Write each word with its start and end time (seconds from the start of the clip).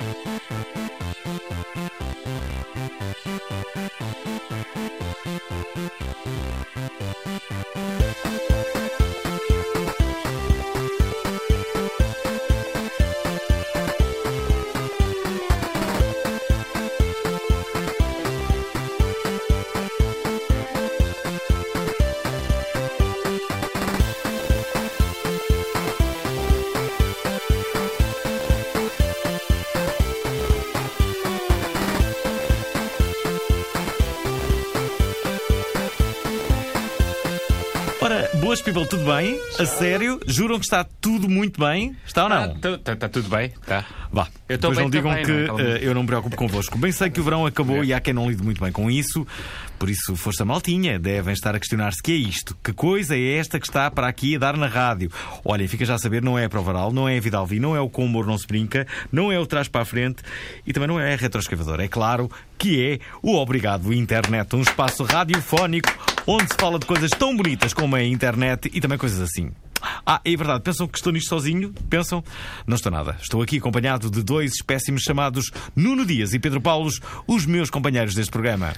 Thank 0.00 0.26
you. 9.50 9.67
Bem? 39.08 39.40
A 39.58 39.64
sério? 39.64 40.20
Juram 40.26 40.58
que 40.58 40.66
está 40.66 40.84
tudo 40.84 41.30
muito 41.30 41.58
bem? 41.58 41.96
Está 42.06 42.24
ou 42.24 42.28
não? 42.28 42.52
Está 42.52 42.94
tá, 42.94 43.08
tudo 43.08 43.26
bem? 43.30 43.50
Tá. 43.66 43.82
Vá, 44.12 44.28
Eu 44.46 44.58
depois 44.58 44.76
bem 44.76 44.84
não 44.84 44.90
digam 44.90 45.10
também, 45.10 45.24
que 45.24 45.32
não 45.32 45.58
eh, 45.58 45.78
eu 45.80 45.94
não 45.94 46.02
me 46.02 46.08
preocupo 46.08 46.36
convosco. 46.36 46.76
Bem 46.76 46.92
sei 46.92 47.08
que 47.08 47.18
o 47.18 47.24
verão 47.24 47.46
acabou 47.46 47.82
e 47.82 47.94
há 47.94 48.00
quem 48.00 48.12
não 48.12 48.28
lide 48.28 48.42
muito 48.42 48.60
bem 48.60 48.70
com 48.70 48.90
isso. 48.90 49.26
Por 49.78 49.88
isso, 49.88 50.14
força 50.14 50.44
maltinha, 50.44 50.98
devem 50.98 51.32
estar 51.32 51.54
a 51.54 51.58
questionar-se 51.58 52.02
que 52.02 52.12
é 52.12 52.16
isto. 52.16 52.54
Que 52.62 52.72
coisa 52.72 53.16
é 53.16 53.36
esta 53.36 53.58
que 53.58 53.66
está 53.66 53.90
para 53.90 54.08
aqui 54.08 54.36
a 54.36 54.38
dar 54.38 54.56
na 54.58 54.66
rádio? 54.66 55.10
Olhem, 55.42 55.66
fica 55.68 55.86
já 55.86 55.94
a 55.94 55.98
saber, 55.98 56.22
não 56.22 56.38
é 56.38 56.44
a 56.44 56.50
Provaral, 56.50 56.92
não 56.92 57.08
é 57.08 57.16
a 57.16 57.20
Vidalvi, 57.20 57.58
não 57.58 57.74
é 57.74 57.80
o 57.80 57.88
Com 57.88 58.04
Humor 58.04 58.26
Não 58.26 58.36
Se 58.36 58.46
Brinca, 58.46 58.86
não 59.10 59.32
é 59.32 59.38
o 59.38 59.46
Trás 59.46 59.68
para 59.68 59.82
a 59.82 59.84
Frente 59.86 60.22
e 60.66 60.72
também 60.72 60.88
não 60.88 61.00
é 61.00 61.14
a 61.14 61.16
Retroescavadora. 61.16 61.82
É 61.82 61.88
claro 61.88 62.30
que 62.58 62.84
é 62.84 62.98
o 63.22 63.36
Obrigado 63.36 63.90
Internet, 63.92 64.54
um 64.54 64.62
espaço 64.62 65.04
radiofónico 65.04 66.17
onde 66.30 66.44
se 66.44 66.56
fala 66.60 66.78
de 66.78 66.84
coisas 66.84 67.10
tão 67.10 67.34
bonitas 67.34 67.72
como 67.72 67.96
a 67.96 68.04
internet 68.04 68.70
e 68.74 68.80
também 68.82 68.98
coisas 68.98 69.18
assim. 69.18 69.50
Ah, 70.06 70.20
é 70.24 70.36
verdade, 70.36 70.62
pensam 70.62 70.86
que 70.88 70.98
estou 70.98 71.12
nisto 71.12 71.28
sozinho? 71.28 71.72
Pensam? 71.88 72.22
Não 72.66 72.76
estou 72.76 72.90
nada. 72.90 73.16
Estou 73.20 73.42
aqui 73.42 73.58
acompanhado 73.58 74.10
de 74.10 74.22
dois 74.22 74.52
espécimes 74.54 75.02
chamados 75.02 75.50
Nuno 75.76 76.04
Dias 76.04 76.32
e 76.34 76.38
Pedro 76.38 76.60
Paulos, 76.60 77.00
os 77.26 77.46
meus 77.46 77.70
companheiros 77.70 78.14
deste 78.14 78.30
programa. 78.30 78.72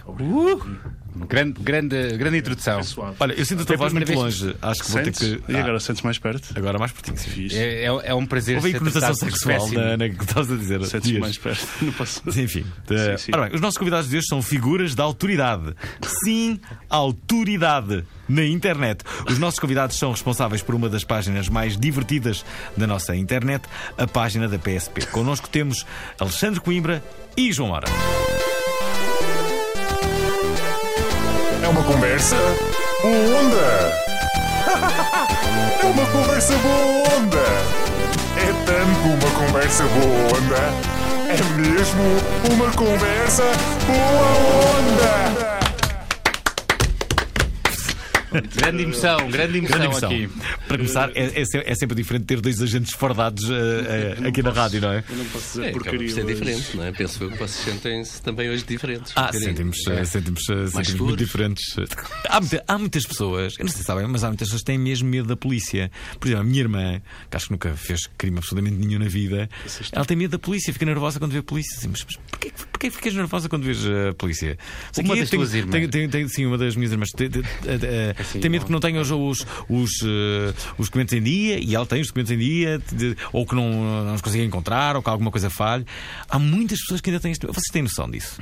Grande, 1.29 1.61
grande, 1.61 2.17
grande 2.17 2.39
introdução. 2.39 2.83
Suave. 2.83 3.17
Olha, 3.19 3.33
eu 3.35 3.45
sinto 3.45 3.63
a 3.63 3.65
tua 3.65 3.75
É 3.75 3.77
a 3.77 3.79
voz 3.79 3.93
muito 3.93 4.07
primeira 4.07 4.31
vez 4.31 4.41
longe. 4.43 4.57
Acho 4.63 4.83
que 4.83 4.91
vou 4.91 5.03
ter 5.03 5.15
Sentes? 5.15 5.41
que. 5.45 5.53
E 5.53 5.57
Ah, 5.57 5.61
agora 5.61 5.81
sentes 5.81 6.03
mais 6.03 6.19
perto? 6.19 6.53
agora 6.57 6.79
mais 6.79 6.93
pertinho. 6.93 7.19
Sim. 7.19 7.49
É, 7.57 7.85
é, 7.85 7.87
é 7.87 8.15
um 8.15 8.25
prazer 8.25 8.57
Houve 8.57 8.71
ser 8.73 8.79
conotação 8.79 9.15
sexual 9.15 9.69
na, 9.73 9.97
na 9.97 10.09
que 10.09 10.23
estavas 10.23 10.51
a 10.53 10.57
dizer. 10.57 10.85
Sentes 10.87 11.09
Dias. 11.11 11.21
mais 11.21 11.37
perto. 11.39 11.67
Não 11.85 11.93
posso. 11.93 12.23
Enfim. 12.29 12.65
eh, 12.91 13.17
sim. 13.19 13.33
Ora 13.35 13.47
bem, 13.47 13.55
os 13.55 13.61
nossos 13.61 13.77
convidados 13.79 14.09
de 14.09 14.17
hoje 14.19 14.27
são 14.29 14.41
figuras 14.41 14.95
da 14.95 15.03
autoridade. 15.03 15.75
Sim, 16.25 16.61
autoridade 16.89 18.05
na 18.31 18.45
internet. 18.45 19.05
Os 19.29 19.39
nossos 19.39 19.59
convidados 19.59 19.99
são 19.99 20.13
responsáveis 20.13 20.63
por 20.63 20.75
uma 20.75 20.89
das 20.89 21.03
páginas 21.03 21.49
mais 21.49 21.77
divertidas 21.77 22.45
da 22.77 22.87
nossa 22.87 23.17
internet, 23.17 23.65
a 23.99 24.07
página 24.07 24.49
da 24.49 24.59
PSP. 24.59 25.07
Connosco 25.07 25.49
temos 25.49 25.85
Alexandre 26.19 26.61
Coimbra 26.61 27.03
e 27.37 27.53
João 27.53 27.71
Mora. 27.71 27.89
É 31.63 31.69
uma 31.69 31.83
conversa 31.83 32.37
boa 33.03 33.41
onda. 33.41 34.11
É 35.81 35.87
uma 35.87 36.07
conversa 36.07 36.53
boa 36.59 37.17
onda. 37.17 37.39
É 38.37 38.53
tanto 38.67 39.09
uma 39.09 39.31
conversa 39.47 39.85
boa 39.85 40.39
onda. 40.39 41.01
É 41.31 41.43
mesmo 41.57 42.03
uma 42.53 42.71
conversa 42.73 43.45
boa 43.87 44.29
onda. 44.79 45.50
Grande 48.55 48.83
emoção, 48.85 49.29
grande 49.31 49.59
emoção, 49.59 49.79
Grande 49.79 49.85
emoção. 49.87 50.11
aqui. 50.11 50.29
Para 50.69 50.77
começar, 50.79 51.11
é, 51.15 51.41
é 51.41 51.43
é 51.71 51.75
sempre 51.75 51.97
diferente 51.97 52.25
ter 52.27 52.41
dois 52.41 52.63
agentes 52.63 52.93
fardados 52.93 53.49
eh, 53.51 54.17
eh, 54.23 54.29
aqui 54.29 54.43
na 54.43 54.51
rádio, 54.51 54.81
não 54.81 54.93
é? 54.93 55.05
Eu 55.09 55.17
não 55.17 55.25
posso 55.27 55.47
dizer 55.59 55.65
É, 55.69 55.73
porcaria. 55.73 55.99
por 56.01 56.11
ser 56.11 56.25
diferente, 56.27 56.77
não 56.77 56.85
é? 56.85 56.93
Penso 56.93 57.25
eu 57.25 57.31
que 57.31 57.37
vocês 57.39 57.65
sentem-se 57.65 58.23
também 58.23 58.49
hoje 58.51 58.65
diferentes. 58.65 59.13
Ah, 59.17 59.33
sentimos, 59.33 59.79
eh, 59.89 60.05
sentimos, 60.05 60.43
eh, 60.49 60.67
sentimos 60.69 61.01
muito 61.01 61.17
diferentes. 61.19 61.65
Há, 62.29 62.41
muita- 62.41 62.65
há 62.69 62.79
muitas 62.79 63.05
pessoas, 63.07 63.55
eu 63.59 63.65
não 63.65 63.71
sei 63.73 63.81
se 63.81 63.85
sabem, 63.87 64.07
mas 64.07 64.23
há 64.23 64.29
muitas 64.29 64.49
pessoas 64.49 64.63
que 64.63 64.67
têm 64.67 64.79
mesmo 64.79 65.09
medo 65.09 65.27
da 65.29 65.37
polícia. 65.37 65.91
Por 66.19 66.29
exemplo, 66.29 66.43
a 66.43 66.45
minha 66.47 66.61
irmã, 66.61 67.03
que 67.31 67.37
acho 67.37 67.47
que 67.47 67.53
nunca 67.53 67.75
fez 67.75 68.07
crime 68.17 68.39
absolutamente 68.39 68.77
nenhum 68.77 69.01
na 69.01 69.09
vida, 69.09 69.49
ela 69.93 70.05
tem 70.05 70.17
medo 70.17 70.31
da 70.33 70.39
polícia, 70.39 70.73
fica 70.73 70.85
nervosa 70.87 71.19
quando 71.19 71.33
vê 71.33 71.39
a 71.39 71.43
polícia. 71.43 71.77
Assim, 71.79 71.89
mas, 71.89 72.05
mas 72.07 72.17
porquê, 72.31 72.53
porquê 72.71 72.91
ficas 72.91 73.15
nervosa 73.15 73.49
quando 73.49 73.65
vês 73.65 73.79
a 73.85 74.15
polícia? 74.15 74.57
Uma 74.99 75.17
das 75.17 75.31
tenho- 75.31 75.43
tuas 75.43 75.55
irmãs. 75.55 75.73
tenho- 75.73 75.89
tenho- 75.89 76.09
tenho- 76.09 76.29
sim, 76.29 76.47
uma 76.47 76.57
das 76.59 76.77
minhas 76.77 76.93
irmãs. 76.93 77.09
Tem, 77.11 77.29
tem- 77.29 77.43
eh, 78.21 78.39
tem 78.41 78.51
medo 78.51 78.67
que 78.67 78.73
não 78.73 78.81
tenham 78.81 79.01
os, 79.03 79.11
os, 79.11 79.47
os, 79.69 79.91
eh, 80.05 80.55
os 80.79 80.87
documentos 80.89 81.15
em 81.15 81.23
dia 81.23 81.59
e 81.59 81.75
ela 81.75 81.87
tem 81.87 82.01
os 82.01 82.09
documentos 82.09 82.33
em 82.33 82.39
dia, 82.39 82.81
de- 82.93 83.17
ou 83.33 83.47
que 83.47 83.55
não, 83.55 84.05
não 84.05 84.15
os 84.15 84.21
conseguem 84.21 84.47
encontrar, 84.47 84.97
ou 84.97 85.03
que 85.03 85.09
alguma 85.11 85.31
coisa 85.31 85.51
falhe. 85.51 85.85
Há 86.29 86.39
muitas 86.39 86.79
pessoas 86.81 87.01
que 87.01 87.11
ainda 87.11 87.21
têm 87.21 87.33
isto. 87.33 87.47
Vocês 87.47 87.67
têm 87.73 87.83
noção 87.83 88.11
disso? 88.11 88.41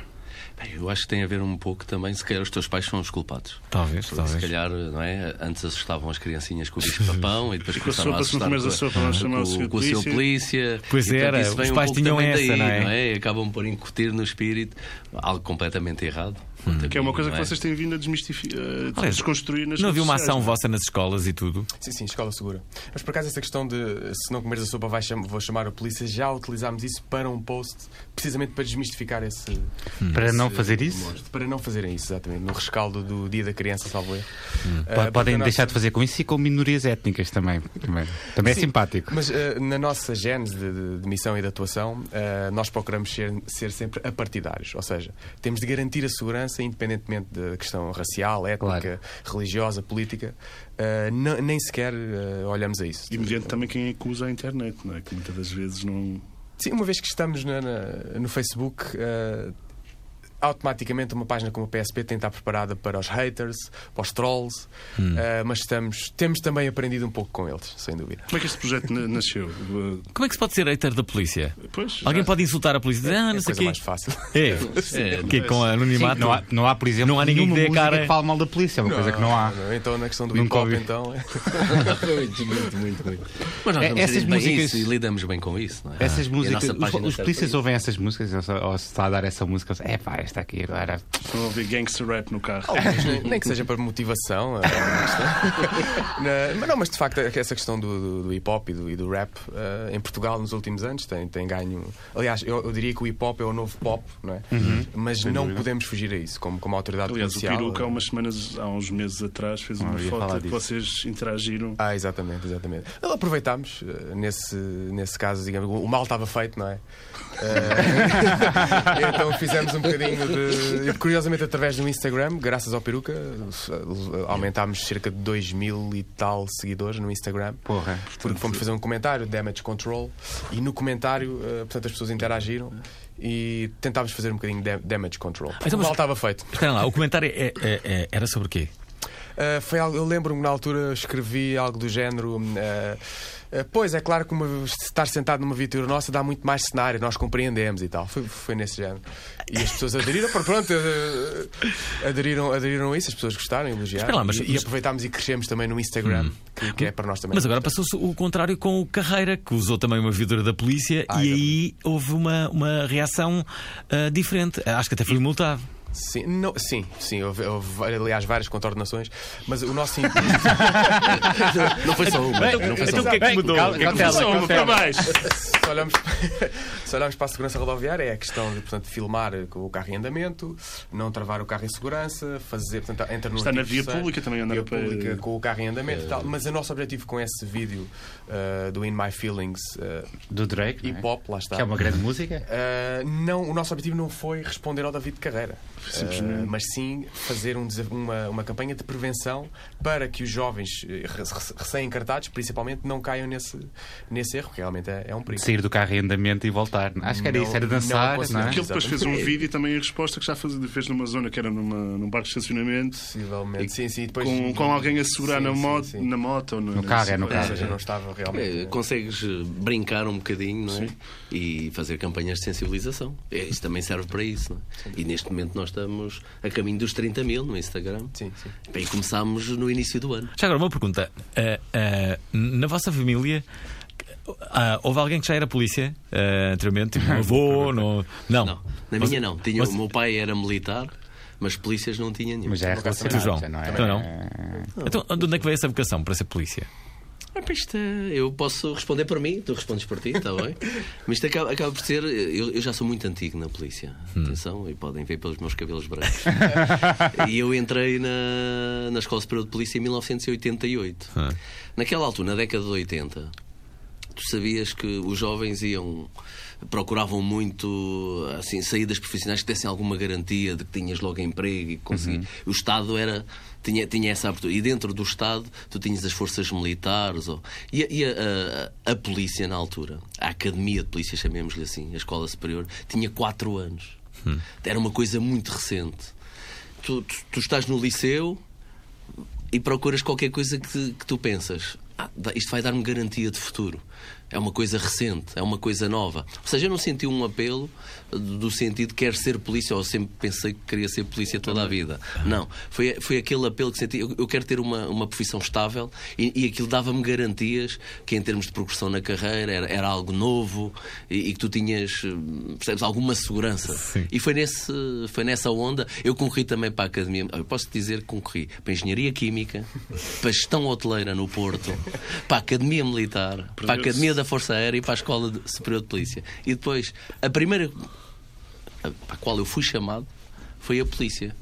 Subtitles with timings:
[0.61, 2.83] Bem, Eu acho que tem a ver um pouco também, se calhar os teus pais
[2.83, 3.61] são os culpados.
[3.69, 4.41] Talvez, Porque talvez.
[4.41, 5.33] Se calhar, não é?
[5.39, 8.19] Antes assustavam as criancinhas com o bicho papão e depois com a começaram sopa, a
[8.19, 8.93] não assustar comes a com, sopa,
[9.63, 10.81] com, com o seu polícia.
[10.89, 13.13] Pois E, portanto, era, vem os um pais pouco tinham essa, daí, não é?
[13.13, 14.75] E acabam por incutir no espírito
[15.13, 16.35] algo completamente errado.
[16.89, 19.79] Que é uma coisa Não que vocês têm vindo a desmistificar, a Aliás, desconstruir nas
[19.79, 20.41] Não havia uma ação é?
[20.41, 21.65] vossa nas escolas e tudo?
[21.79, 22.61] Sim, sim, escola segura.
[22.93, 23.75] Mas por acaso essa questão de
[24.13, 27.29] se não comeres a sopa vai cham- vou chamar a polícia, já utilizámos isso para
[27.29, 27.75] um post,
[28.15, 29.59] precisamente para desmistificar esse.
[30.13, 31.13] Para esse não fazer isso.
[31.31, 32.41] Para não fazerem isso, exatamente.
[32.43, 34.25] No rescaldo do Dia da Criança, salvo erro.
[34.87, 37.61] Ah, porque podem a nossa- deixar de fazer com isso e com minorias étnicas também.
[37.81, 38.05] Também,
[38.35, 38.61] também é Sim.
[38.61, 39.11] simpático.
[39.13, 43.11] Mas ah, na nossa gênese de, de- de missão e de atuação, ah, nós procuramos
[43.13, 44.73] ser, ser sempre apartidários.
[44.75, 48.99] Ou seja, temos de garantir a segurança independentemente da questão racial, étnica, Claro.
[49.25, 50.33] religiosa, política.
[50.77, 53.07] Ah, não- nem sequer ah, olhamos a isso.
[53.11, 55.01] E mediante também quem é que usa a internet, não é?
[55.01, 56.21] Que muitas das vezes não.
[56.57, 59.51] Sim, uma vez que estamos na- na- no Facebook, eh,
[60.41, 63.57] automaticamente uma página como a PSP tem de estar preparada para os haters,
[63.93, 64.67] para os trolls,
[64.97, 68.23] eh, mas estamos, temos também aprendido um pouco com eles, sem dúvida.
[68.27, 69.47] Como é que este projeto na- nasceu?
[69.47, 71.55] Uh, Como é que se pode ser hater da polícia?
[71.71, 73.43] Pois, Alguém já- pode insultar a polícia e dizer, ah, é não a sei o
[73.45, 73.65] coisa quê.
[73.65, 74.13] mais fácil.
[74.35, 74.49] É,
[75.19, 76.15] É, que com anonimato.
[76.15, 78.01] Sim, não, há, não há, por exemplo, Não há ninguém que nenhuma dê cara.
[78.01, 78.81] que fale mal da polícia.
[78.81, 79.51] É uma coisa que não há.
[79.75, 81.13] Então, na questão do hip hop, então.
[81.13, 81.23] é-
[82.05, 83.21] muito, muito, muito, muito.
[83.65, 85.81] Mas nós É, essas músicas- isso e lidamos bem com isso.
[85.85, 85.97] Não é?
[85.99, 89.73] Essas músicas, os, os polícias ouvem essas músicas ou se está a dar essa música,
[89.81, 91.01] é pá, esta aqui agora.
[91.25, 92.65] Estão a ouvir gangster rap no carro.
[92.67, 94.57] Alguns, nem, que seja para motivação.
[94.57, 94.61] eh,
[96.21, 98.89] na- mas não, mas de facto, essa questão do, do- do hip hop e do,
[98.89, 101.83] e do rap eh, em Portugal nos últimos anos tem, tem ganho.
[102.15, 104.41] Aliás, eu, eu diria que o hip hop é o novo pop, não é?
[104.93, 107.57] Mas não podemos fugir a isso, como, como autoridade Aliás, o policial.
[107.57, 110.53] Peruca há umas semanas, há uns meses atrás, fez uma ia falar foto que disso.
[110.59, 111.73] vocês interagiram.
[111.77, 112.85] Ah, exatamente, exatamente.
[113.01, 116.77] Aproveitámos, eh, nesse, nesse caso, digamos, o mal estava feito, não é?
[117.41, 123.13] Eh, então fizemos um bocadinho de- curiosamente através do Instagram, graças ao Peruca,
[124.27, 127.53] aumentámos cerca de 2 mil e tal seguidores no Instagram.
[127.63, 127.97] Porra.
[128.21, 130.11] Porque fomos fazer um comentário, Damage Control,
[130.51, 132.71] e no comentário, eh, portanto, as pessoas interagiram
[133.17, 135.51] e tentávamos fazer um bocadinho de damage control.
[135.65, 136.45] então, mas- Mal estava feito.
[136.53, 138.69] Espera lá, o comentário é- é- é- era sobre o quê?
[139.39, 142.35] Uh, foi algo, eu lembro-me na altura escrevi algo do género.
[142.35, 146.63] uh, uh, pois é claro que uma- estar sentado numa viatura nossa dá muito mais
[146.69, 148.05] cenário, nós compreendemos e tal.
[148.05, 148.99] Foi, foi nesse género.
[149.49, 151.49] E as pessoas aderiram, pronto, uh,
[152.05, 154.13] aderiram, aderiram a isso, as pessoas gostaram, elogiaram.
[154.13, 157.07] Lá, mas- e, e mas- aproveitámos e crescemos também no Instagram, que, que é para
[157.07, 157.35] nós também.
[157.35, 161.05] Mas agora passou-se o contrário com o Carreira, que usou também uma viatura da polícia
[161.07, 163.45] Ah, e aí houve uma, uma reação
[163.89, 164.61] ah, diferente.
[164.65, 165.61] Acho que até foi multado.
[165.91, 169.09] Sim, não, sim, sim houve, houve, aliás, várias contornações,
[169.47, 170.17] mas o nosso intuito.
[171.85, 172.39] Não foi só uma.
[172.39, 173.55] Não foi só Então o que é que mudou?
[173.55, 174.95] Cal- que é que cautela, uma para mais.
[174.97, 175.93] se, olhamos,
[176.85, 179.89] se olharmos para a segurança rodoviária, é a questão de portanto, filmar com o carro
[179.89, 180.55] em andamento,
[180.91, 184.21] não travar o carro em segurança, fazer, portanto, entra no Está na via terceiro, pública
[184.21, 184.77] também andar via a pé.
[184.81, 186.23] pública com o carro em andamento e tal.
[186.23, 187.87] Mas o nosso objetivo com esse vídeo
[188.27, 190.83] uh, do In My Feelings uh, Do Drake.
[190.83, 190.99] não é?
[190.99, 191.55] hip hop, lá está.
[191.55, 192.43] Que é uma grande música.
[192.47, 195.57] Uh, não, o nosso objetivo não foi responder ao David Carreira.
[195.79, 199.47] Uh, mas sim fazer um uma, uma campanha de prevenção
[199.81, 203.57] para que os jovens eh, re- re- recém-encartados, principalmente, não caiam nesse,
[204.11, 205.43] nesse erro, que realmente é, é um perigo.
[205.43, 206.91] Sair do carro em andamento e voltar.
[207.01, 208.39] Acho que era Não- isso, era não dançar, não, aconselho.
[208.39, 208.49] é?
[208.49, 211.39] Ele depois fez um vídeo também em resposta que já fez, fez numa zona que
[211.39, 214.05] era numa, num parque de estacionamento Possivelmente, sim, sim.
[214.07, 216.07] Depois, com, com alguém a segurar Sim, na, sim, moto, sim.
[216.07, 217.47] na moto ou no, No carro, é no Ou carro.
[217.47, 218.59] seja, não estava realmente.
[218.61, 220.87] É, consegues eh, brincar um bocadinho, não é?
[221.31, 223.15] E fazer campanhas de sensibilização.
[223.31, 224.61] É, Isso também serve para isso, não
[224.91, 224.99] é?
[224.99, 228.07] E neste momento nós estamos a caminho dos 30 mil no Instagram.
[228.13, 228.49] Sim, sim.
[228.71, 230.29] Bem, começámos no início do ano.
[230.39, 231.11] Já agora, uma pergunta.
[231.35, 233.43] Ah, ah, na vossa família.
[234.51, 236.99] ah, houve alguém que já era polícia ah, anteriormente?
[236.99, 237.71] Tipo, avô?
[237.73, 238.05] No...
[238.29, 238.45] Não.
[238.45, 238.59] Não,
[238.91, 239.37] na minha não.
[239.37, 240.87] Tinha, mas- O meu pai era militar,
[241.39, 242.49] mas polícias não tinha nenhum.
[242.49, 243.39] Mas já é relacionado, João.
[243.39, 243.69] já não é?
[243.69, 244.03] Então não.
[244.85, 246.65] Então, de onde é que veio essa vocação para ser polícia?
[247.49, 250.55] Isto é- eu posso responder por mim, tu respondes por ti, está bem?
[251.07, 252.03] Mas isto acaba, acaba por ser.
[252.03, 255.87] Eu, eu já sou muito antigo na polícia, atenção, e podem ver pelos meus cabelos
[255.87, 256.23] brancos.
[257.27, 261.09] e eu entrei na, na Escola Superior de Polícia em 1988.
[261.15, 261.33] Ah.
[261.75, 263.31] Naquela altura, na década de 80,
[264.15, 266.09] tu sabias que os jovens iam.
[266.69, 271.77] Procuravam muito assim, saídas profissionais que dessem alguma garantia de que tinhas logo emprego e
[271.77, 272.25] que conseguias.
[272.45, 273.25] O Estado era,
[273.63, 274.53] tinha, tinha essa abertura.
[274.53, 277.27] E dentro do Estado, tu tinhas as forças militares.
[277.27, 277.41] Ou,
[277.71, 281.93] e a, e a- a- a polícia, na altura, a Academia de Polícia, chamemos-lhe assim,
[281.93, 283.97] a Escola Superior, tinha 4 anos.
[284.63, 286.13] Era uma coisa muito recente.
[286.83, 288.37] Tu, tu, tu estás no liceu,
[289.51, 291.77] e procuras qualquer coisa que, que tu pensas.
[291.97, 293.81] "Ah, isto vai dar-me garantia de futuro.
[294.29, 296.23] É uma coisa recente, é uma coisa nova.
[296.41, 297.67] Ou seja, eu não senti um apelo
[298.11, 301.67] do sentido de quero ser polícia ou sempre pensei que queria ser polícia toda a
[301.67, 301.99] vida.
[302.25, 302.47] Não.
[302.69, 303.99] Foi, foi aquele apelo que senti.
[303.99, 308.21] Eu, eu quero ter uma, uma profissão estável e, e aquilo dava-me garantias que, em
[308.21, 310.73] termos de progressão na carreira, era, era algo novo
[311.09, 313.75] e, e que tu tinhas, hum, percebes, alguma segurança.
[314.11, 314.71] E foi, nesse,
[315.09, 315.87] foi nessa onda.
[316.03, 317.27] Eu concorri também para a Academia.
[317.31, 319.65] Eu posso dizer que concorri para a Engenharia Química,
[320.21, 321.71] para a Gestão Hoteleira no Porto,
[322.27, 325.41] para a Academia Militar, para a Academia da Força Aérea e para a Escola de-
[325.45, 326.23] Superior de Polícia.
[326.45, 327.69] E depois, a primeira
[328.81, 330.07] para a qual eu fui chamado
[330.59, 331.35] foi a polícia.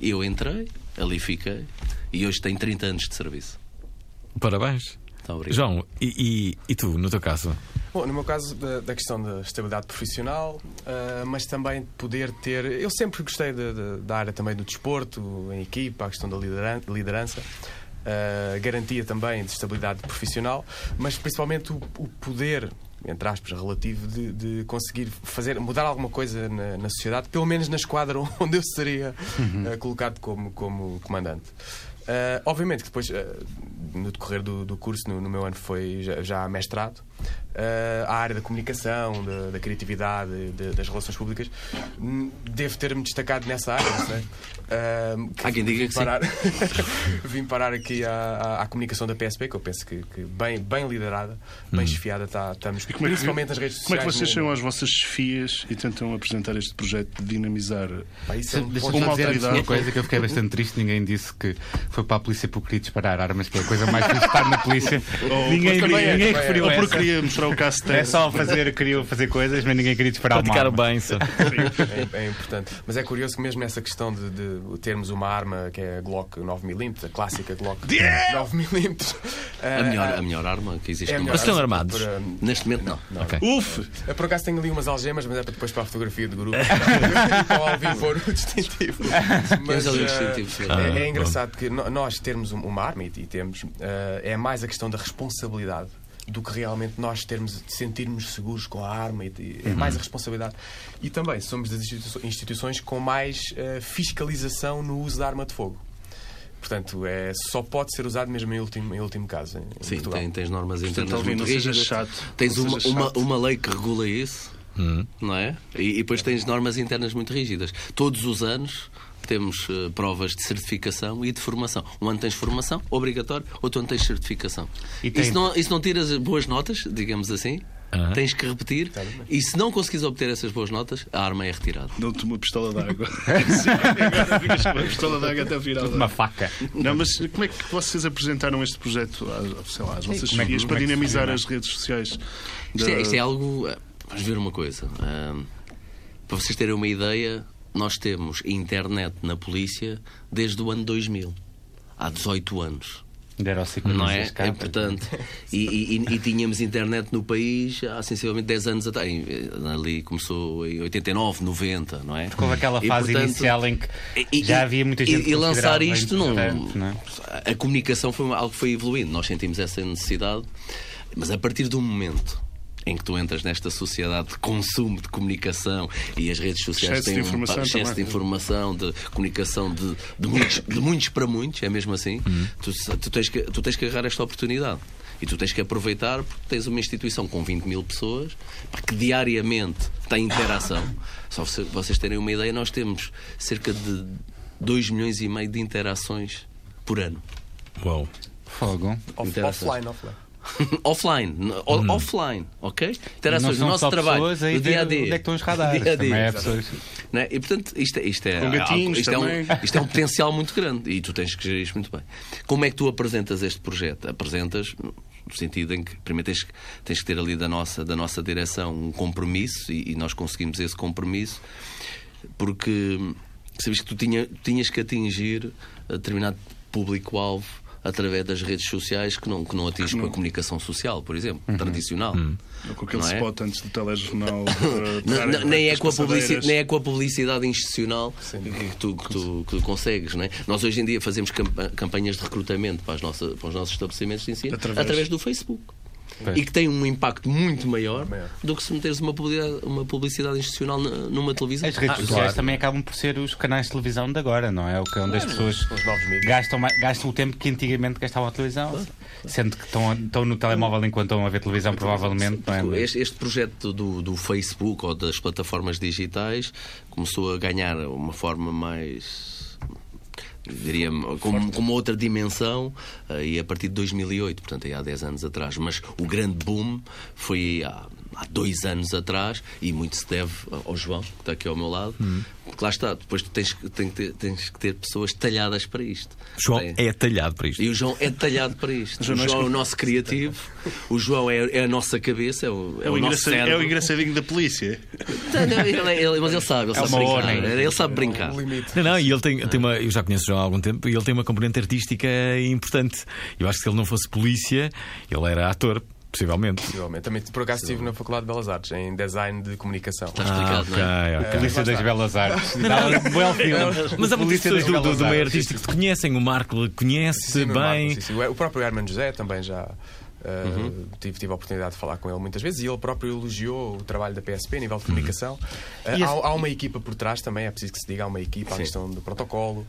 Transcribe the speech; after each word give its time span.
Eu 0.00 0.22
entrei, 0.24 0.68
ali 0.98 1.18
fiquei 1.18 1.64
e 2.12 2.26
hoje 2.26 2.40
tenho 2.40 2.58
30 2.58 2.86
anos 2.86 3.02
de 3.08 3.14
serviço. 3.14 3.58
Parabéns. 4.40 4.98
João, 5.48 5.86
e, 6.00 6.12
e- 6.18 6.58
e 6.68 6.74
tu, 6.74 6.98
no 6.98 7.08
teu 7.08 7.18
caso? 7.20 7.56
Bom, 7.94 8.04
no 8.04 8.12
meu 8.12 8.24
caso, 8.24 8.54
da, 8.56 8.80
da 8.80 8.94
questão 8.94 9.22
da 9.22 9.40
estabilidade 9.40 9.86
profissional, 9.86 10.60
ah, 10.84 11.24
mas 11.24 11.46
também 11.46 11.80
de 11.80 11.86
poder 11.96 12.30
ter. 12.42 12.64
Eu 12.66 12.90
sempre 12.90 13.22
gostei 13.22 13.50
de- 13.52 13.72
de- 13.72 14.02
da 14.02 14.18
área 14.18 14.32
também 14.34 14.54
do 14.54 14.64
desporto, 14.64 15.48
em 15.52 15.62
equipa, 15.62 16.06
a 16.06 16.10
questão 16.10 16.28
da 16.28 16.36
lideran- 16.36 16.82
liderança. 16.88 17.40
ah, 18.04 18.58
garantia 18.58 19.02
também 19.02 19.42
de 19.44 19.50
estabilidade 19.52 20.00
profissional, 20.00 20.62
mas 20.98 21.16
principalmente 21.16 21.72
o, 21.72 21.76
o 21.98 22.06
poder, 22.20 22.70
entre 23.06 23.28
aspas, 23.28 23.52
relativo, 23.52 24.06
de, 24.06 24.32
de 24.32 24.64
conseguir 24.64 25.06
fazer, 25.06 25.58
mudar 25.60 25.82
alguma 25.82 26.08
coisa 26.08 26.48
na, 26.48 26.76
na 26.78 26.88
sociedade, 26.88 27.28
pelo 27.28 27.46
menos 27.46 27.68
na 27.68 27.76
esquadra 27.76 28.18
onde 28.40 28.56
eu 28.56 28.62
seria 28.62 29.14
ah, 29.72 29.76
colocado 29.76 30.20
como, 30.20 30.50
como 30.52 31.00
comandante. 31.00 31.44
Ah, 32.06 32.42
obviamente 32.44 32.80
que 32.80 32.88
depois, 32.88 33.10
ah, 33.10 33.36
no 33.94 34.10
decorrer 34.10 34.42
do, 34.42 34.64
do 34.64 34.76
curso, 34.76 35.02
no, 35.08 35.20
no 35.20 35.30
meu 35.30 35.44
ano 35.44 35.56
foi 35.56 36.02
já, 36.02 36.22
já 36.22 36.48
mestrado, 36.48 37.02
ah, 37.56 38.04
a 38.08 38.14
área 38.16 38.34
da 38.34 38.40
comunicação, 38.40 39.24
da, 39.24 39.50
da 39.52 39.58
criatividade, 39.60 40.50
de- 40.52 40.70
das 40.72 40.88
relações 40.88 41.16
públicas, 41.16 41.50
hum, 42.00 42.30
devo 42.50 42.76
ter-me 42.76 43.02
destacado 43.02 43.46
nessa 43.46 43.74
área, 43.74 43.90
não 43.90 44.06
sei. 44.06 44.24
Ah, 44.70 45.14
Há 45.44 45.52
quem 45.52 45.64
diga 45.64 45.78
vim 45.80 45.86
que 45.88 45.92
sim. 45.92 45.98
parar, 45.98 46.20
vim 47.24 47.44
parar 47.44 47.72
aqui 47.74 48.04
à, 48.04 48.10
à- 48.10 48.62
à 48.62 48.66
comunicação 48.66 49.06
da 49.06 49.14
PSP, 49.14 49.48
que 49.48 49.54
eu 49.56 49.60
penso 49.60 49.86
que, 49.86 50.02
que 50.14 50.22
bem, 50.22 50.58
bem 50.58 50.88
liderada, 50.88 51.38
bem 51.70 51.86
chefiada, 51.86 52.26
tá, 52.26 52.52
estamos, 52.52 52.84
como 52.86 52.96
é 52.96 52.98
que- 52.98 53.04
principalmente 53.04 53.48
nas 53.50 53.58
redes 53.58 53.78
Como 53.82 53.94
é 53.96 53.98
sociais. 54.00 54.04
que 54.06 54.18
vocês 54.18 54.28
no- 54.30 54.34
chegam 54.34 54.50
às 54.50 54.60
vossas 54.60 54.88
chefias 54.88 55.66
e 55.70 55.74
tentam 55.76 56.14
apresentar 56.14 56.56
este 56.56 56.74
projeto 56.74 57.22
de 57.22 57.28
dinamizar? 57.34 57.88
Pá, 58.26 58.36
isso 58.36 58.56
é 58.56 58.60
um 58.60 58.70
ponto- 58.70 58.96
Uma 58.96 59.06
autoridade. 59.08 59.54
uma 59.54 59.64
coisa 59.64 59.92
que 59.92 59.98
eu 59.98 60.02
fiquei 60.02 60.18
bastante 60.18 60.48
triste. 60.48 60.78
Ninguém 60.78 61.04
disse 61.04 61.32
que 61.34 61.54
foi 61.90 62.02
para 62.04 62.16
a 62.16 62.20
polícia 62.20 62.48
porque 62.48 62.66
queria 62.68 62.80
disparar 62.80 63.20
armas, 63.20 63.48
que 63.48 63.58
é 63.58 63.60
a 63.60 63.64
coisa 63.64 63.86
mais 63.90 64.06
fixe 64.06 64.24
estar 64.24 64.48
na 64.48 64.58
polícia. 64.58 65.02
Ou, 65.30 65.50
ninguém 65.50 65.70
é, 65.70 65.72
ninguém 65.74 65.80
também 65.80 66.04
é. 66.06 66.16
referiu 66.32 66.70
essa. 66.70 66.80
Queria 67.04 67.22
mostrar 67.22 67.48
o 67.48 67.56
caso 67.56 67.82
É 67.92 68.04
só 68.04 68.30
fazer, 68.32 68.74
queria 68.74 69.04
fazer 69.04 69.26
coisas, 69.28 69.62
mas 69.64 69.76
ninguém 69.76 69.94
queria 69.94 70.10
disparar 70.10 70.42
uma 70.42 70.56
arma. 70.58 70.70
bem, 70.84 71.00
só. 71.00 71.16
É, 71.16 72.24
é 72.24 72.28
importante. 72.28 72.72
Mas 72.86 72.96
é 72.96 73.02
curioso 73.02 73.36
que 73.36 73.42
mesmo 73.42 73.60
nessa 73.60 73.80
questão 73.82 74.12
de, 74.12 74.30
de 74.30 74.78
termos 74.80 75.10
uma 75.10 75.28
arma 75.28 75.70
que 75.72 75.80
é 75.80 75.98
a 75.98 76.00
Glock 76.00 76.40
9mm, 76.40 77.04
a 77.04 77.08
clássica 77.08 77.54
Glock 77.54 77.86
9mm. 77.86 79.16
A 79.62 79.82
melhor, 79.82 80.14
a 80.18 80.22
melhor 80.22 80.46
arma 80.46 80.78
que 80.82 80.90
existe 80.90 81.12
É 81.14 81.18
melhor 81.18 81.32
Mas 81.32 81.40
estão 81.40 81.54
arma 81.58 81.76
armados? 81.76 82.00
para- 82.00 82.20
Neste 82.40 82.68
momento, 82.68 82.84
não. 82.84 82.98
Não, 83.10 83.22
Ok. 83.22 83.38
Uf! 83.42 83.88
Eu 84.06 84.14
por 84.14 84.26
acaso 84.26 84.44
tenho 84.44 84.58
ali 84.58 84.70
umas 84.70 84.88
algemas, 84.88 85.26
mas 85.26 85.38
é 85.38 85.42
para 85.42 85.52
depois 85.52 85.72
para 85.72 85.82
a 85.82 85.86
fotografia 85.86 86.28
do 86.28 86.36
grupo. 86.36 86.56
Para 87.48 87.60
o 87.60 87.66
Alvin 87.68 87.94
pôr 87.98 88.16
o 88.26 88.32
distintivo. 88.32 89.02
Mas, 89.66 89.86
ali 89.86 89.98
o 89.98 90.02
eh, 90.02 90.06
distintivo, 90.06 90.50
sim. 90.50 90.64
é, 90.70 91.00
é 91.02 91.08
engraçado 91.08 91.56
que 91.56 91.68
nós 91.68 92.18
termos 92.18 92.52
um- 92.52 92.60
uma 92.60 92.82
arma 92.82 93.04
e, 93.04 93.06
e 93.16 93.26
temos, 93.26 93.64
eh, 93.80 94.20
é 94.24 94.36
mais 94.36 94.62
a 94.64 94.68
questão 94.68 94.88
da 94.90 94.98
responsabilidade 94.98 95.88
do 96.26 96.40
que 96.42 96.52
realmente 96.52 96.94
nós 96.98 97.24
termos 97.24 97.62
de 97.62 97.74
sentirmos 97.74 98.32
seguros 98.34 98.66
com 98.66 98.82
a 98.84 98.88
arma 98.90 99.24
e, 99.26 99.60
é 99.64 99.74
mais 99.74 99.94
a 99.94 99.98
responsabilidade 99.98 100.54
e 101.02 101.10
também 101.10 101.40
somos 101.40 101.68
das 101.70 101.82
instituições 102.24 102.80
com 102.80 102.98
mais 102.98 103.52
eh, 103.56 103.78
fiscalização 103.80 104.82
no 104.82 104.98
uso 105.00 105.18
da 105.18 105.26
arma 105.26 105.44
de 105.44 105.52
fogo 105.52 105.76
portanto 106.60 107.04
é, 107.04 107.32
só 107.50 107.62
pode 107.62 107.94
ser 107.94 108.06
usado 108.06 108.30
mesmo 108.30 108.52
em 108.54 108.58
último, 108.60 108.94
em 108.94 109.00
último 109.00 109.26
caso 109.26 109.58
em, 109.58 109.62
Sim, 109.82 109.96
Portugal 109.96 110.20
tem- 110.20 110.30
tens 110.30 110.48
normas 110.48 110.82
internas 110.82 111.22
muito 111.22 111.44
rígidas. 111.44 111.76
chato. 111.84 112.10
Tens 112.38 112.56
uma, 112.56 112.78
uma, 112.86 113.12
uma 113.18 113.36
lei 113.36 113.58
que 113.58 113.68
regula 113.68 114.08
isso, 114.08 114.50
não 115.20 115.34
é? 115.36 115.58
E, 115.76 115.90
e 115.90 115.96
depois 115.98 116.22
tens 116.22 116.44
normas 116.46 116.78
internas 116.78 117.12
muito 117.12 117.34
rígidas. 117.34 117.70
Todos 117.94 118.24
os 118.24 118.42
anos 118.42 118.90
temos 119.26 119.66
eh, 119.70 119.90
provas 119.94 120.32
de 120.32 120.42
certificação 120.42 121.24
e 121.24 121.32
de 121.32 121.40
formação. 121.40 121.84
Um 122.00 122.08
ano 122.08 122.18
tens 122.18 122.34
formação, 122.34 122.80
obrigatório, 122.90 123.46
outro 123.62 123.80
ano 123.80 123.88
tens 123.88 124.02
certificação. 124.02 124.68
E 125.02 125.08
E, 125.08 125.10
tem- 125.10 125.24
se, 125.24 125.32
não, 125.32 125.54
e 125.54 125.62
se 125.62 125.70
não 125.70 125.80
tiras 125.80 126.10
as 126.10 126.18
boas 126.18 126.46
notas, 126.46 126.84
digamos 126.90 127.30
assim, 127.30 127.60
tens 128.12 128.32
que 128.34 128.44
repetir. 128.46 128.90
E 129.30 129.40
se 129.40 129.56
não 129.56 129.70
conseguires 129.70 130.04
obter 130.04 130.28
essas 130.28 130.50
boas 130.50 130.68
notas, 130.68 131.06
a 131.12 131.24
arma 131.24 131.46
é 131.46 131.52
retirada. 131.52 131.90
Dão-te 131.98 132.24
uma 132.24 132.36
pistola 132.38 132.72
d'água. 132.72 133.06
Sim, 133.46 133.70
agora 133.70 134.40
ficas 134.40 134.62
com 134.64 134.70
uma 134.70 134.82
pistola 134.82 135.20
d'água 135.20 135.42
até 135.44 135.58
virar. 135.58 135.84
Uma 135.86 136.08
faca. 136.08 136.50
Não, 136.74 136.94
mas 136.96 137.16
como 137.16 137.44
é 137.44 137.48
que 137.48 137.64
vocês 137.70 138.04
apresentaram 138.04 138.62
este 138.64 138.78
projeto 138.78 139.26
às, 139.30 139.72
sei 139.72 139.84
lá, 139.84 139.98
às 139.98 140.06
vossas 140.06 140.28
como 140.30 140.42
é 140.42 140.44
que- 140.44 140.50
filhas 140.50 140.64
para 140.64 140.76
é 140.76 140.80
se 140.80 140.86
dinamizar 140.86 141.30
as 141.30 141.44
redes 141.44 141.70
sociais? 141.70 142.18
Isto 142.74 142.86
da- 142.86 142.92
é, 142.92 143.00
isto 143.00 143.14
é 143.14 143.18
algo. 143.18 143.68
eh, 143.68 143.76
Vamos 144.08 144.22
ver 144.24 144.36
uma 144.38 144.50
coisa. 144.50 144.88
para 146.28 146.36
vocês 146.38 146.56
terem 146.56 146.74
uma 146.74 146.88
ideia, 146.88 147.44
nós 147.74 147.98
temos 147.98 148.40
internet 148.44 149.14
na 149.22 149.36
polícia 149.36 150.00
desde 150.30 150.62
o 150.62 150.70
ano 150.70 150.84
2000. 150.84 151.34
Há 151.98 152.08
18 152.10 152.60
anos. 152.60 153.04
Não 153.84 154.08
é? 154.08 154.30
É 154.36 154.52
portanto. 154.52 155.08
E, 155.52 155.56
e- 155.66 155.96
e- 155.96 156.14
e 156.14 156.18
tínhamos 156.20 156.60
internet 156.60 157.08
no 157.10 157.20
país 157.24 157.82
há 157.82 158.00
sensivelmente 158.00 158.46
10 158.46 158.66
anos 158.68 158.86
atrás. 158.86 159.10
Ali 159.72 160.02
começou 160.02 160.64
em 160.64 160.80
89, 160.82 161.42
90, 161.42 161.98
não 162.04 162.16
é? 162.16 162.28
Porque 162.28 162.42
houve 162.44 162.54
aquela 162.54 162.84
E, 162.84 162.86
fase 162.86 163.10
portanto, 163.12 163.30
inicial 163.30 163.66
em 163.66 163.76
que 163.76 163.88
e- 164.30 164.44
já 164.44 164.60
e- 164.60 164.62
havia 164.62 164.84
muita 164.84 165.02
e- 165.02 165.06
gente 165.06 165.28
E, 165.28 165.34
lançar 165.34 165.82
isto 165.82 166.16
não. 166.16 166.32
não 166.32 166.86
é? 166.86 166.94
A 167.44 167.54
comunicação 167.56 168.12
foi 168.12 168.30
algo 168.32 168.50
que 168.50 168.56
foi 168.56 168.70
evoluindo. 168.70 169.10
Nós 169.10 169.26
sentimos 169.26 169.58
essa 169.58 169.84
necessidade, 169.84 170.44
mas 171.16 171.28
a 171.32 171.36
partir 171.38 171.66
do 171.66 171.80
momento 171.80 172.40
em 172.86 172.96
que 172.96 173.04
tu 173.04 173.18
entras 173.18 173.42
nesta 173.42 173.70
sociedade 173.70 174.28
de 174.28 174.38
consumo 174.38 175.00
de 175.00 175.08
comunicação 175.08 175.88
e 176.16 176.30
as 176.30 176.38
redes 176.38 176.64
sociais 176.64 176.98
Excesso 176.98 177.08
de 177.10 177.14
têm 177.14 177.22
um 177.24 177.26
informação 177.26 177.54
pa- 177.56 177.62
excesso 177.62 177.84
também. 177.84 177.94
de 178.04 178.10
informação, 178.10 178.76
de 178.76 178.92
comunicação 179.10 179.74
de, 179.74 179.96
de, 180.18 180.28
muitos, 180.28 180.60
de 180.66 180.80
muitos 180.80 181.08
para 181.08 181.26
muitos, 181.26 181.62
é 181.62 181.68
mesmo 181.68 181.92
assim, 181.94 182.20
tu, 182.62 182.72
tu 182.98 183.10
tens 183.10 183.28
que, 183.28 183.42
tu 183.42 183.62
tens 183.62 183.76
que 183.76 183.84
agarrar 183.86 184.06
esta 184.06 184.22
oportunidade. 184.22 184.80
E 185.22 185.26
tu 185.26 185.36
tens 185.36 185.52
que 185.52 185.60
aproveitar 185.60 186.22
porque 186.24 186.42
tens 186.48 186.66
uma 186.66 186.78
instituição 186.80 187.26
com 187.26 187.42
20 187.42 187.64
mil 187.64 187.82
pessoas 187.84 188.36
que 188.86 188.94
diariamente 188.94 189.78
tem 190.08 190.24
interação. 190.24 190.84
Só 191.30 191.44
se 191.46 191.62
vocês 191.62 191.96
terem 191.98 192.18
uma 192.18 192.30
ideia, 192.32 192.52
nós 192.52 192.70
temos 192.70 193.12
cerca 193.38 193.72
de 193.72 194.04
2 194.60 194.90
milhões 194.90 195.20
e 195.20 195.28
meio 195.28 195.48
de 195.48 195.60
interações 195.60 196.44
por 196.84 196.98
ano. 197.00 197.22
Uau. 197.84 198.08
Fogo. 198.44 198.98
Off- 199.16 199.40
offline, 199.40 199.86
offline. 199.86 200.14
offline, 200.84 201.34
o- 201.66 201.92
offline, 201.92 202.46
ok? 202.60 202.96
Interações 203.18 203.56
são 203.58 203.68
nosso 203.68 203.88
trabalho, 203.90 204.22
no 204.24 204.60
dia 204.60 204.80
a 204.80 204.84
dia. 204.84 205.00
onde 205.02 205.08
é 205.10 205.10
que 205.10 205.16
estão 205.16 205.34
os 205.34 205.40
radares. 205.42 205.82
Dia 205.82 205.92
a 205.92 205.96
dia. 205.96 206.08
Também 206.10 206.22
é 206.24 206.32
pessoas. 206.32 206.66
Não 207.12 207.20
é? 207.20 207.28
E 207.30 207.40
portanto, 207.40 207.72
isto, 207.76 207.98
é- 207.98 208.02
isto, 208.02 208.26
é, 208.26 208.50
gatinhos 208.50 208.98
isto, 208.98 209.10
é 209.10 209.18
um, 209.18 209.20
também. 209.22 209.46
isto 209.62 209.78
é 209.78 209.80
um 209.80 209.86
potencial 209.86 210.32
muito 210.32 210.52
grande 210.54 210.90
e 210.90 211.00
tu 211.00 211.12
tens 211.12 211.34
que 211.34 211.44
gerir 211.44 211.62
isto 211.62 211.74
muito 211.74 211.90
bem. 211.90 212.00
Como 212.46 212.64
é 212.64 212.70
que 212.70 212.76
tu 212.76 212.86
apresentas 212.88 213.42
este 213.42 213.60
projeto? 213.60 214.08
Apresentas 214.08 214.74
no 214.82 215.34
sentido 215.36 215.72
em 215.72 215.82
que, 215.82 215.96
primeiro, 215.98 216.26
tens, 216.26 216.42
que- 216.42 216.52
tens 216.84 216.98
que 216.98 217.04
ter 217.06 217.18
ali 217.18 217.34
da 217.36 217.48
nossa, 217.48 217.84
da 217.84 217.96
nossa 217.96 218.22
direção 218.22 218.74
um 218.74 218.92
compromisso 218.92 219.72
e, 219.72 219.92
e 219.92 219.94
nós 219.94 220.12
conseguimos 220.12 220.60
esse 220.60 220.76
compromisso 220.76 221.40
porque 222.36 222.98
sabes 223.58 223.80
que 223.80 223.86
tu 223.86 223.94
tinha, 223.94 224.28
tinhas 224.42 224.68
que 224.68 224.80
atingir 224.80 225.50
determinado 225.88 226.36
público-alvo 226.72 227.46
através 227.84 228.24
das 228.24 228.40
redes 228.42 228.66
sociais 228.68 229.16
que 229.18 229.28
não, 229.28 229.44
que 229.44 229.54
não 229.54 229.68
atinges 229.68 229.92
com 229.94 230.06
a 230.06 230.10
comunicação 230.10 230.58
social, 230.58 231.02
por 231.02 231.14
exemplo, 231.14 231.42
tradicional. 231.58 232.16
Ou 232.68 232.74
com 232.74 232.86
aquele 232.86 233.02
Não 233.02 233.10
é? 233.10 233.14
spot 233.16 233.40
antes 233.42 233.60
do 233.60 233.68
telejornal. 233.68 234.44
Não, 235.04 235.26
não, 235.26 235.44
nem, 235.48 235.68
é 235.68 235.76
com 235.76 235.88
a 235.88 235.92
publici- 235.92 236.02
publicidade 236.06 236.46
nem 236.46 236.56
é 236.56 236.64
com 236.64 236.76
a 236.76 236.80
publicidade 236.80 237.46
institucional 237.46 238.12
que 238.32 238.76
tu, 238.78 238.96
que, 238.96 239.08
tu, 239.10 239.44
que 239.48 239.56
tu 239.58 239.62
consegues. 239.62 240.14
Não 240.14 240.24
é? 240.24 240.30
Nós 240.46 240.64
hoje 240.64 240.80
em 240.80 240.84
dia 240.86 240.98
fazemos 241.00 241.30
campa- 241.30 241.68
campanhas 241.76 242.16
de 242.16 242.22
recrutamento 242.22 242.82
para, 242.82 242.94
as 242.94 243.02
nossas, 243.02 243.38
para 243.38 243.48
os 243.50 243.54
nossos 243.54 243.74
estabelecimentos 243.74 244.24
de 244.24 244.32
ensino 244.32 244.54
Através- 244.54 244.78
através, 244.80 245.08
do 245.08 245.18
Facebook. 245.18 245.62
Pois. 246.22 246.36
E 246.36 246.44
que 246.44 246.52
tem 246.52 246.68
um 246.68 246.86
impacto 246.86 247.28
muito 247.28 247.66
maior 247.66 248.06
Maior. 248.06 248.28
do 248.42 248.54
que 248.54 248.62
se 248.62 248.72
meteres 248.72 249.00
uma 249.00 249.12
publicidade, 249.12 249.58
uma 249.64 249.84
publicidade 249.84 250.38
institucional 250.38 250.78
na- 250.80 250.90
numa 251.08 251.34
televisão. 251.34 251.68
As 251.68 251.76
redes 251.76 251.96
Ah, 251.96 252.00
sociais 252.00 252.20
claro. 252.22 252.34
também 252.36 252.54
acabam 252.54 252.82
por 252.82 252.94
ser 252.94 253.18
os 253.18 253.34
canais 253.34 253.66
de 253.66 253.72
televisão 253.72 254.12
de 254.12 254.18
agora, 254.18 254.52
não 254.52 254.68
é? 254.68 254.80
O 254.80 254.84
que 254.84 254.98
é 254.98 255.02
onde 255.02 255.16
as 255.16 255.24
pessoas 255.24 255.60
Os 255.70 255.84
novos 255.84 256.02
mídias. 256.04 256.24
gastam, 256.24 256.60
gastam 256.80 257.10
o 257.10 257.12
tempo 257.12 257.36
que 257.36 257.48
antigamente 257.48 257.98
gastavam 257.98 258.28
a 258.28 258.32
televisão. 258.32 258.86
Sendo 259.26 259.56
que 259.56 259.64
estão, 259.64 259.92
estão 259.94 260.24
no 260.24 260.36
telemóvel 260.36 260.84
enquanto 260.84 261.06
estão 261.12 261.26
a 261.26 261.28
ver 261.30 261.40
televisão, 261.40 261.74
provavelmente, 261.74 262.42
não 262.46 262.74
é? 262.74 262.80
Este, 262.80 262.98
este 262.98 263.14
projeto 263.16 263.72
do, 263.72 264.02
do 264.02 264.16
Facebook 264.16 264.84
ou 264.84 264.94
das 264.94 265.18
plataformas 265.18 265.78
digitais 265.78 266.52
começou 266.90 267.34
a 267.34 267.38
ganhar 267.38 267.76
uma 267.88 268.12
forma 268.12 268.52
mais. 268.52 269.33
Diria, 270.46 270.90
com, 271.20 271.50
com 271.50 271.60
uma 271.60 271.72
outra 271.72 271.96
dimensão 271.96 272.72
eh, 273.08 273.26
e 273.26 273.38
a 273.38 273.44
partir 273.44 273.68
de 273.68 273.74
2008, 273.74 274.42
portanto, 274.42 274.66
aí 274.66 274.74
há 274.74 274.82
10 274.82 275.02
anos 275.04 275.24
atrás. 275.24 275.56
Mas 275.56 275.80
o 275.98 276.06
grande 276.06 276.44
boom 276.44 276.80
foi 277.14 277.62
há, 277.64 277.86
há 278.16 278.24
dois 278.30 278.64
anos 278.64 278.92
atrás 278.94 279.42
e 279.60 279.72
muito 279.72 279.96
se 279.96 280.06
deve 280.08 280.32
ao 280.64 280.76
João, 280.76 281.00
que 281.02 281.12
está 281.20 281.32
aqui 281.32 281.48
ao 281.48 281.56
meu 281.56 281.68
lado. 281.68 281.94
Porque 282.44 282.62
lá 282.62 282.68
está, 282.70 282.92
depois 282.92 283.22
tu 283.22 283.30
tens, 283.30 283.54
que- 283.54 283.70
tens 283.70 283.88
que 283.90 283.94
ter, 283.96 284.12
tens 284.12 284.50
que 284.50 284.58
ter 284.58 284.74
pessoas 284.74 285.12
talhadas 285.14 285.64
para 285.64 285.82
isto. 285.82 286.14
João 286.38 286.58
Tem- 286.60 286.74
é 286.76 286.92
talhado 286.92 287.34
para 287.34 287.48
isto. 287.48 287.62
e 287.62 287.68
o 287.70 287.74
João 287.74 287.96
é 287.98 288.10
talhado 288.10 288.54
para 288.56 288.70
isto. 288.72 289.00
O 289.00 289.04
João 289.04 289.18
é 289.24 289.28
João 289.28 289.40
é 289.40 289.44
o 289.44 289.48
nosso 289.48 289.74
criativo, 289.76 290.38
o 290.90 290.98
João 290.98 291.30
é, 291.30 291.38
é 291.52 291.64
a 291.64 291.68
nossa 291.68 291.98
cabeça, 291.98 292.44
é 292.46 292.50
o, 292.50 292.80
é 292.82 292.86
É 292.86 292.90
o 292.90 292.94
o, 292.94 292.98
nosso 292.98 293.12
engraçado- 293.30 293.32
é 293.34 293.36
cérebro. 293.38 293.58
o 293.58 293.64
engraçadinho 293.64 294.14
da 294.14 294.22
polícia. 294.22 294.78
Não, 295.32 295.46
não, 295.46 295.60
ele- 295.90 296.02
ele- 296.04 296.20
mas 296.20 296.32
ele 296.32 296.40
sabe, 296.42 296.70
ele 296.70 296.72
É 296.72 296.74
sabe 296.86 296.90
brincar. 296.96 297.12
ordem. 297.14 297.44
Ele 297.44 297.70
sabe 297.70 297.94
brincar. 297.94 298.30
Um. 298.32 298.36
Não, 298.76 298.82
não, 298.82 298.98
e 299.00 299.10
ele 299.10 299.20
tem, 299.20 299.48
tem 299.48 299.58
uma. 299.58 299.76
Eu 299.76 299.90
já 299.90 300.02
conheço 300.02 300.24
o 300.24 300.26
João 300.26 300.38
há 300.38 300.42
algum 300.42 300.60
tempo 300.60 300.86
e 300.86 300.92
ele 300.94 301.02
tem 301.04 301.14
uma 301.14 301.24
componente 301.24 301.58
artística 301.58 302.06
importante. 302.46 303.04
Eu 303.40 303.48
acho 303.48 303.58
que 303.58 303.62
se 303.64 303.68
ele 303.70 303.76
não 303.76 303.86
fosse 303.86 304.06
polícia, 304.08 304.70
ele 305.10 305.24
era 305.30 305.48
ator, 305.50 305.82
possivelmente. 306.14 306.62
Possivelmente. 306.62 307.02
Também, 307.02 307.22
por 307.22 307.42
acaso, 307.42 307.62
estive 307.62 307.82
na 307.82 307.92
Faculdade 307.92 308.24
de 308.26 308.32
Belas 308.32 308.48
Artes, 308.48 308.72
em 308.72 308.94
Design 308.94 309.42
de 309.42 309.56
Comunicação. 309.56 310.08
Está 310.08 310.22
explicado, 310.22 310.70
não 310.70 310.78
é? 310.78 311.18
ok, 311.18 311.26
ok. 311.26 311.38
Polícia 311.38 311.64
das 311.64 311.80
Belas 311.80 312.16
Artes. 312.16 312.54
Mas 313.98 314.12
há 314.12 314.16
muitas 314.16 314.40
Polícia 314.40 314.52
pessoas 314.52 314.72
das 314.72 314.82
do, 314.82 314.90
do, 314.90 314.96
do 314.96 315.04
meio 315.06 315.24
artístico 315.24 315.60
que 315.60 315.66
te 315.66 315.74
conhecem. 315.74 316.16
O 316.16 316.20
Marco 316.20 316.70
conhece 316.70 317.32
Sim, 317.32 317.46
no 317.46 317.54
bem. 317.54 317.88
Marco, 317.88 318.02
sim, 318.02 318.14
sim. 318.14 318.24
O 318.24 318.34
próprio 318.34 318.62
Herman 318.62 318.86
José 318.86 319.12
também 319.12 319.42
já. 319.42 319.68
Uh, 320.24 320.88
tive, 320.98 321.18
tive 321.18 321.32
a 321.32 321.34
oportunidade 321.34 321.72
de 321.74 321.76
falar 321.80 321.96
com 321.98 322.08
ele 322.10 322.18
muitas 322.18 322.40
vezes 322.42 322.60
e 322.60 322.66
ele 322.66 322.78
próprio 322.78 323.10
elogiou 323.12 323.76
o 323.76 323.82
trabalho 323.84 324.14
da 324.14 324.22
PSP 324.22 324.56
a 324.56 324.60
nível 324.60 324.78
de 324.78 324.84
comunicação. 324.84 325.34
Uh, 325.34 326.04
há, 326.04 326.28
há 326.28 326.34
uma 326.34 326.48
equipa 326.48 326.80
por 326.80 326.94
trás 326.94 327.20
também, 327.20 327.46
é 327.46 327.50
preciso 327.50 327.72
que 327.72 327.78
se 327.80 327.86
diga, 327.86 328.04
há 328.04 328.06
uma 328.06 328.20
equipa, 328.20 328.50
a 328.50 328.56
Sim. 328.56 328.62
questão 328.62 328.90
do 328.90 329.00
protocolo. 329.00 329.60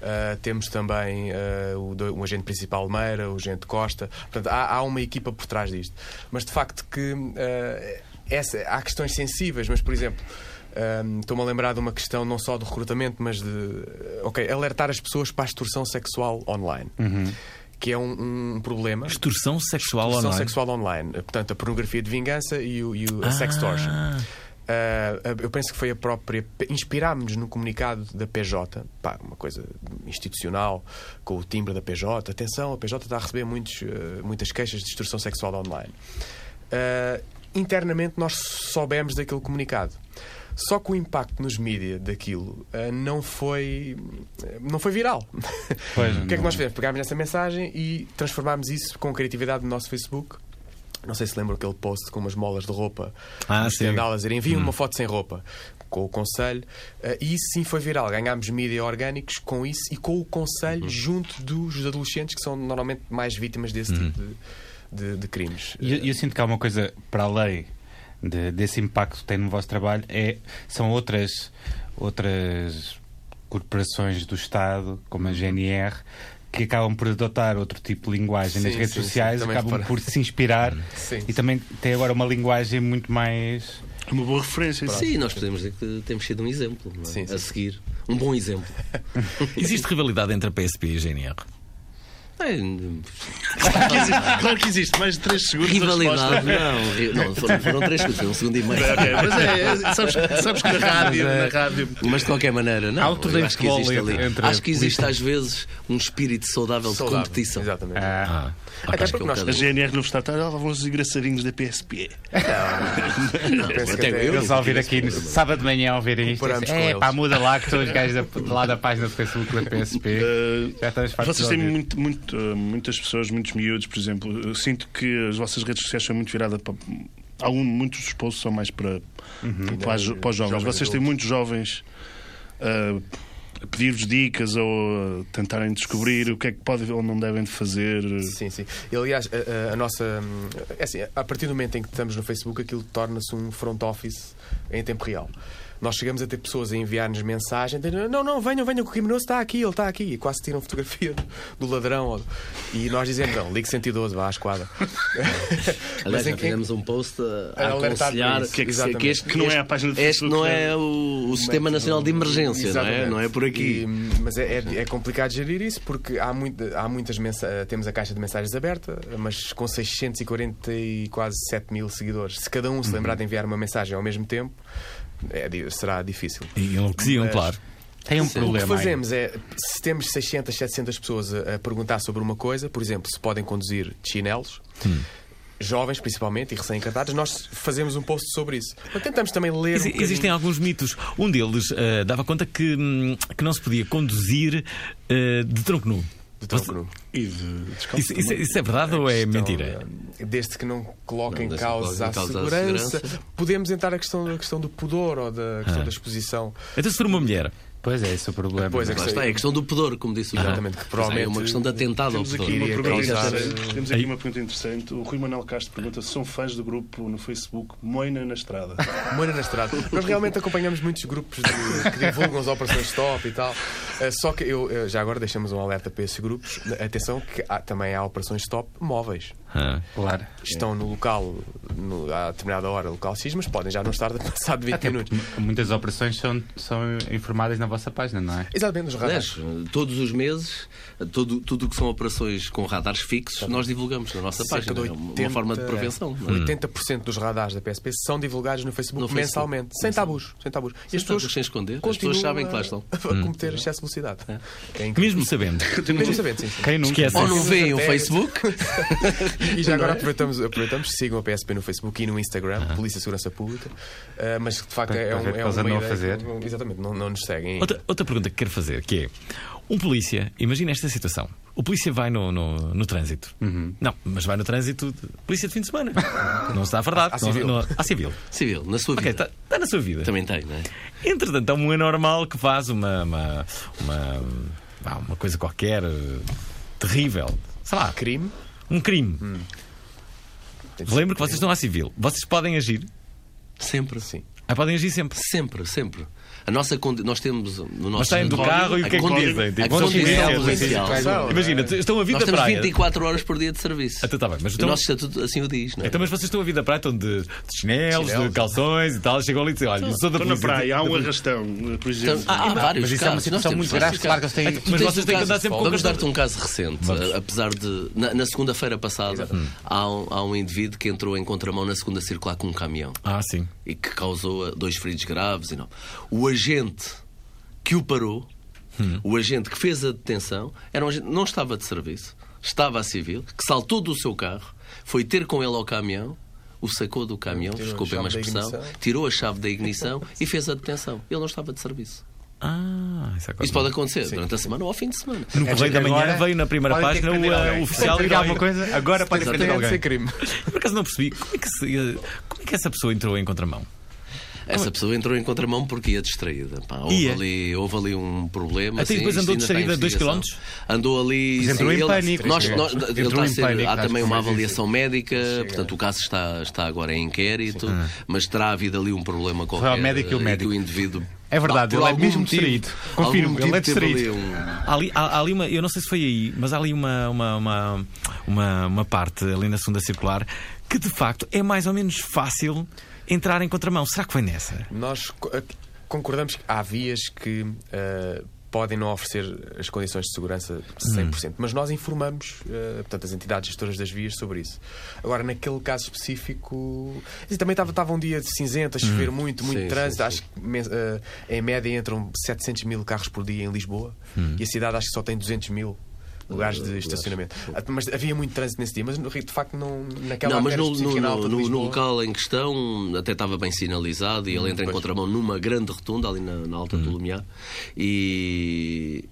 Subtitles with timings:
[0.00, 1.30] Uh, temos também
[1.76, 4.08] o, do- o agente principal Meira, o agente Costa.
[4.30, 5.94] Portanto, há, há uma equipa por trás disto.
[6.30, 7.14] Mas de facto que
[8.30, 10.24] essa, há questões sensíveis, mas por exemplo.
[11.04, 13.48] um, Estou-me a lembrar de uma questão não só do recrutamento, mas de
[14.24, 16.90] ok, alertar as pessoas para a extorsão sexual online,
[17.78, 19.06] que é um, um problema.
[19.06, 20.44] Extorsão sexual Extorsão online.
[20.46, 23.32] sexual online, portanto, a pornografia de vingança e, o, e o- a Ah.
[23.32, 23.90] sextortion.
[24.66, 26.44] Ah, eu penso que foi a própria.
[26.70, 29.62] Inspirámos-nos no comunicado da PJ, pá, uma coisa
[30.06, 30.82] institucional,
[31.22, 32.30] com o timbre da PJ.
[32.30, 35.92] Atenção, a PJ está a receber muitos, ah, muitas queixas de destruição sexual online.
[36.72, 37.20] Ah,
[37.54, 39.92] internamente, nós soubemos daquele comunicado.
[40.56, 43.96] Só que o impacto nos mídias daquilo ah, não foi
[44.60, 45.26] não foi viral.
[45.94, 46.74] Pois, o que é que nós fizemos?
[46.74, 50.36] Pegámos nessa mensagem e transformámos isso com criatividade no nosso Facebook.
[51.06, 53.12] Não sei se lembram aquele post com umas molas de roupa
[53.48, 55.44] Ah, a dizer enviem uma foto sem roupa
[55.90, 56.62] com o conselho.
[57.02, 58.08] Ah, e isso sim foi viral.
[58.08, 63.02] Ganhámos mídia orgânicos com isso e com o conselho junto dos adolescentes que são normalmente
[63.10, 64.36] mais vítimas desse tipo de,
[64.90, 65.76] de- de crimes.
[65.78, 67.66] E eu, eu sinto que há uma coisa para além
[68.28, 70.36] de- desse impacto que tem no vosso trabalho, é,
[70.68, 71.52] são outras,
[71.96, 72.96] outras
[73.48, 75.94] corporações do Estado, como a GNR,
[76.50, 79.06] que acabam por adotar outro tipo de linguagem nas Sim, redes sim, sim.
[79.06, 81.18] sociais, Também acabam por se inspirar Sim.
[81.26, 83.80] e também têm agora uma linguagem muito mais.
[84.10, 84.86] Uma boa referência.
[84.88, 87.06] Sim, nós podemos dizer que temos sido um exemplo não é?
[87.06, 87.34] Sim, sim.
[87.34, 87.80] a seguir.
[88.08, 88.66] Um bom exemplo.
[89.56, 91.36] Existe rivalidade entre a PSP e a GNR?
[92.40, 92.56] É,
[93.58, 94.98] Claro que existe, claro que existe.
[94.98, 96.94] mais de 3 segundos rivalidade, não.
[96.94, 98.84] ri- Não, foram, foram três segundos, foi um segundo e meio.
[98.92, 102.90] Ok, mas é, é, sabes, sabes que na rádio, na rádio Mas de qualquer maneira,
[102.92, 103.02] não.
[103.02, 104.22] Eu acho que futebol existe ali.
[104.24, 107.22] entre- acho que existe às vezes um espírito saudável, Saudável.
[107.22, 107.62] de competição.
[107.62, 107.98] Exatamente.
[107.98, 108.50] Ah,
[108.86, 110.84] Até Acho que porque é um nós a bocado- GNR no Universitário lá vão os
[110.84, 112.10] engraçadinhos da PSP.
[113.50, 114.34] Não, penso que até até eu.
[114.34, 116.94] eles ao ouvir aqui no sábado de manhã, ao ouvirem isto, Comparamos dizem, com é
[116.98, 119.62] pá, eles." muda lá que são os gajos da, lá da página do Facebook da
[119.62, 120.08] PSP.
[120.22, 121.70] Uh, Já estamos fartos vocês têm ouvir.
[121.70, 124.40] muito, muito, uh, muitas pessoas, muitos miúdos, por exemplo.
[124.40, 126.74] Eu sinto que as vossas redes sociais são muito viradas para.
[127.40, 129.02] Algum, muitos dos posts são mais para,
[129.80, 130.62] para, as- para os jovens.
[130.62, 131.84] Vocês têm muitos jovens
[132.60, 133.02] uh,
[133.62, 137.42] a pedir-vos dicas ou a tentarem descobrir o que é que podem ou não devem
[137.42, 138.02] de fazer.
[138.22, 138.64] Sim, sim.
[138.90, 139.28] E, aliás,
[139.68, 140.22] a, a- nossa.
[140.78, 143.82] É assim, a partir do momento em que estamos no Facebook, aquilo torna-se um front
[143.82, 144.34] office
[144.70, 145.28] em tempo real.
[145.80, 148.92] Nós chegamos a ter pessoas a enviar-nos mensagem: dizendo, Não, não, venham, venham, que o
[148.92, 150.04] criminoso está aqui, ele está aqui.
[150.04, 151.12] E quase tiram fotografia
[151.58, 152.06] do, do ladrão.
[152.06, 152.20] ou-
[152.72, 154.68] E nós dizemos: Não, ligue 112, vá à esquadra.
[156.04, 157.20] Aliás, já que- fizemos um post
[157.56, 158.98] a, aconselhar que, é que, exatamente.
[159.00, 161.28] que este, Que não é este- a página do este Facebook, não é- é o,
[161.30, 163.06] o Sistema Nacional de Emergência, não é?
[163.06, 163.82] Não é por aqui.
[163.82, 163.86] E,
[164.20, 167.66] mas é, é, é complicado gerir isso porque há, muito, há muitas mensagens.
[167.68, 172.36] Temos a caixa de mensagens aberta, mas com 640 e quase 7 mil seguidores.
[172.38, 174.52] Se cada um se lembrar de enviar uma mensagem ao mesmo tempo,
[175.30, 176.42] é di- será difícil.
[176.56, 177.56] E enlouqueciam, claro.
[178.04, 178.74] Tem um O que problema.
[178.74, 178.78] aí.
[178.78, 183.10] fazemos é, se temos 600, 700 pessoas a, a perguntar sobre uma coisa, por exemplo,
[183.10, 184.60] se podem conduzir de chinelos,
[185.60, 188.74] jovens principalmente e recém-encantados, nós fazemos um post sobre isso.
[188.92, 189.56] Mas tentamos também ler.
[189.56, 190.96] um Exi- bocadinho- Existem alguns mitos.
[191.18, 194.64] Um deles ah, dava conta que, hum, que não se podia conduzir
[195.08, 195.14] ah,
[195.46, 196.04] de tronco nu.
[196.46, 196.88] De tronco nu.
[197.12, 199.86] E de descalço Isso, isso- isso é verdade ou é questão, mentira?
[200.18, 202.42] eh, Desde que não coloquem Não, em desde que causa, coloquem em a, causa a
[202.44, 203.20] segurança, segurança.
[203.36, 205.84] podemos entrar a questão, a questão do pudor ou da questão Ah.
[205.84, 206.54] da exposição.
[206.76, 207.50] Então, se for uma mulher,
[207.84, 208.70] Pois é, esse é o problema.
[208.70, 210.40] Pois é, Lá está, é a questão do pudor, como disse o.
[210.40, 212.40] Exatamente, que Mas É provavelmente- uma questão de atentado ao pudor.
[212.46, 213.74] aqui uma Iria pergunta causar- interessante.
[213.74, 214.94] Temos aqui Aí- uma pergunta interessante.
[214.94, 218.74] O Rui Manuel Castro pergunta se são fãs do grupo no Facebook Moina na Estrada.
[219.14, 219.76] Moira na estrada.
[219.92, 223.54] Nós realmente acompanhamos muitos grupos de- que divulgam as operações stop e tal.
[224.00, 226.60] Eh, Só que eu, eh, já agora deixamos um alerta para esses grupos.
[226.80, 229.32] Atenção que há- também há operações stop móveis.
[229.54, 230.26] Ah, Claro.
[230.42, 231.34] Estão no local,
[231.74, 234.90] no, a determinada hora, local X, mas podem já não estar passado de 20 Até
[234.90, 235.18] minutos.
[235.38, 238.46] muitas operações são, são informadas na vossa página, não é?
[238.54, 239.34] Exatamente, os radares.
[239.38, 240.68] Aliás, todos os meses,
[241.12, 244.74] todo, tudo o que são operações com radares fixos, nós divulgamos na nossa Cerca página.
[244.74, 246.16] de É uma 80, forma de prevenção.
[246.20, 246.40] não é?
[246.40, 249.26] 80% dos radares da PSP são divulgados no Facebook No Facebook.
[249.48, 250.72] mensalmente, sem tabus, sem tabus.
[250.92, 251.74] E Sem tabus, sem esconder.
[251.76, 252.84] As pessoas continuam sabem que lá estão.
[252.92, 254.18] A, cometer excesso de velocidade.
[254.78, 255.16] É incrível.
[255.18, 255.64] mesmo sabendo.
[255.94, 256.62] Mesmo sabendo, sim, sim.
[256.62, 256.92] Quem nunca?
[256.92, 257.16] Esquece.
[257.16, 258.40] Ou não veem o Facebook,
[259.56, 263.00] E já agora aproveitamos, aproveitamos, sigam a PSP no Facebook e no Instagram, Polícia e
[263.00, 263.70] Segurança Pública.
[264.18, 266.18] Ah, mas de facto Para- é, um, ver o que é uma a ideia fazer.
[266.18, 267.60] que não- exatamente, não, não nos seguem.
[267.60, 269.08] Outra, outra pergunta que quero fazer, que é
[269.70, 271.28] um polícia, imagina esta situação.
[271.54, 273.34] O polícia vai no, no, no trânsito.
[273.80, 275.92] Não, mas vai no trânsito de polícia de fim de semana.
[276.54, 277.14] Não está a verdade.
[277.14, 277.46] À civil.
[277.46, 278.12] Não, não, à civil.
[278.30, 279.24] civil, na sua Ok, vida.
[279.24, 280.02] está, está na sua vida.
[280.02, 280.62] Também tem, não é?
[281.08, 283.46] Entretanto, há um anormal que faz uma, uma,
[283.80, 286.18] uma, uma coisa qualquer eh,
[286.78, 287.26] terrível.
[287.62, 288.30] Sei lá, Crime.
[288.74, 289.18] Um crime.
[290.76, 291.92] Ser Lembro que vocês estão à civil.
[291.96, 292.84] Vocês podem agir.
[293.58, 294.00] Sempre.
[294.00, 294.24] Sim.
[294.54, 295.18] Ah, podem agir sempre.
[295.20, 296.06] Sempre, sempre.
[296.46, 298.96] A nossa condi- nós temos no nosso Mas saem do carro e o a que
[298.96, 299.46] é que condi- dizem?
[299.48, 300.92] A Tipo, condição chinelo, policial.
[300.92, 302.56] assim, Imagina, estão a vir Nós da temos praia.
[302.60, 304.04] 24 horas por dia de serviço.
[304.04, 305.88] Então, tá bem, mas o então- nosso estatuto assim o diz, não é?
[305.88, 307.26] Então, mas vocês estão a vir da praia, estão de, de
[307.60, 310.76] chinelos, de calções e tal, chegam ali e dizem: Olha, sou da Estou na praia,
[310.76, 311.46] há um arrastão,
[311.80, 312.20] por exemplo.
[312.20, 314.34] Então, há vários Mas isso é uma situação Nós temos muito grave, claro que eles
[314.34, 314.70] têm-.
[314.70, 316.78] Mas vocês um têm que andar sempre com Vamos dar-te um caso recente.
[316.92, 317.90] A- Apesar de.
[317.94, 319.26] Na, segunda-feira passada,
[319.64, 323.48] há, um, indivíduo que entrou em contramão na segunda circular com um caminhão Ah, sim.
[323.64, 325.68] e que causou dois feridos graves e não.
[326.10, 326.90] O agente
[327.62, 328.26] que o parou,
[329.02, 332.82] o agente que fez a detenção, era um agente, não estava de serviço, estava a
[332.82, 334.54] civil, que saltou do seu carro,
[334.84, 336.16] foi ter com ele ao caminhão,
[336.60, 340.54] o sacou do caminhão, desculpem a expressão, tirou a chave da ignição e fez a
[340.54, 341.00] detenção.
[341.10, 342.04] Ele não estava de serviço.
[342.40, 345.26] Ah, isso, é Isso pode acontecer durante a semana ou ao fim de semana.
[345.34, 347.62] No Correio da Manhã Agora, veio na primeira página o uh, alguém.
[347.62, 348.76] oficial e alguma coisa?
[348.76, 349.70] Agora podem prender alguém.
[349.70, 350.10] ser crime.
[350.44, 351.10] Por acaso não percebi.
[351.10, 351.94] Como é que, se- eh,
[352.28, 353.64] como é que essa pessoa entrou em contramão?
[354.46, 356.60] Essa pessoa entrou em contramão porque ia distraída.
[356.68, 357.12] Pá, houve, Ia?
[357.12, 358.82] ali, houve ali um problema.
[358.82, 360.20] Até sim, depois andou distraída dois investigação.
[360.20, 360.38] quilómetros?
[360.68, 361.38] Andou ali.
[361.44, 362.28] Mas entrou sim, em ele- pânico.
[362.28, 365.72] Nós, Entrou nós- ele em está a ser- pânico, há também uma avaliação médica, portanto
[365.72, 367.66] o caso está, está agora em inquérito,
[368.06, 369.68] mas terá havido ali um problema qualquer.
[369.68, 370.50] ao médico e o eh, médico.
[370.50, 371.02] que o indivíduo.
[371.30, 372.68] É verdade, Por ele é mesmo motivo- distraído.
[372.94, 374.14] Confirmo, ele é distraído.
[374.14, 374.34] um-
[374.66, 376.72] Há ali, há, há ali uma, eu não sei se foi aí, mas há ali
[376.72, 377.86] uma, uma, uma,
[378.26, 380.24] uma, uma parte ali na segunda circular
[380.68, 382.68] que de facto é mais ou menos fácil
[383.08, 383.84] entrar em contramão.
[383.86, 384.66] Será que foi nessa?
[384.70, 385.42] Nós eh,
[385.88, 389.24] concordamos que há vias que eh, podem não oferecer
[389.58, 394.14] as condições de segurança 100%, mas nós informamos, eh, portanto, as entidades gestoras das vias
[394.14, 394.60] sobre isso.
[395.02, 399.42] Agora, naquele caso específico, assim, também estava, estava um dia de cinzento, a chover muito,
[399.44, 399.96] muito Sim, trânsito.
[399.96, 403.94] sim, Acho que men- eh, em média entram 700 mil carros por dia em Lisboa
[404.38, 405.76] e a cidade acho que só tem 200 mil.
[406.28, 407.34] Lugares de estacionamento.
[407.54, 410.56] Ah, Mas havia muito trânsito nesse dia, mas no de facto, não, naquela Não, mas
[410.56, 414.64] no, no, no- no Lisboa- local em questão até estava bem sinalizado e ele entra
[414.64, 414.74] em pois.
[414.74, 417.24] contramão numa grande rotunda ali na, na Alta do Lumiar
[417.98, 419.04] e.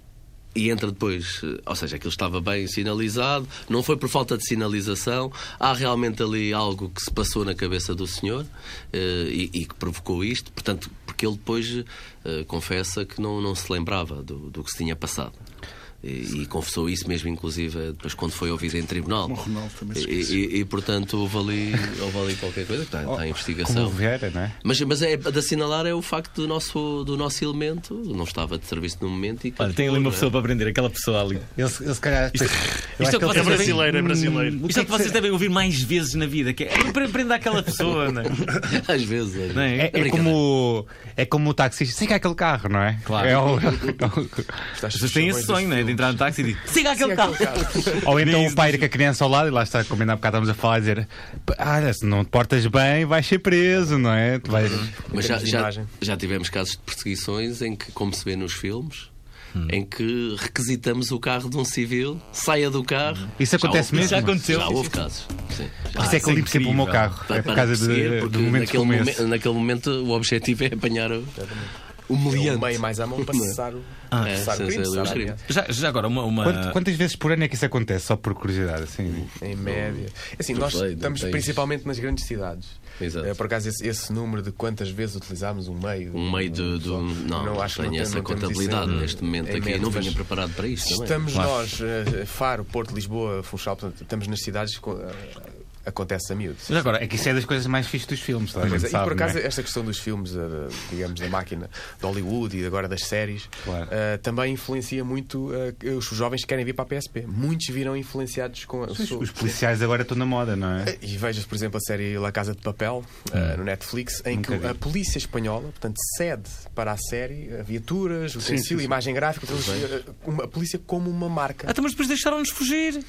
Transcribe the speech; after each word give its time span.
E 0.54 0.68
entra 0.70 0.88
depois, 0.92 1.40
ou 1.64 1.74
seja, 1.74 1.96
aquilo 1.96 2.10
estava 2.10 2.38
bem 2.38 2.66
sinalizado, 2.66 3.48
não 3.70 3.82
foi 3.82 3.96
por 3.96 4.06
falta 4.10 4.36
de 4.36 4.46
sinalização, 4.46 5.32
há 5.58 5.72
realmente 5.72 6.22
ali 6.22 6.52
algo 6.52 6.90
que 6.90 7.00
se 7.00 7.10
passou 7.10 7.42
na 7.42 7.54
cabeça 7.54 7.94
do 7.94 8.06
senhor 8.06 8.44
eh, 8.92 9.28
e, 9.30 9.50
e 9.54 9.64
que 9.64 9.74
provocou 9.76 10.22
isto, 10.22 10.52
portanto, 10.52 10.90
porque 11.06 11.24
ele 11.24 11.36
depois 11.36 11.82
eh, 12.26 12.44
confessa 12.46 13.02
que 13.06 13.18
não, 13.18 13.40
não 13.40 13.54
se 13.54 13.72
lembrava 13.72 14.22
do, 14.22 14.50
do 14.50 14.62
que 14.62 14.70
se 14.70 14.76
tinha 14.76 14.94
passado. 14.94 15.32
E, 16.04 16.42
e 16.42 16.46
confessou 16.46 16.90
isso 16.90 17.06
mesmo, 17.06 17.28
inclusive, 17.28 17.78
depois 17.92 18.12
quando 18.12 18.32
foi 18.32 18.50
ouvido 18.50 18.76
em 18.76 18.82
tribunal. 18.82 19.30
O 19.30 19.34
Ronaldo 19.34 19.70
também 19.78 20.02
se 20.02 20.10
E, 20.10 20.22
e- 20.56 20.60
e, 20.60 20.64
portanto, 20.64 21.16
houve 21.16 21.38
ali, 21.38 21.72
houve 22.00 22.18
ali 22.18 22.34
qualquer 22.34 22.66
coisa 22.66 22.82
que 22.82 22.88
está, 22.88 22.98
está 23.02 23.12
em 23.12 23.16
Como 23.16 23.26
investigação. 23.28 23.92
não 24.34 24.42
é? 24.42 24.52
Mas, 24.64 24.80
mas 24.80 25.00
é, 25.00 25.16
de 25.16 25.38
assinalar 25.38 25.86
é 25.86 25.94
o 25.94 26.02
facto 26.02 26.34
do 26.42 26.48
nosso, 26.48 27.04
do 27.04 27.16
nosso 27.16 27.44
elemento, 27.44 27.94
não 28.04 28.24
estava 28.24 28.58
de 28.58 28.66
serviço 28.66 28.98
no 29.00 29.08
momento 29.08 29.46
e 29.46 29.52
que 29.52 29.62
Olha, 29.62 29.72
tem 29.72 29.86
ali 29.86 29.98
uma 29.98 30.02
não 30.04 30.10
é? 30.10 30.12
pessoa 30.14 30.30
para 30.32 30.42
prender, 30.42 30.66
aquela 30.66 30.90
pessoa 30.90 31.20
ali. 31.22 31.36
Ele, 31.56 31.70
ele 31.80 31.94
se 31.94 32.00
calhar. 32.00 32.32
eu 32.34 32.34
isto 32.34 32.44
é 32.44 32.48
que 33.10 33.16
o 33.16 33.18
que 33.20 33.24
vocês 33.26 33.36
É 33.36 33.42
brasileiro, 33.54 33.96
é 33.98 34.02
brasileiro. 34.02 34.66
Isto 34.68 34.78
é 34.78 34.82
o 34.82 34.84
que 34.86 34.90
vocês 34.90 35.12
devem 35.12 35.30
ouvir 35.30 35.50
mais 35.50 35.80
vezes 35.80 36.14
na 36.14 36.26
vida, 36.26 36.52
que 36.52 36.64
é 36.64 36.68
"Pre- 36.92 37.06
prenda 37.08 37.36
aquela 37.36 37.62
pessoa, 37.62 38.10
não 38.10 38.22
é? 38.22 38.24
Às 38.92 39.02
vezes, 39.04 39.36
olha. 39.36 39.52
Não 39.52 39.62
é? 39.62 39.78
É, 39.78 39.90
é 40.00 40.08
como, 40.10 40.86
é 41.16 41.24
como 41.24 41.50
o 41.50 41.54
taxista. 41.54 41.96
Siga 41.96 42.16
aquele 42.16 42.34
carro, 42.34 42.68
não 42.68 42.80
é? 42.82 42.98
Claro. 43.04 43.28
É 43.28 43.38
o- 43.38 43.58
têm 45.14 45.28
esse 45.28 45.44
sonho, 45.44 45.68
não 45.68 45.76
é? 45.76 45.91
De 45.92 45.94
entrar 45.94 46.12
no 46.12 46.18
táxi 46.18 46.40
e 46.40 46.44
dizer 46.44 46.58
siga 46.66 46.92
aquele 46.92 47.14
carro. 47.14 47.34
Ou 48.06 48.20
então 48.20 48.46
o 48.46 48.54
pai 48.54 48.76
com 48.78 48.84
a 48.84 48.88
criança 48.88 49.24
ao 49.24 49.30
lado, 49.30 49.48
e 49.48 49.50
lá 49.50 49.62
está, 49.62 49.84
como 49.84 50.02
ainda 50.02 50.14
há 50.14 50.16
bocado 50.16 50.36
estamos 50.38 50.48
a 50.50 50.54
falar, 50.54 50.76
a 50.76 50.78
dizer: 50.80 51.08
Olha, 51.58 51.92
se 51.92 52.04
não 52.06 52.24
te 52.24 52.30
portas 52.30 52.66
bem, 52.66 53.04
vais 53.04 53.26
ser 53.26 53.38
preso, 53.38 53.98
não 53.98 54.12
é? 54.12 54.38
Tu 54.38 54.50
vais... 54.50 54.70
Mas 55.12 55.26
já, 55.26 55.38
já, 55.38 55.70
já 56.00 56.16
tivemos 56.16 56.48
casos 56.48 56.72
de 56.72 56.78
perseguições 56.78 57.62
em 57.62 57.76
que, 57.76 57.92
como 57.92 58.12
se 58.14 58.24
vê 58.24 58.36
nos 58.36 58.52
filmes, 58.52 59.10
Hum. 59.54 59.68
em 59.70 59.84
que 59.84 60.34
requisitamos 60.38 61.10
o 61.10 61.20
carro 61.20 61.50
de 61.50 61.58
um 61.58 61.64
civil, 61.66 62.18
saia 62.32 62.70
do 62.70 62.82
carro. 62.82 63.28
Isso 63.38 63.54
acontece 63.56 63.90
Já 63.90 63.92
houve- 63.92 63.96
mesmo? 63.96 64.08
Já 64.08 64.18
aconteceu. 64.18 64.60
Já 64.60 64.68
houve 64.70 64.88
casos. 64.88 65.26
Sim, 65.50 65.68
já. 65.84 65.90
Por 65.92 66.04
isso 66.06 66.16
é 66.16 66.20
que 66.20 66.30
eu 66.30 66.38
isso 66.38 66.48
é 66.48 66.50
sempre 66.52 66.68
o 66.68 66.72
meu 66.74 66.86
carro. 66.86 67.22
Para- 67.26 67.36
É 67.36 67.42
por 67.42 67.54
causa 67.54 67.76
de, 67.76 68.20
porque 68.20 68.38
de 68.38 68.42
momentos 68.42 68.72
naquele, 68.72 68.84
momen- 68.84 69.26
naquele 69.28 69.54
momento 69.54 69.90
o 69.90 70.10
objetivo 70.12 70.64
é 70.64 70.68
apanhar 70.68 71.12
o, 71.12 71.22
o 72.12 72.16
É 72.16 72.18
meliante. 72.32 72.58
o 72.58 72.60
meio 72.60 72.80
mais 72.80 73.00
à 73.00 73.06
mão 73.06 73.24
para 73.24 73.34
cessar 73.38 73.74
o, 73.74 73.82
Ah, 74.10 74.28
É, 74.28 74.36
cessar 74.36 74.54
o 74.54 74.58
sim, 74.58 74.66
crime, 74.66 74.84
cessar 74.86 75.06
o 75.06 75.10
crime. 75.10 75.32
Já, 75.48 75.66
já 75.70 75.88
agora, 75.88 76.06
uma. 76.08 76.22
uma... 76.24 76.44
Quant- 76.44 76.72
Quantas 76.72 76.94
vezes 76.96 77.16
por 77.16 77.32
ano 77.32 77.44
é 77.44 77.48
que 77.48 77.54
isso 77.54 77.64
acontece? 77.64 78.06
Só 78.06 78.16
por 78.16 78.34
curiosidade, 78.34 78.82
assim. 78.82 79.26
Em 79.40 79.56
média. 79.56 80.06
Assim, 80.38 80.52
Não 80.54 80.60
nós 80.62 80.72
sei, 80.74 80.92
estamos 80.94 81.20
tens- 81.20 81.30
principalmente 81.30 81.86
nas 81.86 81.98
grandes 81.98 82.24
cidades. 82.24 82.68
Exato. 83.00 83.26
Eh, 83.26 83.34
por 83.34 83.46
acaso, 83.46 83.68
esse, 83.70 83.86
esse 83.86 84.12
número 84.12 84.42
de 84.42 84.52
quantas 84.52 84.90
vezes 84.90 85.16
utilizámos 85.16 85.66
um 85.68 85.74
meio. 85.78 86.14
Um 86.14 86.30
meio 86.30 86.50
de. 86.50 86.78
de 86.78 86.90
um- 86.90 87.02
não, 87.26 87.44
não, 87.44 87.62
acho 87.62 87.76
que 87.82 87.88
tenho 87.88 88.02
essa 88.02 88.20
contabilidade 88.20 88.90
em- 88.92 89.00
neste 89.00 89.24
momento 89.24 89.48
em 89.48 89.56
aqui. 89.56 89.60
média, 89.64 89.78
não 89.80 89.90
mas 89.90 90.04
vinha 90.04 90.14
preparado 90.14 90.52
para 90.54 90.66
isto. 90.68 90.88
também. 90.88 91.02
Estamos 91.04 91.32
Claro. 91.32 91.50
nós, 91.50 91.80
eh, 91.80 92.24
Faro, 92.26 92.64
Porto, 92.64 92.94
Lisboa, 92.94 93.42
Funchal, 93.42 93.76
portanto, 93.76 94.02
estamos 94.02 94.26
nas 94.28 94.40
cidades. 94.42 94.78
com- 94.78 94.92
eh, 95.00 95.10
acontece 95.84 96.32
a 96.32 96.36
miúdo. 96.36 96.56
Mas 96.68 96.78
agora, 96.78 97.02
É 97.02 97.06
que 97.06 97.16
isso 97.16 97.28
é 97.28 97.34
das 97.34 97.44
coisas 97.44 97.66
mais 97.66 97.86
fixas 97.86 98.08
dos 98.08 98.20
filmes, 98.20 98.56
a 98.56 98.68
gente 98.68 98.84
é, 98.84 98.88
e 98.88 98.90
sabe, 98.90 99.04
por 99.04 99.16
não 99.16 99.24
acaso, 99.24 99.38
é? 99.38 99.46
esta 99.46 99.62
questão 99.62 99.84
dos 99.84 99.98
filmes, 99.98 100.34
eh, 100.36 100.38
digamos, 100.90 101.20
da 101.20 101.28
máquina 101.28 101.68
de 101.98 102.04
Hollywood 102.06 102.56
e 102.56 102.64
agora 102.66 102.88
das 102.88 103.02
séries, 103.04 103.48
Claro. 103.64 103.88
eh, 103.90 104.16
também 104.18 104.52
influencia 104.54 105.04
muito 105.04 105.50
que 105.78 105.88
os 105.90 106.04
jovens 106.06 106.42
que 106.42 106.46
querem 106.48 106.64
vir 106.64 106.72
para 106.74 106.84
a 106.84 106.86
PSP. 106.86 107.24
Muitos 107.26 107.66
viram 107.68 107.96
influenciados 107.96 108.64
com 108.64 108.82
Os, 108.82 109.10
os 109.10 109.30
policiais 109.30 109.82
agora 109.82 110.02
estão 110.02 110.16
na 110.16 110.26
moda, 110.26 110.54
não 110.56 110.68
é? 110.78 110.96
E 111.02 111.16
vejas, 111.16 111.44
por 111.44 111.54
exemplo, 111.54 111.78
a 111.78 111.80
série 111.80 112.16
La 112.18 112.30
Casa 112.32 112.54
de 112.54 112.60
Papel 112.62 113.04
eh, 113.32 113.56
no 113.56 113.64
Netflix, 113.64 114.22
em 114.24 114.36
Nunca 114.36 114.52
que 114.52 114.58
vi. 114.58 114.66
a 114.68 114.74
polícia 114.74 115.18
espanhola, 115.18 115.62
portanto, 115.62 115.96
cede 116.16 116.48
para 116.74 116.92
a 116.92 116.96
série 116.96 117.48
viaturas, 117.64 118.32
sim, 118.32 118.38
utensílio, 118.38 118.78
sim. 118.80 118.84
imagem 118.84 119.14
gráfica, 119.14 119.46
uma- 120.26 120.44
a 120.44 120.48
polícia 120.48 120.78
como 120.86 121.10
uma 121.10 121.28
marca. 121.28 121.70
até 121.70 121.80
mas 121.80 121.92
depois 121.92 122.08
deixaram-nos 122.08 122.50
fugir. 122.50 123.02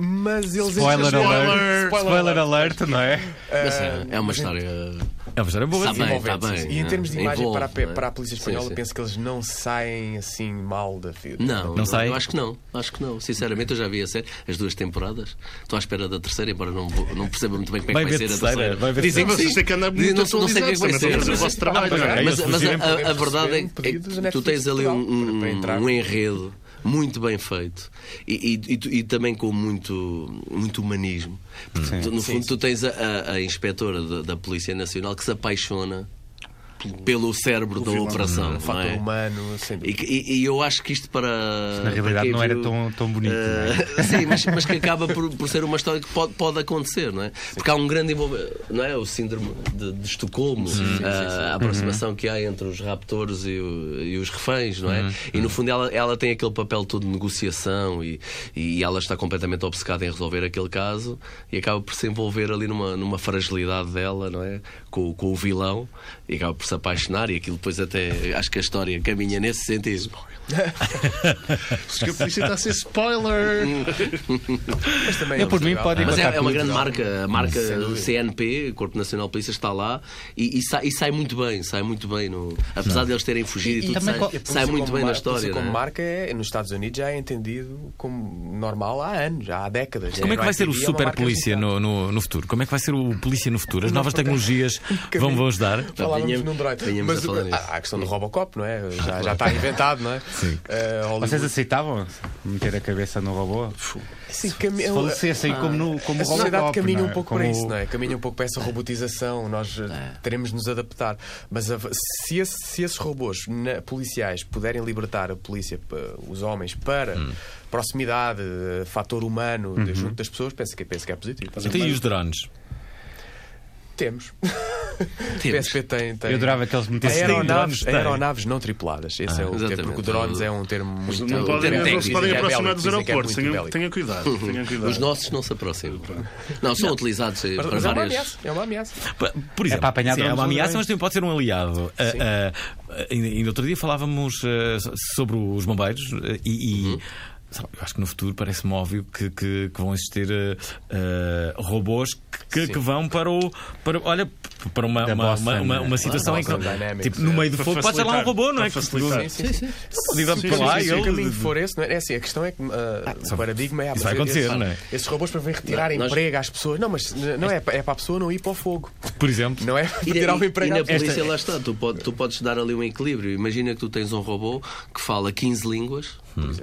Mas 0.00 0.54
eles 0.54 0.76
Spoiler 0.76 1.12
alert! 1.12 1.86
Spoiler 1.86 1.88
Spoiler 1.88 2.38
alert, 2.38 2.80
não 2.86 3.00
é? 3.00 3.20
Mas 3.50 3.74
é, 3.80 4.06
é 4.10 4.20
uma 4.20 4.28
mas 4.28 4.36
história. 4.36 4.60
É 5.34 5.42
uma 5.42 5.48
história 5.48 5.66
boa. 5.66 5.84
Está 5.84 5.94
sim. 5.94 6.04
bem, 6.08 6.16
está 6.18 6.32
sim, 6.34 6.46
bem, 6.48 6.56
sim. 6.56 6.68
E 6.68 6.78
em 6.78 6.82
né? 6.84 6.88
termos 6.88 7.10
de 7.10 7.18
imagem 7.20 7.40
Envolve, 7.40 7.58
para, 7.58 7.82
a, 7.82 7.86
né? 7.86 7.94
para 7.94 8.06
a 8.06 8.10
polícia 8.12 8.36
Sim, 8.36 8.40
espanhola, 8.42 8.68
sim. 8.68 8.74
penso 8.76 8.94
que 8.94 9.00
eles 9.00 9.16
não 9.16 9.42
saem 9.42 10.16
assim 10.16 10.52
mal 10.52 11.00
da 11.00 11.10
vida. 11.10 11.44
Não, 11.44 11.74
Não 11.74 11.84
sai? 11.84 12.08
Eu 12.08 12.14
acho 12.14 12.28
que 12.28 12.36
não. 12.36 12.56
Acho 12.72 12.92
que 12.92 13.02
não. 13.02 13.18
Sinceramente, 13.20 13.72
eu 13.72 13.76
já 13.76 13.88
vi 13.88 14.00
a 14.00 14.06
série, 14.06 14.26
as 14.46 14.56
duas 14.56 14.76
temporadas. 14.76 15.36
Estou 15.64 15.76
à 15.76 15.80
espera 15.80 16.08
da 16.08 16.20
terceira, 16.20 16.52
embora 16.52 16.70
não, 16.70 16.86
não 17.16 17.28
perceba 17.28 17.56
muito 17.56 17.72
bem 17.72 17.82
como 17.82 17.98
é 17.98 18.04
que 18.04 18.08
vai 18.10 18.18
ser 18.18 18.24
a 18.24 18.38
terceira, 18.38 18.76
vai 18.76 18.92
ver 18.92 19.02
Dizem 19.02 19.26
que 19.26 19.32
sim. 19.32 19.36
Vocês 19.42 19.54
têm 19.54 19.64
que 19.64 19.72
andar 19.72 19.90
muito 19.90 20.08
não, 20.14 20.40
não 20.40 20.48
sei 20.48 20.62
o 20.62 20.66
que 20.66 20.72
é 20.72 20.76
vai 20.76 20.92
ser. 20.92 21.16
Mas, 21.18 21.28
é? 22.00 22.22
mas, 22.22 22.46
mas 22.46 22.62
a, 22.64 23.10
a- 23.10 23.12
verdade 23.14 23.54
é 23.56 23.62
que, 23.62 23.88
é 23.88 23.92
que 24.22 24.30
tu 24.30 24.42
tens 24.42 24.68
ali 24.68 24.86
um 24.86 25.88
enredo 25.90 26.54
muito 26.84 27.20
bem 27.20 27.36
feito. 27.38 27.90
E, 28.26 28.60
e- 28.68 28.74
e 28.74 28.98
e 28.98 29.02
também 29.02 29.34
com 29.34 29.52
muito, 29.52 30.42
muito 30.50 30.80
humanismo. 30.82 31.38
Porque 31.72 31.96
tu, 32.00 32.10
no 32.10 32.22
fundo, 32.22 32.46
tu 32.46 32.56
tens 32.56 32.84
a, 32.84 32.90
a- 32.90 33.32
a 33.32 33.40
inspetora 33.40 34.02
da, 34.02 34.22
da 34.22 34.36
Polícia 34.36 34.74
Nacional 34.74 35.14
que 35.16 35.24
se 35.24 35.30
apaixona 35.30 36.08
pelo 37.04 37.32
cérebro 37.34 37.80
da 37.80 37.90
operação. 37.90 38.50
O 38.50 38.52
não 38.54 38.60
fator 38.60 38.86
é? 38.90 38.94
humano, 38.96 39.58
sem 39.58 39.76
E, 39.76 39.80
dúvida. 39.92 40.04
e- 40.04 40.38
e 40.40 40.44
eu 40.44 40.62
acho 40.62 40.82
que 40.82 40.92
isto 40.92 41.08
para. 41.10 41.28
Na 41.84 41.90
realidade 41.90 42.30
não 42.30 42.42
era 42.42 42.54
viu, 42.54 42.62
tão, 42.62 42.92
tão 42.96 43.08
bonito. 43.12 43.32
não 43.32 43.38
é? 43.38 43.86
eh, 43.98 44.02
sim, 44.02 44.26
mas, 44.26 44.44
mas 44.46 44.64
que 44.64 44.72
acaba 44.72 45.06
por, 45.08 45.30
por 45.30 45.48
ser 45.48 45.64
uma 45.64 45.76
história 45.76 46.00
que 46.00 46.08
pode, 46.08 46.32
pode 46.34 46.58
acontecer, 46.58 47.12
não 47.12 47.22
é? 47.22 47.32
Porque 47.54 47.70
há 47.70 47.74
um 47.74 47.86
grande 47.86 48.12
envolvimento, 48.12 48.54
não 48.70 48.84
é? 48.84 48.96
O 48.96 49.04
síndrome 49.06 49.52
de, 49.74 49.92
de 49.92 50.06
Estocolmo, 50.06 50.68
a, 51.04 51.52
a 51.52 51.54
aproximação 51.54 52.14
que 52.14 52.28
há 52.28 52.40
entre 52.42 52.66
os 52.68 52.80
raptores 52.80 53.44
e, 53.44 53.58
o- 53.58 54.00
e 54.02 54.16
os 54.18 54.30
reféns, 54.30 54.80
não 54.80 54.92
é? 54.92 55.12
E 55.32 55.40
no 55.40 55.48
fundo 55.48 55.70
ela, 55.70 55.88
ela 55.92 56.16
tem 56.16 56.30
aquele 56.30 56.52
papel 56.52 56.84
todo 56.84 57.02
de 57.04 57.08
negociação 57.12 58.02
e, 58.04 58.20
e 58.54 58.82
ela 58.82 58.98
está 58.98 59.16
completamente 59.16 59.64
obcecada 59.64 60.04
em 60.04 60.10
resolver 60.10 60.44
aquele 60.44 60.68
caso 60.68 61.18
e 61.52 61.58
acaba 61.58 61.80
por 61.80 61.94
se 61.94 62.06
envolver 62.06 62.50
ali 62.52 62.66
numa, 62.66 62.96
numa 62.96 63.18
fragilidade 63.18 63.90
dela, 63.90 64.30
não 64.30 64.42
é? 64.42 64.60
Com, 64.90 65.12
com 65.14 65.32
o 65.32 65.34
vilão 65.34 65.88
e 66.28 66.36
acaba 66.36 66.54
por 66.54 66.64
se 66.68 66.74
apaixonar 66.74 67.30
e 67.30 67.36
aquilo 67.36 67.56
depois 67.56 67.80
até 67.80 68.34
acho 68.36 68.50
que 68.50 68.58
a 68.58 68.60
história 68.60 69.00
caminha 69.00 69.40
nesse 69.40 69.64
sentido. 69.64 70.10
Se 71.88 72.04
que 72.04 72.10
a 72.10 72.14
polícia 72.14 72.42
está 72.42 72.54
a 72.54 72.56
ser 72.56 72.70
spoiler. 72.70 73.66
Mas 75.04 75.16
também 75.16 75.40
Eu, 75.40 75.48
por 75.48 75.60
mim, 75.60 75.76
podem 75.76 76.06
Mas 76.06 76.18
é, 76.18 76.22
é 76.22 76.40
uma 76.40 76.52
grande 76.52 76.72
marca, 76.72 77.24
a 77.24 77.28
marca. 77.28 77.60
CNP, 77.96 78.72
Corpo 78.74 78.96
Nacional 78.96 79.26
de 79.26 79.32
Polícia, 79.32 79.50
está 79.50 79.72
lá 79.72 80.00
e, 80.36 80.58
e 80.58 80.62
sai, 80.62 80.86
e 80.86 80.90
sai 80.90 81.10
muito 81.10 81.36
bem, 81.36 81.62
sai 81.62 81.82
muito 81.82 82.08
bem. 82.08 82.28
No, 82.28 82.56
apesar 82.74 83.04
de 83.04 83.12
eles 83.12 83.22
terem 83.22 83.44
fugido 83.44 83.86
e, 83.86 83.90
E 83.90 83.94
tudo, 83.94 84.04
sai, 84.04 84.40
sai 84.44 84.66
muito 84.66 84.90
bem 84.90 85.04
na 85.04 85.12
história. 85.12 85.40
polícia 85.40 85.52
como 85.52 85.68
é? 85.68 85.72
marca 85.72 86.02
é, 86.02 86.32
nos 86.32 86.46
Estados 86.46 86.70
Unidos 86.70 86.98
já 86.98 87.10
é 87.10 87.18
entendido 87.18 87.92
como 87.96 88.58
normal 88.58 89.02
há 89.02 89.12
anos, 89.12 89.46
já 89.46 89.64
há 89.64 89.68
décadas. 89.68 90.18
Como 90.18 90.32
é 90.32 90.36
que 90.36 90.44
vai 90.44 90.54
ser 90.54 90.68
o 90.68 90.72
é 90.72 90.74
super 90.74 91.12
polícia 91.12 91.56
no, 91.56 91.78
no, 91.78 92.10
no 92.10 92.20
futuro? 92.20 92.46
Como 92.46 92.62
é 92.62 92.66
que 92.66 92.70
vai 92.70 92.80
ser 92.80 92.94
o 92.94 93.18
polícia 93.18 93.50
no 93.50 93.58
futuro? 93.58 93.86
As 93.86 93.92
novas 93.92 94.14
tecnologias 94.14 94.80
vão, 95.18 95.34
vão 95.34 95.46
ajudar? 95.48 95.84
Falávamos 95.94 96.42
num 96.42 96.56
droid. 96.58 96.84
venhamos 96.84 97.14
Mas 97.14 97.24
a 97.24 97.26
falar 97.26 97.54
há 97.72 97.76
a 97.76 97.80
questão 97.80 97.98
do 97.98 98.04
Robocop, 98.06 98.58
não 98.58 98.64
é? 98.64 98.90
Já, 98.90 99.22
já 99.22 99.32
está 99.32 99.52
inventado, 99.52 100.02
não 100.02 100.12
é? 100.12 100.20
Sim. 100.34 100.58
Hollywood- 101.04 101.28
Vocês 101.30 101.44
aceitavam 101.44 102.06
meter 102.44 102.76
a 102.76 102.80
cabeça 102.80 103.20
no 103.20 103.32
robô? 103.32 103.72
Sim, 104.28 104.50
cami- 104.50 104.82
Se 104.82 104.88
falecessem 104.92 105.54
como, 105.54 105.70
no, 105.72 105.98
como 106.00 106.20
A 106.20 106.24
sociedade 106.24 106.56
Robocop, 106.56 106.74
caminha 106.80 106.98
não 106.98 107.06
é? 107.06 107.10
um 107.10 107.12
pouco 107.14 107.28
Como- 107.30 107.40
para 107.40 107.48
isso, 107.50 107.66
não 107.66 107.76
é? 107.76 107.86
Caminha 107.86 108.16
um 108.16 108.20
pouco 108.20 108.36
para 108.36 108.44
essa 108.44 108.60
robotização, 108.60 109.48
nós 109.48 109.78
eh, 109.78 109.84
É. 109.90 110.16
teremos 110.22 110.50
de 110.50 110.56
nos 110.56 110.68
adaptar. 110.68 111.16
Mas 111.50 111.70
a- 111.70 111.78
se, 112.26 112.38
esse- 112.38 112.54
se 112.66 112.82
esses 112.82 112.96
robôs 112.98 113.38
na- 113.48 113.80
policiais 113.80 114.44
puderem 114.44 114.84
libertar 114.84 115.30
a 115.30 115.36
polícia, 115.36 115.80
os 116.28 116.42
homens, 116.42 116.74
para 116.74 117.16
Hum. 117.16 117.32
proximidade, 117.70 118.42
eh, 118.42 118.84
fator 118.84 119.24
humano 119.24 119.74
Uhum. 119.76 119.84
de- 119.84 119.94
junto 119.94 120.14
das 120.14 120.28
pessoas, 120.28 120.52
penso 120.52 120.76
que, 120.76 120.84
penso 120.84 121.06
que 121.06 121.12
é 121.12 121.16
positivo. 121.16 121.50
Então, 121.56 121.80
e 121.86 121.90
os 121.92 122.00
drones? 122.00 122.48
Temos. 123.98 124.32
O 125.00 125.38
Temos. 125.40 125.66
PSP 125.66 125.82
tem. 125.82 126.16
tem... 126.16 126.30
Eu 126.30 126.36
adorava 126.36 126.66
que 126.66 126.74
eles 126.74 126.88
metessem 126.88 127.22
Aeronaves, 127.24 127.80
tem. 127.80 127.94
aeronaves 127.94 128.44
não 128.44 128.60
tripuladas. 128.60 129.18
Esse 129.18 129.42
é 129.42 129.44
o 129.44 129.50
termo, 129.50 129.54
exatamente. 129.56 129.82
porque 129.82 130.00
o 130.00 130.02
drones 130.02 130.40
é 130.40 130.50
um 130.50 130.64
termo 130.64 130.90
muito. 130.92 131.26
Não 131.26 131.42
o 131.42 131.46
podem, 131.46 131.70
termo 131.70 131.90
não 131.90 132.02
se 132.02 132.10
podem 132.12 132.30
é 132.30 132.36
aproximar 132.36 132.74
dos 132.74 132.86
é 132.86 132.88
aeroportos. 132.88 133.34
tenham 133.34 133.90
cuidado. 133.90 134.38
Tenham 134.38 134.64
cuidado. 134.66 134.88
Os 134.88 134.98
nossos 134.98 135.30
não 135.30 135.42
se 135.42 135.52
aproximam. 135.52 136.00
Não, 136.62 136.74
são 136.74 136.92
utilizados 136.92 137.42
Mas, 137.42 137.56
para 137.56 137.74
mas 137.74 137.84
é 137.84 137.88
uma 137.88 137.94
várias. 137.94 138.12
ameaça. 138.12 138.38
É 138.44 138.52
uma 138.52 138.62
ameaça. 138.62 138.94
Por 139.56 139.66
exemplo, 139.66 139.80
para 139.80 139.88
apanhar 139.88 140.14
sim, 140.14 140.20
é 140.20 140.24
drones 140.24 140.34
uma 140.34 140.44
ameaça, 140.44 140.76
mas 140.78 140.86
também 140.86 140.98
pode 140.98 141.14
ser 141.14 141.24
um 141.24 141.30
aliado. 141.30 141.92
Ah, 141.98 142.02
ah, 142.04 142.52
ah, 142.90 143.06
ainda, 143.10 143.48
outro 143.48 143.66
dia 143.66 143.76
falávamos 143.76 144.42
ah, 144.44 144.78
sobre 145.14 145.36
os 145.36 145.64
bombeiros 145.64 146.02
ah, 146.14 146.38
e. 146.44 146.98
Eu 147.56 147.66
acho 147.80 147.94
que 147.94 148.00
no 148.00 148.06
futuro 148.06 148.34
parece-me 148.34 148.72
óbvio 148.74 149.04
que, 149.04 149.30
que, 149.30 149.70
que 149.74 149.80
vão 149.80 149.94
existir 149.94 150.28
ah, 150.90 151.54
robôs 151.56 152.10
que, 152.50 152.66
que, 152.68 152.78
vão 152.78 153.08
para 153.08 153.30
o. 153.30 153.50
Para, 153.82 154.00
olha, 154.04 154.30
para 154.74 154.86
uma, 154.86 155.06
uma, 155.06 155.14
Boston, 155.30 155.42
uma, 155.42 155.60
uma, 155.60 155.80
uma 155.80 155.98
situação 155.98 156.38
em 156.38 156.44
que. 156.44 156.54
Dynamics, 156.56 157.02
Tipo, 157.04 157.20
no 157.22 157.32
meio 157.32 157.50
do 157.50 157.56
fogo 157.58 157.80
pode 157.80 157.96
ser 157.96 158.04
lá 158.04 158.18
um 158.18 158.24
robô, 158.24 158.52
não 158.52 158.62
é? 158.62 158.66
Que 158.66 158.74
facilitar. 158.74 159.28
Sim, 159.30 159.46
sim, 159.46 159.52
sim. 159.52 159.68
Pode 160.06 160.20
ir 160.20 160.36
Sim, 160.40 160.48
para 160.48 160.58
lá 160.66 160.74
sim, 160.74 160.80
e 160.80 160.84
Se 160.84 160.92
o 160.92 160.96
ele- 160.96 161.04
caminho 161.04 161.32
for 161.32 161.56
esse, 161.56 161.76
não 161.76 161.84
é? 161.84 161.92
É 161.94 161.96
assim, 161.96 162.14
a 162.14 162.20
questão 162.20 162.44
é 162.44 162.52
que 162.52 162.62
ah, 162.62 163.16
o 163.22 163.26
só- 163.26 163.36
paradigma 163.36 163.84
é 163.84 163.92
isso 163.94 164.04
vai 164.04 164.12
acontecer, 164.12 164.48
não 164.56 164.66
é? 164.66 164.76
Esses 164.92 165.06
robôs 165.06 165.30
para 165.30 165.40
vir 165.40 165.54
retirar 165.54 165.90
Nós- 165.96 166.10
emprego 166.10 166.36
às 166.36 166.50
pessoas. 166.50 166.78
Não, 166.78 166.88
mas 166.90 167.14
não 167.38 167.50
é, 167.50 167.56
é 167.56 167.82
para 167.82 167.92
a 167.92 167.96
pessoa 167.96 168.18
não 168.18 168.30
ir 168.30 168.40
para 168.40 168.52
o 168.52 168.54
fogo. 168.54 168.90
Por 169.18 169.28
exemplo. 169.28 169.64
Não 169.64 169.76
é 169.78 169.84
para 169.84 170.08
E, 170.08 170.12
tirar 170.12 170.34
o 170.36 170.44
emprego 170.44 170.74
e 170.74 170.78
na 170.78 170.84
polícia 170.84 171.24
lá 171.24 171.34
está, 171.34 171.58
tu, 171.58 171.74
pode- 171.74 172.00
tu 172.00 172.12
podes 172.12 172.42
dar 172.42 172.58
ali 172.58 172.74
um 172.74 172.82
equilíbrio. 172.82 173.30
Imagina 173.32 173.72
que 173.74 173.80
tu 173.80 173.88
tens 173.88 174.12
um 174.12 174.20
robô 174.20 174.60
que 174.94 175.00
fala 175.00 175.32
15 175.32 175.66
línguas, 175.68 176.10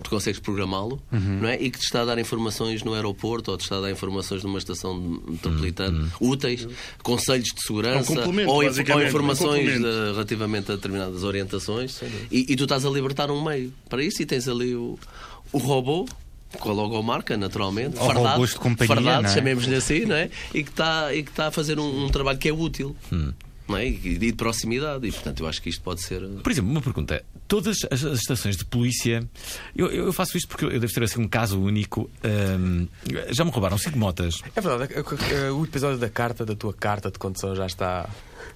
tu 0.03 0.09
consegues 0.09 0.39
programá-lo, 0.39 1.01
não 1.11 1.47
é? 1.49 1.55
E 1.61 1.69
que 1.69 1.77
te 1.79 1.83
está 1.85 2.01
a 2.01 2.05
dar 2.05 2.17
informações 2.19 2.83
no 2.83 2.93
aeroporto 2.93 3.51
ou 3.51 3.57
te 3.57 3.61
está 3.63 3.77
a 3.77 3.81
dar 3.81 3.91
informações 3.91 4.43
numa 4.43 4.57
estação 4.57 4.97
metropolitana 5.27 6.09
úteis, 6.19 6.67
conselhos 7.03 7.49
de 7.53 7.61
segurança 7.61 8.13
É 8.13 8.27
um 8.27 8.29
ou, 8.29 8.41
inf- 8.41 8.47
ou 8.49 8.63
basicamente, 8.63 9.07
informações 9.07 9.69
um 9.77 9.81
de- 9.81 10.11
relativamente 10.13 10.71
a 10.71 10.75
determinadas 10.75 11.23
orientações 11.23 11.99
e, 12.31 12.51
e 12.53 12.55
tu 12.55 12.63
estás 12.63 12.85
a 12.85 12.89
libertar 12.89 13.29
um 13.31 13.43
meio 13.43 13.73
para 13.89 14.03
isso 14.03 14.21
e 14.21 14.25
tens 14.25 14.47
ali 14.47 14.75
o, 14.75 14.97
o 15.51 15.57
robô. 15.57 16.05
Com 16.59 16.69
a 16.69 16.73
logomarca, 16.73 17.35
naturalmente, 17.35 17.97
Ou 17.99 18.05
fardado, 18.05 18.27
robôs 18.29 18.51
de 18.51 18.55
companhia, 18.59 18.95
fardado, 18.95 19.27
é? 19.27 19.29
chamemos-lhe 19.29 19.75
assim, 19.75 20.05
não 20.05 20.15
é? 20.15 20.29
E 20.53 20.63
que 20.63 20.69
está, 20.69 21.13
está 21.13 21.47
a 21.47 21.51
fazer 21.51 21.77
um, 21.79 22.05
um 22.05 22.07
trabalho 22.07 22.37
que 22.37 22.47
é 22.47 22.53
útil 22.53 22.95
não 23.67 23.77
é? 23.77 23.87
e 23.87 24.17
de 24.17 24.33
proximidade. 24.33 25.07
E, 25.07 25.11
portanto, 25.11 25.41
eu 25.41 25.47
acho 25.47 25.61
que 25.61 25.69
isto 25.69 25.81
pode 25.81 26.01
ser. 26.01 26.21
eh, 26.23 26.27
Por 26.43 26.51
exemplo, 26.51 26.71
uma 26.71 26.81
pergunta. 26.81 27.23
Todas 27.47 27.77
as, 27.91 28.03
as 28.03 28.19
estações 28.19 28.57
de 28.57 28.65
polícia. 28.65 29.27
Eu, 29.75 29.87
eu 29.91 30.11
faço 30.13 30.37
isto 30.37 30.47
porque 30.47 30.65
eu 30.65 30.79
devo 30.79 30.91
ter 30.93 31.03
assim 31.03 31.21
um 31.21 31.27
caso 31.27 31.59
único. 31.61 32.09
hum, 32.59 32.87
já 33.29 33.43
me 33.45 33.51
roubaram 33.51 33.77
cinco 33.77 33.97
motas. 33.99 34.41
É 34.55 34.61
verdade, 34.61 34.93
é- 34.93 35.45
é- 35.47 35.51
o 35.51 35.63
episódio 35.63 35.97
da 35.97 36.09
carta, 36.09 36.45
da 36.45 36.55
tua 36.55 36.73
carta 36.73 37.11
de 37.11 37.19
condução 37.19 37.55
já 37.55 37.65
está. 37.65 38.09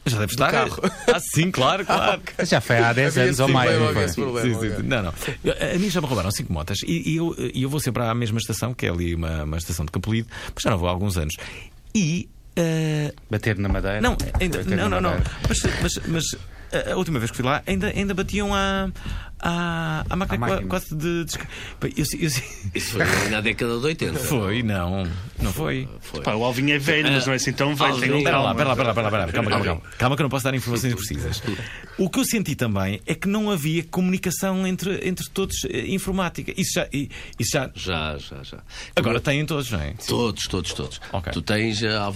Já 0.06 0.18
deve 0.20 0.32
estar. 0.32 0.50
carro. 0.52 0.82
Ah, 1.08 1.20
sim, 1.20 1.52
claro, 1.52 1.84
claro. 1.88 2.22
Mas 2.38 2.50
já 2.50 2.62
foi 2.62 2.78
há 2.78 2.94
10 2.94 3.10
Havia 3.18 3.24
anos 3.24 3.40
ou 3.40 3.48
mais. 3.50 3.76
problema, 4.16 4.42
Sim, 4.42 4.54
sim, 4.54 4.56
ok. 4.56 4.76
sim. 4.78 4.84
Não, 4.84 5.04
não. 5.04 5.14
A 5.76 5.78
mim 5.78 5.90
já 5.90 6.00
me 6.02 6.08
roubaram 6.08 6.32
cinco 6.32 6.54
motas 6.54 6.78
e, 6.86 7.12
e 7.12 7.16
eu, 7.18 7.36
e 7.54 7.64
eu 7.64 7.70
vou 7.70 7.80
sempre 7.80 8.04
à 8.04 8.14
mesma 8.16 8.38
estação, 8.40 8.74
que 8.74 8.86
é 8.86 8.90
ali 8.90 9.14
uma, 9.14 9.44
uma 9.44 9.58
estação 9.58 9.86
de 9.86 9.92
Campolide, 9.92 10.28
mas 10.56 10.64
já 10.64 10.70
não 10.70 10.78
vou 10.78 10.88
há 10.88 10.92
alguns 10.92 11.18
anos. 11.18 11.36
E. 11.94 12.30
ah, 12.60 13.14
Bater 13.30 13.58
na 13.58 13.70
madeira. 13.70 14.02
não, 14.02 14.18
ainda, 14.40 14.64
não, 14.64 14.90
não, 14.90 15.02
não. 15.02 15.14
Mas, 15.48 15.60
mas, 15.82 16.00
mas 16.08 16.24
a- 16.72 16.92
a 16.94 16.96
última 16.98 17.20
vez 17.20 17.32
que 17.32 17.38
fui 17.38 17.46
lá 17.46 17.62
ainda, 17.66 17.88
ainda 17.88 18.14
batiam 18.14 18.54
à, 18.54 18.90
à, 19.40 20.04
à 20.10 20.16
máquina, 20.16 20.46
À 20.46 20.50
máquina. 20.50 20.70
quase 20.70 20.96
de. 20.96 21.26
de 21.26 21.34
eu, 21.38 21.90
eu, 21.98 22.06
eu, 22.20 22.28
Isso 22.76 22.92
foi 22.92 23.30
na 23.30 23.42
década 23.42 23.78
de 23.80 23.86
80. 23.86 24.20
foi, 24.20 24.64
não, 24.64 25.08
não 25.42 25.54
foi. 25.54 25.88
Foi. 26.02 26.22
Pá, 26.22 26.36
o 26.36 26.44
Alvin 26.44 26.72
é 26.72 26.78
velho, 26.80 27.12
mas 27.12 27.26
não 27.26 27.34
é 27.34 27.36
assim 27.38 27.54
tão 27.54 27.76
velho. 27.76 27.94
Um 27.94 28.12
lá, 28.12 28.18
espera 28.18 28.40
lá, 28.40 28.52
espera 28.52 28.74
lá, 28.74 29.10
lá, 29.10 29.32
calma, 29.32 29.50
calma, 29.50 29.66
calma. 29.66 29.82
Calma 29.98 30.16
que 30.16 30.22
eu 30.22 30.26
não 30.26 30.30
posso 30.30 30.44
dar 30.44 30.54
informações 30.54 30.94
precisas. 30.94 31.42
O 31.98 32.10
que 32.10 32.20
eu 32.20 32.26
senti 32.26 32.56
também 32.56 33.02
é 33.06 33.16
que 33.16 33.28
não 33.28 33.50
havia 33.52 33.84
comunicação 33.84 34.66
entre, 34.68 35.08
entre 35.08 35.30
todos, 35.30 35.56
eh, 35.66 35.88
informática. 35.88 36.54
Isso 36.58 36.74
já, 36.76 36.88
isso 36.92 37.52
já 37.52 37.70
Já, 37.76 38.18
já, 38.18 38.44
já. 38.44 38.58
agora 38.96 39.20
têm 39.20 39.46
todos, 39.46 39.70
não 39.72 39.80
é? 39.82 39.94
Todos, 40.08 40.48
todos, 40.48 40.74
todos. 40.74 41.02
Ok. 41.12 41.32
Tu 41.34 41.42
tens 41.42 41.82
eh, 41.84 41.88
à 41.96 42.10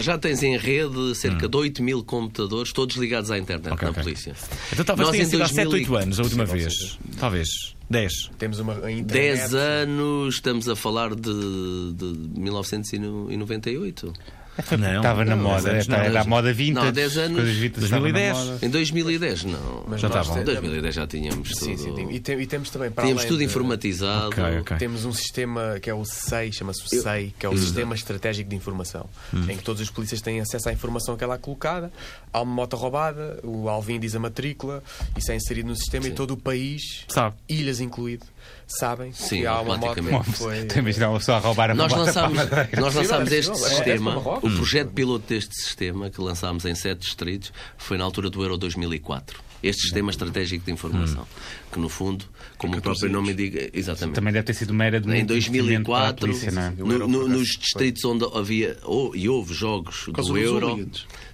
já 0.00 0.18
tens 0.18 0.42
em 0.42 0.56
rede 0.56 1.14
cerca 1.14 1.48
de 1.48 1.56
8 1.56 1.82
mil 1.82 2.02
computadores, 2.04 2.72
todos 2.72 2.96
ligados 2.96 3.30
à 3.30 3.38
internet 3.38 3.72
Ok, 3.72 3.84
na 3.84 3.90
ok. 3.90 4.02
polícia. 4.02 4.34
Então 4.72 4.84
talvez 4.84 5.08
Nós, 5.08 5.16
tenha 5.16 5.26
em 5.26 5.30
sido 5.30 5.42
há 5.42 5.46
7, 5.48 5.64
2000 5.68 5.92
8 5.92 5.96
anos 6.04 6.20
a 6.20 6.22
última 6.22 6.46
Sim, 6.46 6.52
vez. 6.52 6.69
Talvez 7.18 7.48
10. 7.88 8.12
Temos 8.38 8.58
uma 8.60 8.74
a 8.74 8.90
internet. 8.90 9.50
10 9.50 9.54
anos, 9.54 10.34
estamos 10.36 10.68
a 10.68 10.76
falar 10.76 11.14
de, 11.14 11.92
de 11.94 12.38
1998. 12.38 14.12
Não, 14.78 14.96
Estava 14.96 15.24
na 15.24 15.36
moda, 15.36 15.70
era, 15.70 15.84
não. 15.88 15.96
era 15.96 16.20
a 16.20 16.24
moda 16.24 16.52
vintage. 16.52 16.86
Não, 16.86 16.92
10 16.92 17.18
anos, 17.18 17.36
coisas 17.36 17.56
vintage 17.56 17.84
estavam 17.86 18.08
na 18.08 18.12
2010. 18.12 18.36
moda. 18.50 18.66
Em 18.66 18.70
2010, 18.70 19.44
não. 19.44 19.84
Mas 19.88 20.00
Já 20.00 20.08
nós 20.08 20.20
estavam. 20.26 20.42
Em 20.42 20.44
temos- 20.44 20.60
2010 20.62 20.94
já 20.94 21.06
tínhamos 21.06 21.48
Sim, 21.50 21.76
tudo. 21.76 21.82
sim, 21.82 21.94
tem- 21.94 22.12
e, 22.14 22.20
tem- 22.20 22.40
e 22.40 22.46
temos 22.46 22.70
também 22.70 22.90
para 22.90 23.04
Tínhamos 23.04 23.22
além 23.22 23.28
tudo 23.28 23.38
de- 23.38 23.44
informatizado. 23.44 24.26
Ok, 24.28 24.44
ok. 24.60 24.76
Temos 24.76 25.04
um 25.04 25.12
sistema 25.12 25.78
que 25.80 25.88
é 25.88 25.94
o 25.94 26.04
SEI, 26.04 26.52
chama-se 26.52 26.82
o 26.84 26.88
SEI, 26.88 27.34
que 27.38 27.46
é 27.46 27.48
o 27.48 27.56
Sistema 27.56 27.94
Estratégico 27.94 28.50
de 28.50 28.56
Informação, 28.56 29.08
em 29.48 29.56
que 29.56 29.62
todos 29.62 29.80
os 29.80 29.90
polícias 29.90 30.20
têm 30.20 30.40
acesso 30.40 30.68
à 30.68 30.72
informação 30.72 31.16
que 31.16 31.24
é 31.24 31.26
lá 31.26 31.38
colocada. 31.38 31.90
Há 32.32 32.40
uma 32.42 32.54
moto 32.54 32.76
roubada, 32.76 33.38
o 33.42 33.68
Alvin 33.68 33.98
diz 33.98 34.14
a 34.14 34.18
matrícula, 34.18 34.82
isso 35.16 35.32
é 35.32 35.36
inserido 35.36 35.68
no 35.68 35.76
sistema 35.76 36.06
e 36.06 36.10
todo 36.10 36.32
o 36.32 36.36
país, 36.36 37.04
Sabe? 37.08 37.34
ilhas 37.48 37.80
incluído, 37.80 38.26
sabem 38.66 39.12
Sim, 39.12 39.40
que 39.40 39.46
há 39.46 39.60
uma 39.60 39.76
moto 39.76 39.88
automaticamente. 39.88 40.30
que 40.30 40.36
foi. 40.38 40.58
Estou 40.58 40.76
a 40.76 40.80
imaginar 40.80 41.08
uma 41.10 41.18
pessoa 41.18 41.36
a 41.38 41.40
roubar 41.40 41.70
a 41.70 41.74
Nós 41.74 41.90
moto 41.92 42.00
lançámos, 42.06 42.38
nós 42.78 42.94
lançámos 42.94 43.32
este 43.32 43.56
sistema, 43.56 44.16
o 44.18 44.40
projeto 44.40 44.90
piloto 44.92 45.24
deste 45.28 45.54
sistema 45.54 46.08
que 46.10 46.20
lançámos 46.20 46.64
em 46.64 46.74
sete 46.74 47.00
distritos 47.00 47.52
foi 47.78 47.98
na 47.98 48.04
altura 48.04 48.30
do 48.30 48.42
Euro 48.42 48.56
2004. 48.56 49.38
Este 49.62 49.82
sistema 49.82 50.10
estratégico 50.10 50.64
de 50.64 50.72
informação, 50.72 51.26
que 51.70 51.78
no 51.78 51.90
fundo, 51.90 52.24
como 52.56 52.78
o 52.78 52.80
próprio 52.80 53.10
nome 53.10 53.32
indica, 53.32 53.68
exatamente. 53.74 54.14
Também 54.14 54.32
deve 54.32 54.44
ter 54.46 54.54
sido 54.54 54.70
uma 54.70 54.84
era 54.86 54.98
de 54.98 55.06
Em 55.06 55.16
muito 55.16 55.32
investimento 55.34 55.90
para 55.90 56.08
a 56.08 56.12
2004, 56.12 56.26
polícia, 56.26 56.48
é? 56.48 56.70
No- 56.82 57.06
no- 57.06 57.28
nos 57.28 57.48
distritos 57.48 58.02
onde 58.06 58.24
havia 58.34 58.78
ou- 58.84 59.14
e 59.14 59.28
houve 59.28 59.52
jogos 59.52 60.06
do 60.06 60.38
Euro. 60.38 60.88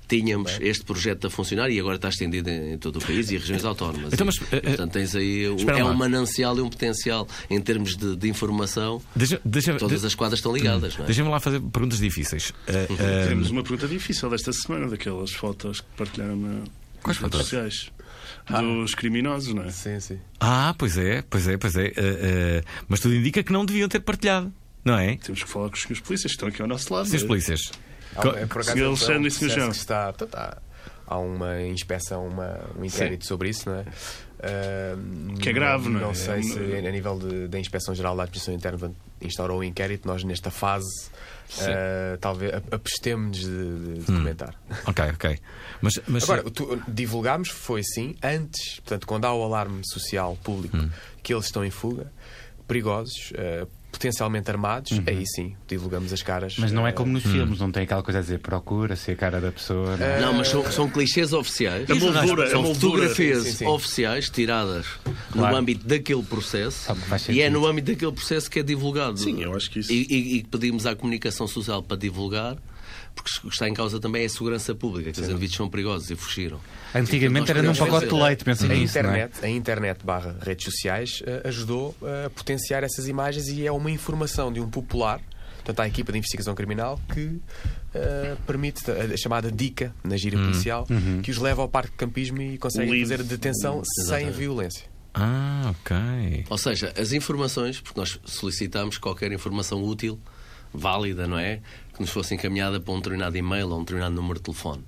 Tínhamos 0.09 0.59
este 0.61 0.85
projeto 0.85 1.27
a 1.27 1.31
funcionar 1.31 1.71
e 1.71 1.79
agora 1.81 1.97
está 1.97 2.09
estendido 2.09 2.49
em, 2.49 2.75
em 2.75 2.79
todo 2.79 2.97
o 2.99 3.05
país 3.05 3.31
e 3.31 3.37
regiões 3.37 3.65
autónomas. 3.65 4.13
Então, 4.13 4.27
mas, 4.27 4.37
E, 4.37 4.57
eh, 4.57 4.61
portanto, 4.61 4.93
tens 4.93 5.15
aí 5.17 5.49
o- 5.49 5.71
é 5.71 5.85
um 5.85 5.95
manancial 5.95 6.57
e 6.59 6.61
um 6.61 6.69
potencial 6.71 7.27
em 7.51 7.61
termos 7.61 7.97
de, 7.97 8.17
de 8.17 8.29
informação. 8.29 9.03
Deixa, 9.15 9.41
deixa, 9.45 9.75
Todas 9.77 10.05
as 10.05 10.15
quadras 10.15 10.39
estão 10.39 10.55
ligadas, 10.55 10.97
não 10.97 11.05
é? 11.05 11.07
Deixa-me 11.07 11.29
lá 11.31 11.41
fazer 11.41 11.61
perguntas 11.61 11.99
difíceis. 11.99 12.53
Ah, 12.69 12.73
ah, 13.25 13.29
Temos 13.29 13.51
uma 13.51 13.63
pergunta 13.63 13.89
difícil 13.89 14.31
desta 14.31 14.53
semana, 14.53 14.89
daquelas 14.89 15.33
fotos 15.33 15.81
que 15.81 15.87
partilharam 15.97 16.37
na. 16.37 16.61
Quais 17.03 17.19
redes 17.19 17.21
fatores? 17.21 17.47
sociais 17.47 17.91
dos 18.49 18.95
criminosos, 18.95 19.53
não 19.55 19.65
é? 19.65 19.71
Sim, 19.71 19.99
sim. 20.01 20.19
Ah, 20.41 20.75
pois 20.79 20.97
é, 20.97 21.23
pois 21.23 21.49
é, 21.49 21.57
pois 21.57 21.77
é. 21.77 21.87
Eh, 21.87 21.93
eh, 21.97 22.63
mas 22.89 23.01
tudo 23.01 23.15
indica 23.15 23.43
que 23.43 23.53
não 23.53 23.65
deviam 23.65 23.89
ter 23.89 24.01
partilhado, 24.01 24.53
não 24.85 24.97
é? 24.99 25.17
Temos 25.17 25.43
que 25.43 25.49
falar 25.49 25.69
com 25.69 25.75
os 25.75 25.83
senhores 25.83 26.01
polícias 26.01 26.33
que 26.33 26.37
estão 26.37 26.49
aqui 26.49 26.63
ao 26.63 26.69
nosso 26.69 26.93
lado. 26.93 27.09
Não 27.09 27.17
é? 27.17 27.25
polícias. 27.27 27.61
Há, 28.17 28.23
Co- 28.23 28.29
é, 28.31 28.47
por 28.47 28.63
é 28.63 28.83
um 28.85 28.87
Alexandre 28.89 29.29
e 29.29 29.31
processo 29.31 29.55
João. 29.55 29.71
que 29.71 29.77
está, 29.77 30.13
portanto, 30.13 30.35
há, 30.37 30.57
há 31.07 31.19
uma 31.19 31.63
inspeção, 31.63 32.27
uma, 32.27 32.59
um 32.79 32.85
inquérito 32.85 33.27
sobre 33.27 33.49
isso, 33.51 33.69
não 33.69 33.77
é? 33.77 33.85
Ah, 34.43 34.97
Que 35.41 35.49
é 35.49 35.53
grave, 35.53 35.89
não 35.89 35.99
é? 36.01 36.03
Não 36.03 36.15
sei 36.15 36.41
É 36.41 36.43
se 36.43 36.59
um- 36.59 36.89
a 36.89 36.91
nível 36.91 37.19
da 37.49 37.59
Inspeção 37.59 37.95
Geral 37.95 38.17
da 38.17 38.25
Administração 38.25 38.55
Interna 38.55 38.93
instaurou 39.23 39.61
o 39.61 39.65
inquérito, 39.65 40.07
nós 40.07 40.23
nesta 40.25 40.51
fase 40.51 41.09
ah, 41.63 42.19
talvez 42.21 42.53
ap- 42.55 42.75
apostemos 42.75 43.39
de, 43.39 43.47
de- 43.47 43.99
de 44.01 44.05
comentar. 44.07 44.55
Ok, 44.87 45.05
ok. 45.15 45.39
Mas, 45.81 45.95
mas 46.07 46.25
Agora, 46.25 46.43
tu- 46.51 46.83
divulgámos 46.89 47.49
foi 47.49 47.83
sim, 47.83 48.15
antes, 48.23 48.81
portanto, 48.81 49.07
quando 49.07 49.25
há 49.25 49.33
o 49.35 49.43
alarme 49.43 49.81
social 49.85 50.37
público 50.45 50.77
que 51.23 51.33
eles 51.33 51.47
estão 51.47 51.65
em 51.65 51.71
fuga, 51.71 52.13
perigosos, 52.69 53.33
ah, 53.39 53.67
potencialmente 53.91 54.51
armados, 54.51 55.01
aí 55.07 55.25
sim, 55.27 55.55
divulgamos 55.67 56.13
as 56.13 56.23
caras. 56.23 56.57
Mas 56.59 56.71
não 56.73 56.87
é 56.87 56.93
como 56.93 57.11
ah, 57.11 57.15
nos 57.15 57.23
filmes, 57.23 57.59
não 57.59 57.71
tem 57.73 57.85
aquela 57.85 58.03
coisa 58.03 58.19
a 58.19 58.23
dizer 58.23 58.41
procura-se 58.41 59.11
a 59.11 59.17
cara 59.17 59.41
da 59.41 59.51
pessoa. 59.51 59.97
não 59.97 60.07
é? 60.07 60.21
Não, 60.21 60.33
mas 60.35 60.49
são, 60.49 60.71
são 60.71 60.89
clichês 60.89 61.33
oficiais. 61.33 61.89
Moldura, 61.89 62.51
São 62.51 62.63
moldura. 62.63 62.75
fotografias 63.09 63.43
Sim, 63.45 63.53
sim, 63.53 63.67
oficiais 63.67 64.29
tiradas 64.29 64.87
Claro. 65.33 65.53
no 65.55 65.57
âmbito 65.61 65.87
daquele 65.87 66.23
processo 66.23 66.95
e 67.31 67.41
é 67.41 67.49
no 67.51 67.67
âmbito 67.67 67.91
daquele 67.93 68.13
processo 68.13 68.51
que 68.51 68.59
é 68.59 68.63
divulgado. 68.63 69.19
Sim, 69.19 69.43
eu 69.43 69.55
acho 69.55 69.71
que 69.71 69.79
isso- 69.79 69.93
E, 69.93 70.07
e- 70.09 70.37
e 70.39 70.45
pedimos 70.45 70.85
à 70.87 70.95
comunicação 70.95 71.47
social 71.47 71.83
para 71.83 71.97
divulgar, 71.97 72.57
porque 73.17 73.31
o 73.39 73.49
que 73.49 73.55
está 73.55 73.69
em 73.69 73.75
causa 73.75 73.99
também 73.99 74.23
é 74.23 74.27
a 74.27 74.29
segurança 74.29 74.75
pública, 74.75 75.11
que 75.11 75.21
os 75.21 75.27
indivíduos 75.27 75.57
são 75.57 75.69
perigosos 75.69 76.11
e 76.11 76.15
fugiram. 76.15 76.61
Antigamente 76.95 77.51
era 77.51 77.63
num 77.63 77.73
podemos 77.73 77.91
pacote 77.91 78.15
de 78.15 78.23
leite, 78.23 78.45
pensem 78.45 78.69
nisso, 78.69 78.97
é? 78.97 79.01
internet, 79.01 79.45
a 79.45 79.49
internet 79.49 80.05
barra 80.05 80.37
redes 80.41 80.65
sociais 80.65 81.23
eh, 81.27 81.43
ajudou 81.49 81.97
a 82.03 82.31
potenciar 82.31 82.85
essas 82.85 83.09
imagens 83.09 83.49
e 83.49 83.67
é 83.67 83.73
uma 83.73 83.91
informação 83.91 84.53
de 84.53 84.61
um 84.61 84.69
popular, 84.69 85.21
portanto, 85.57 85.81
há 85.81 85.83
a 85.85 85.89
equipa 85.89 86.13
de 86.13 86.19
investigação 86.19 86.55
criminal 86.55 87.01
que 87.13 87.41
eh, 87.95 88.37
permite 88.47 88.89
a, 88.91 89.15
a 89.15 89.17
chamada 89.17 89.51
dica 89.51 89.95
na 90.05 90.17
gíria 90.17 90.39
policial 90.39 90.87
que 91.23 91.31
os 91.31 91.39
leva 91.39 91.63
ao 91.63 91.69
parque 91.69 91.93
de 91.93 91.97
campismo 91.97 92.41
e 92.43 92.59
conseguem 92.59 92.91
Lead. 92.91 93.09
fazer 93.09 93.23
detenção 93.25 93.83
sem 94.07 94.31
violência. 94.31 94.85
Ah, 95.15 95.73
ok. 95.81 96.45
Ou 96.51 96.59
seja, 96.59 96.93
as 96.97 97.13
informações, 97.13 97.81
porque 97.81 97.99
nós 97.99 98.21
solicitamos 98.27 98.99
qualquer 98.99 99.33
informação 99.33 99.83
útil, 99.83 100.21
válida, 100.75 101.27
não 101.27 101.39
é? 101.39 101.61
Que 101.97 102.03
nos 102.03 102.11
fosse 102.11 102.35
encaminhada 102.35 102.79
para 102.79 102.93
um 102.93 102.99
determinado 102.99 103.37
e-mail 103.37 103.71
ou 103.71 103.77
um 103.79 103.81
determinado 103.81 104.15
número 104.15 104.39
de 104.39 104.43
telefone. 104.45 104.85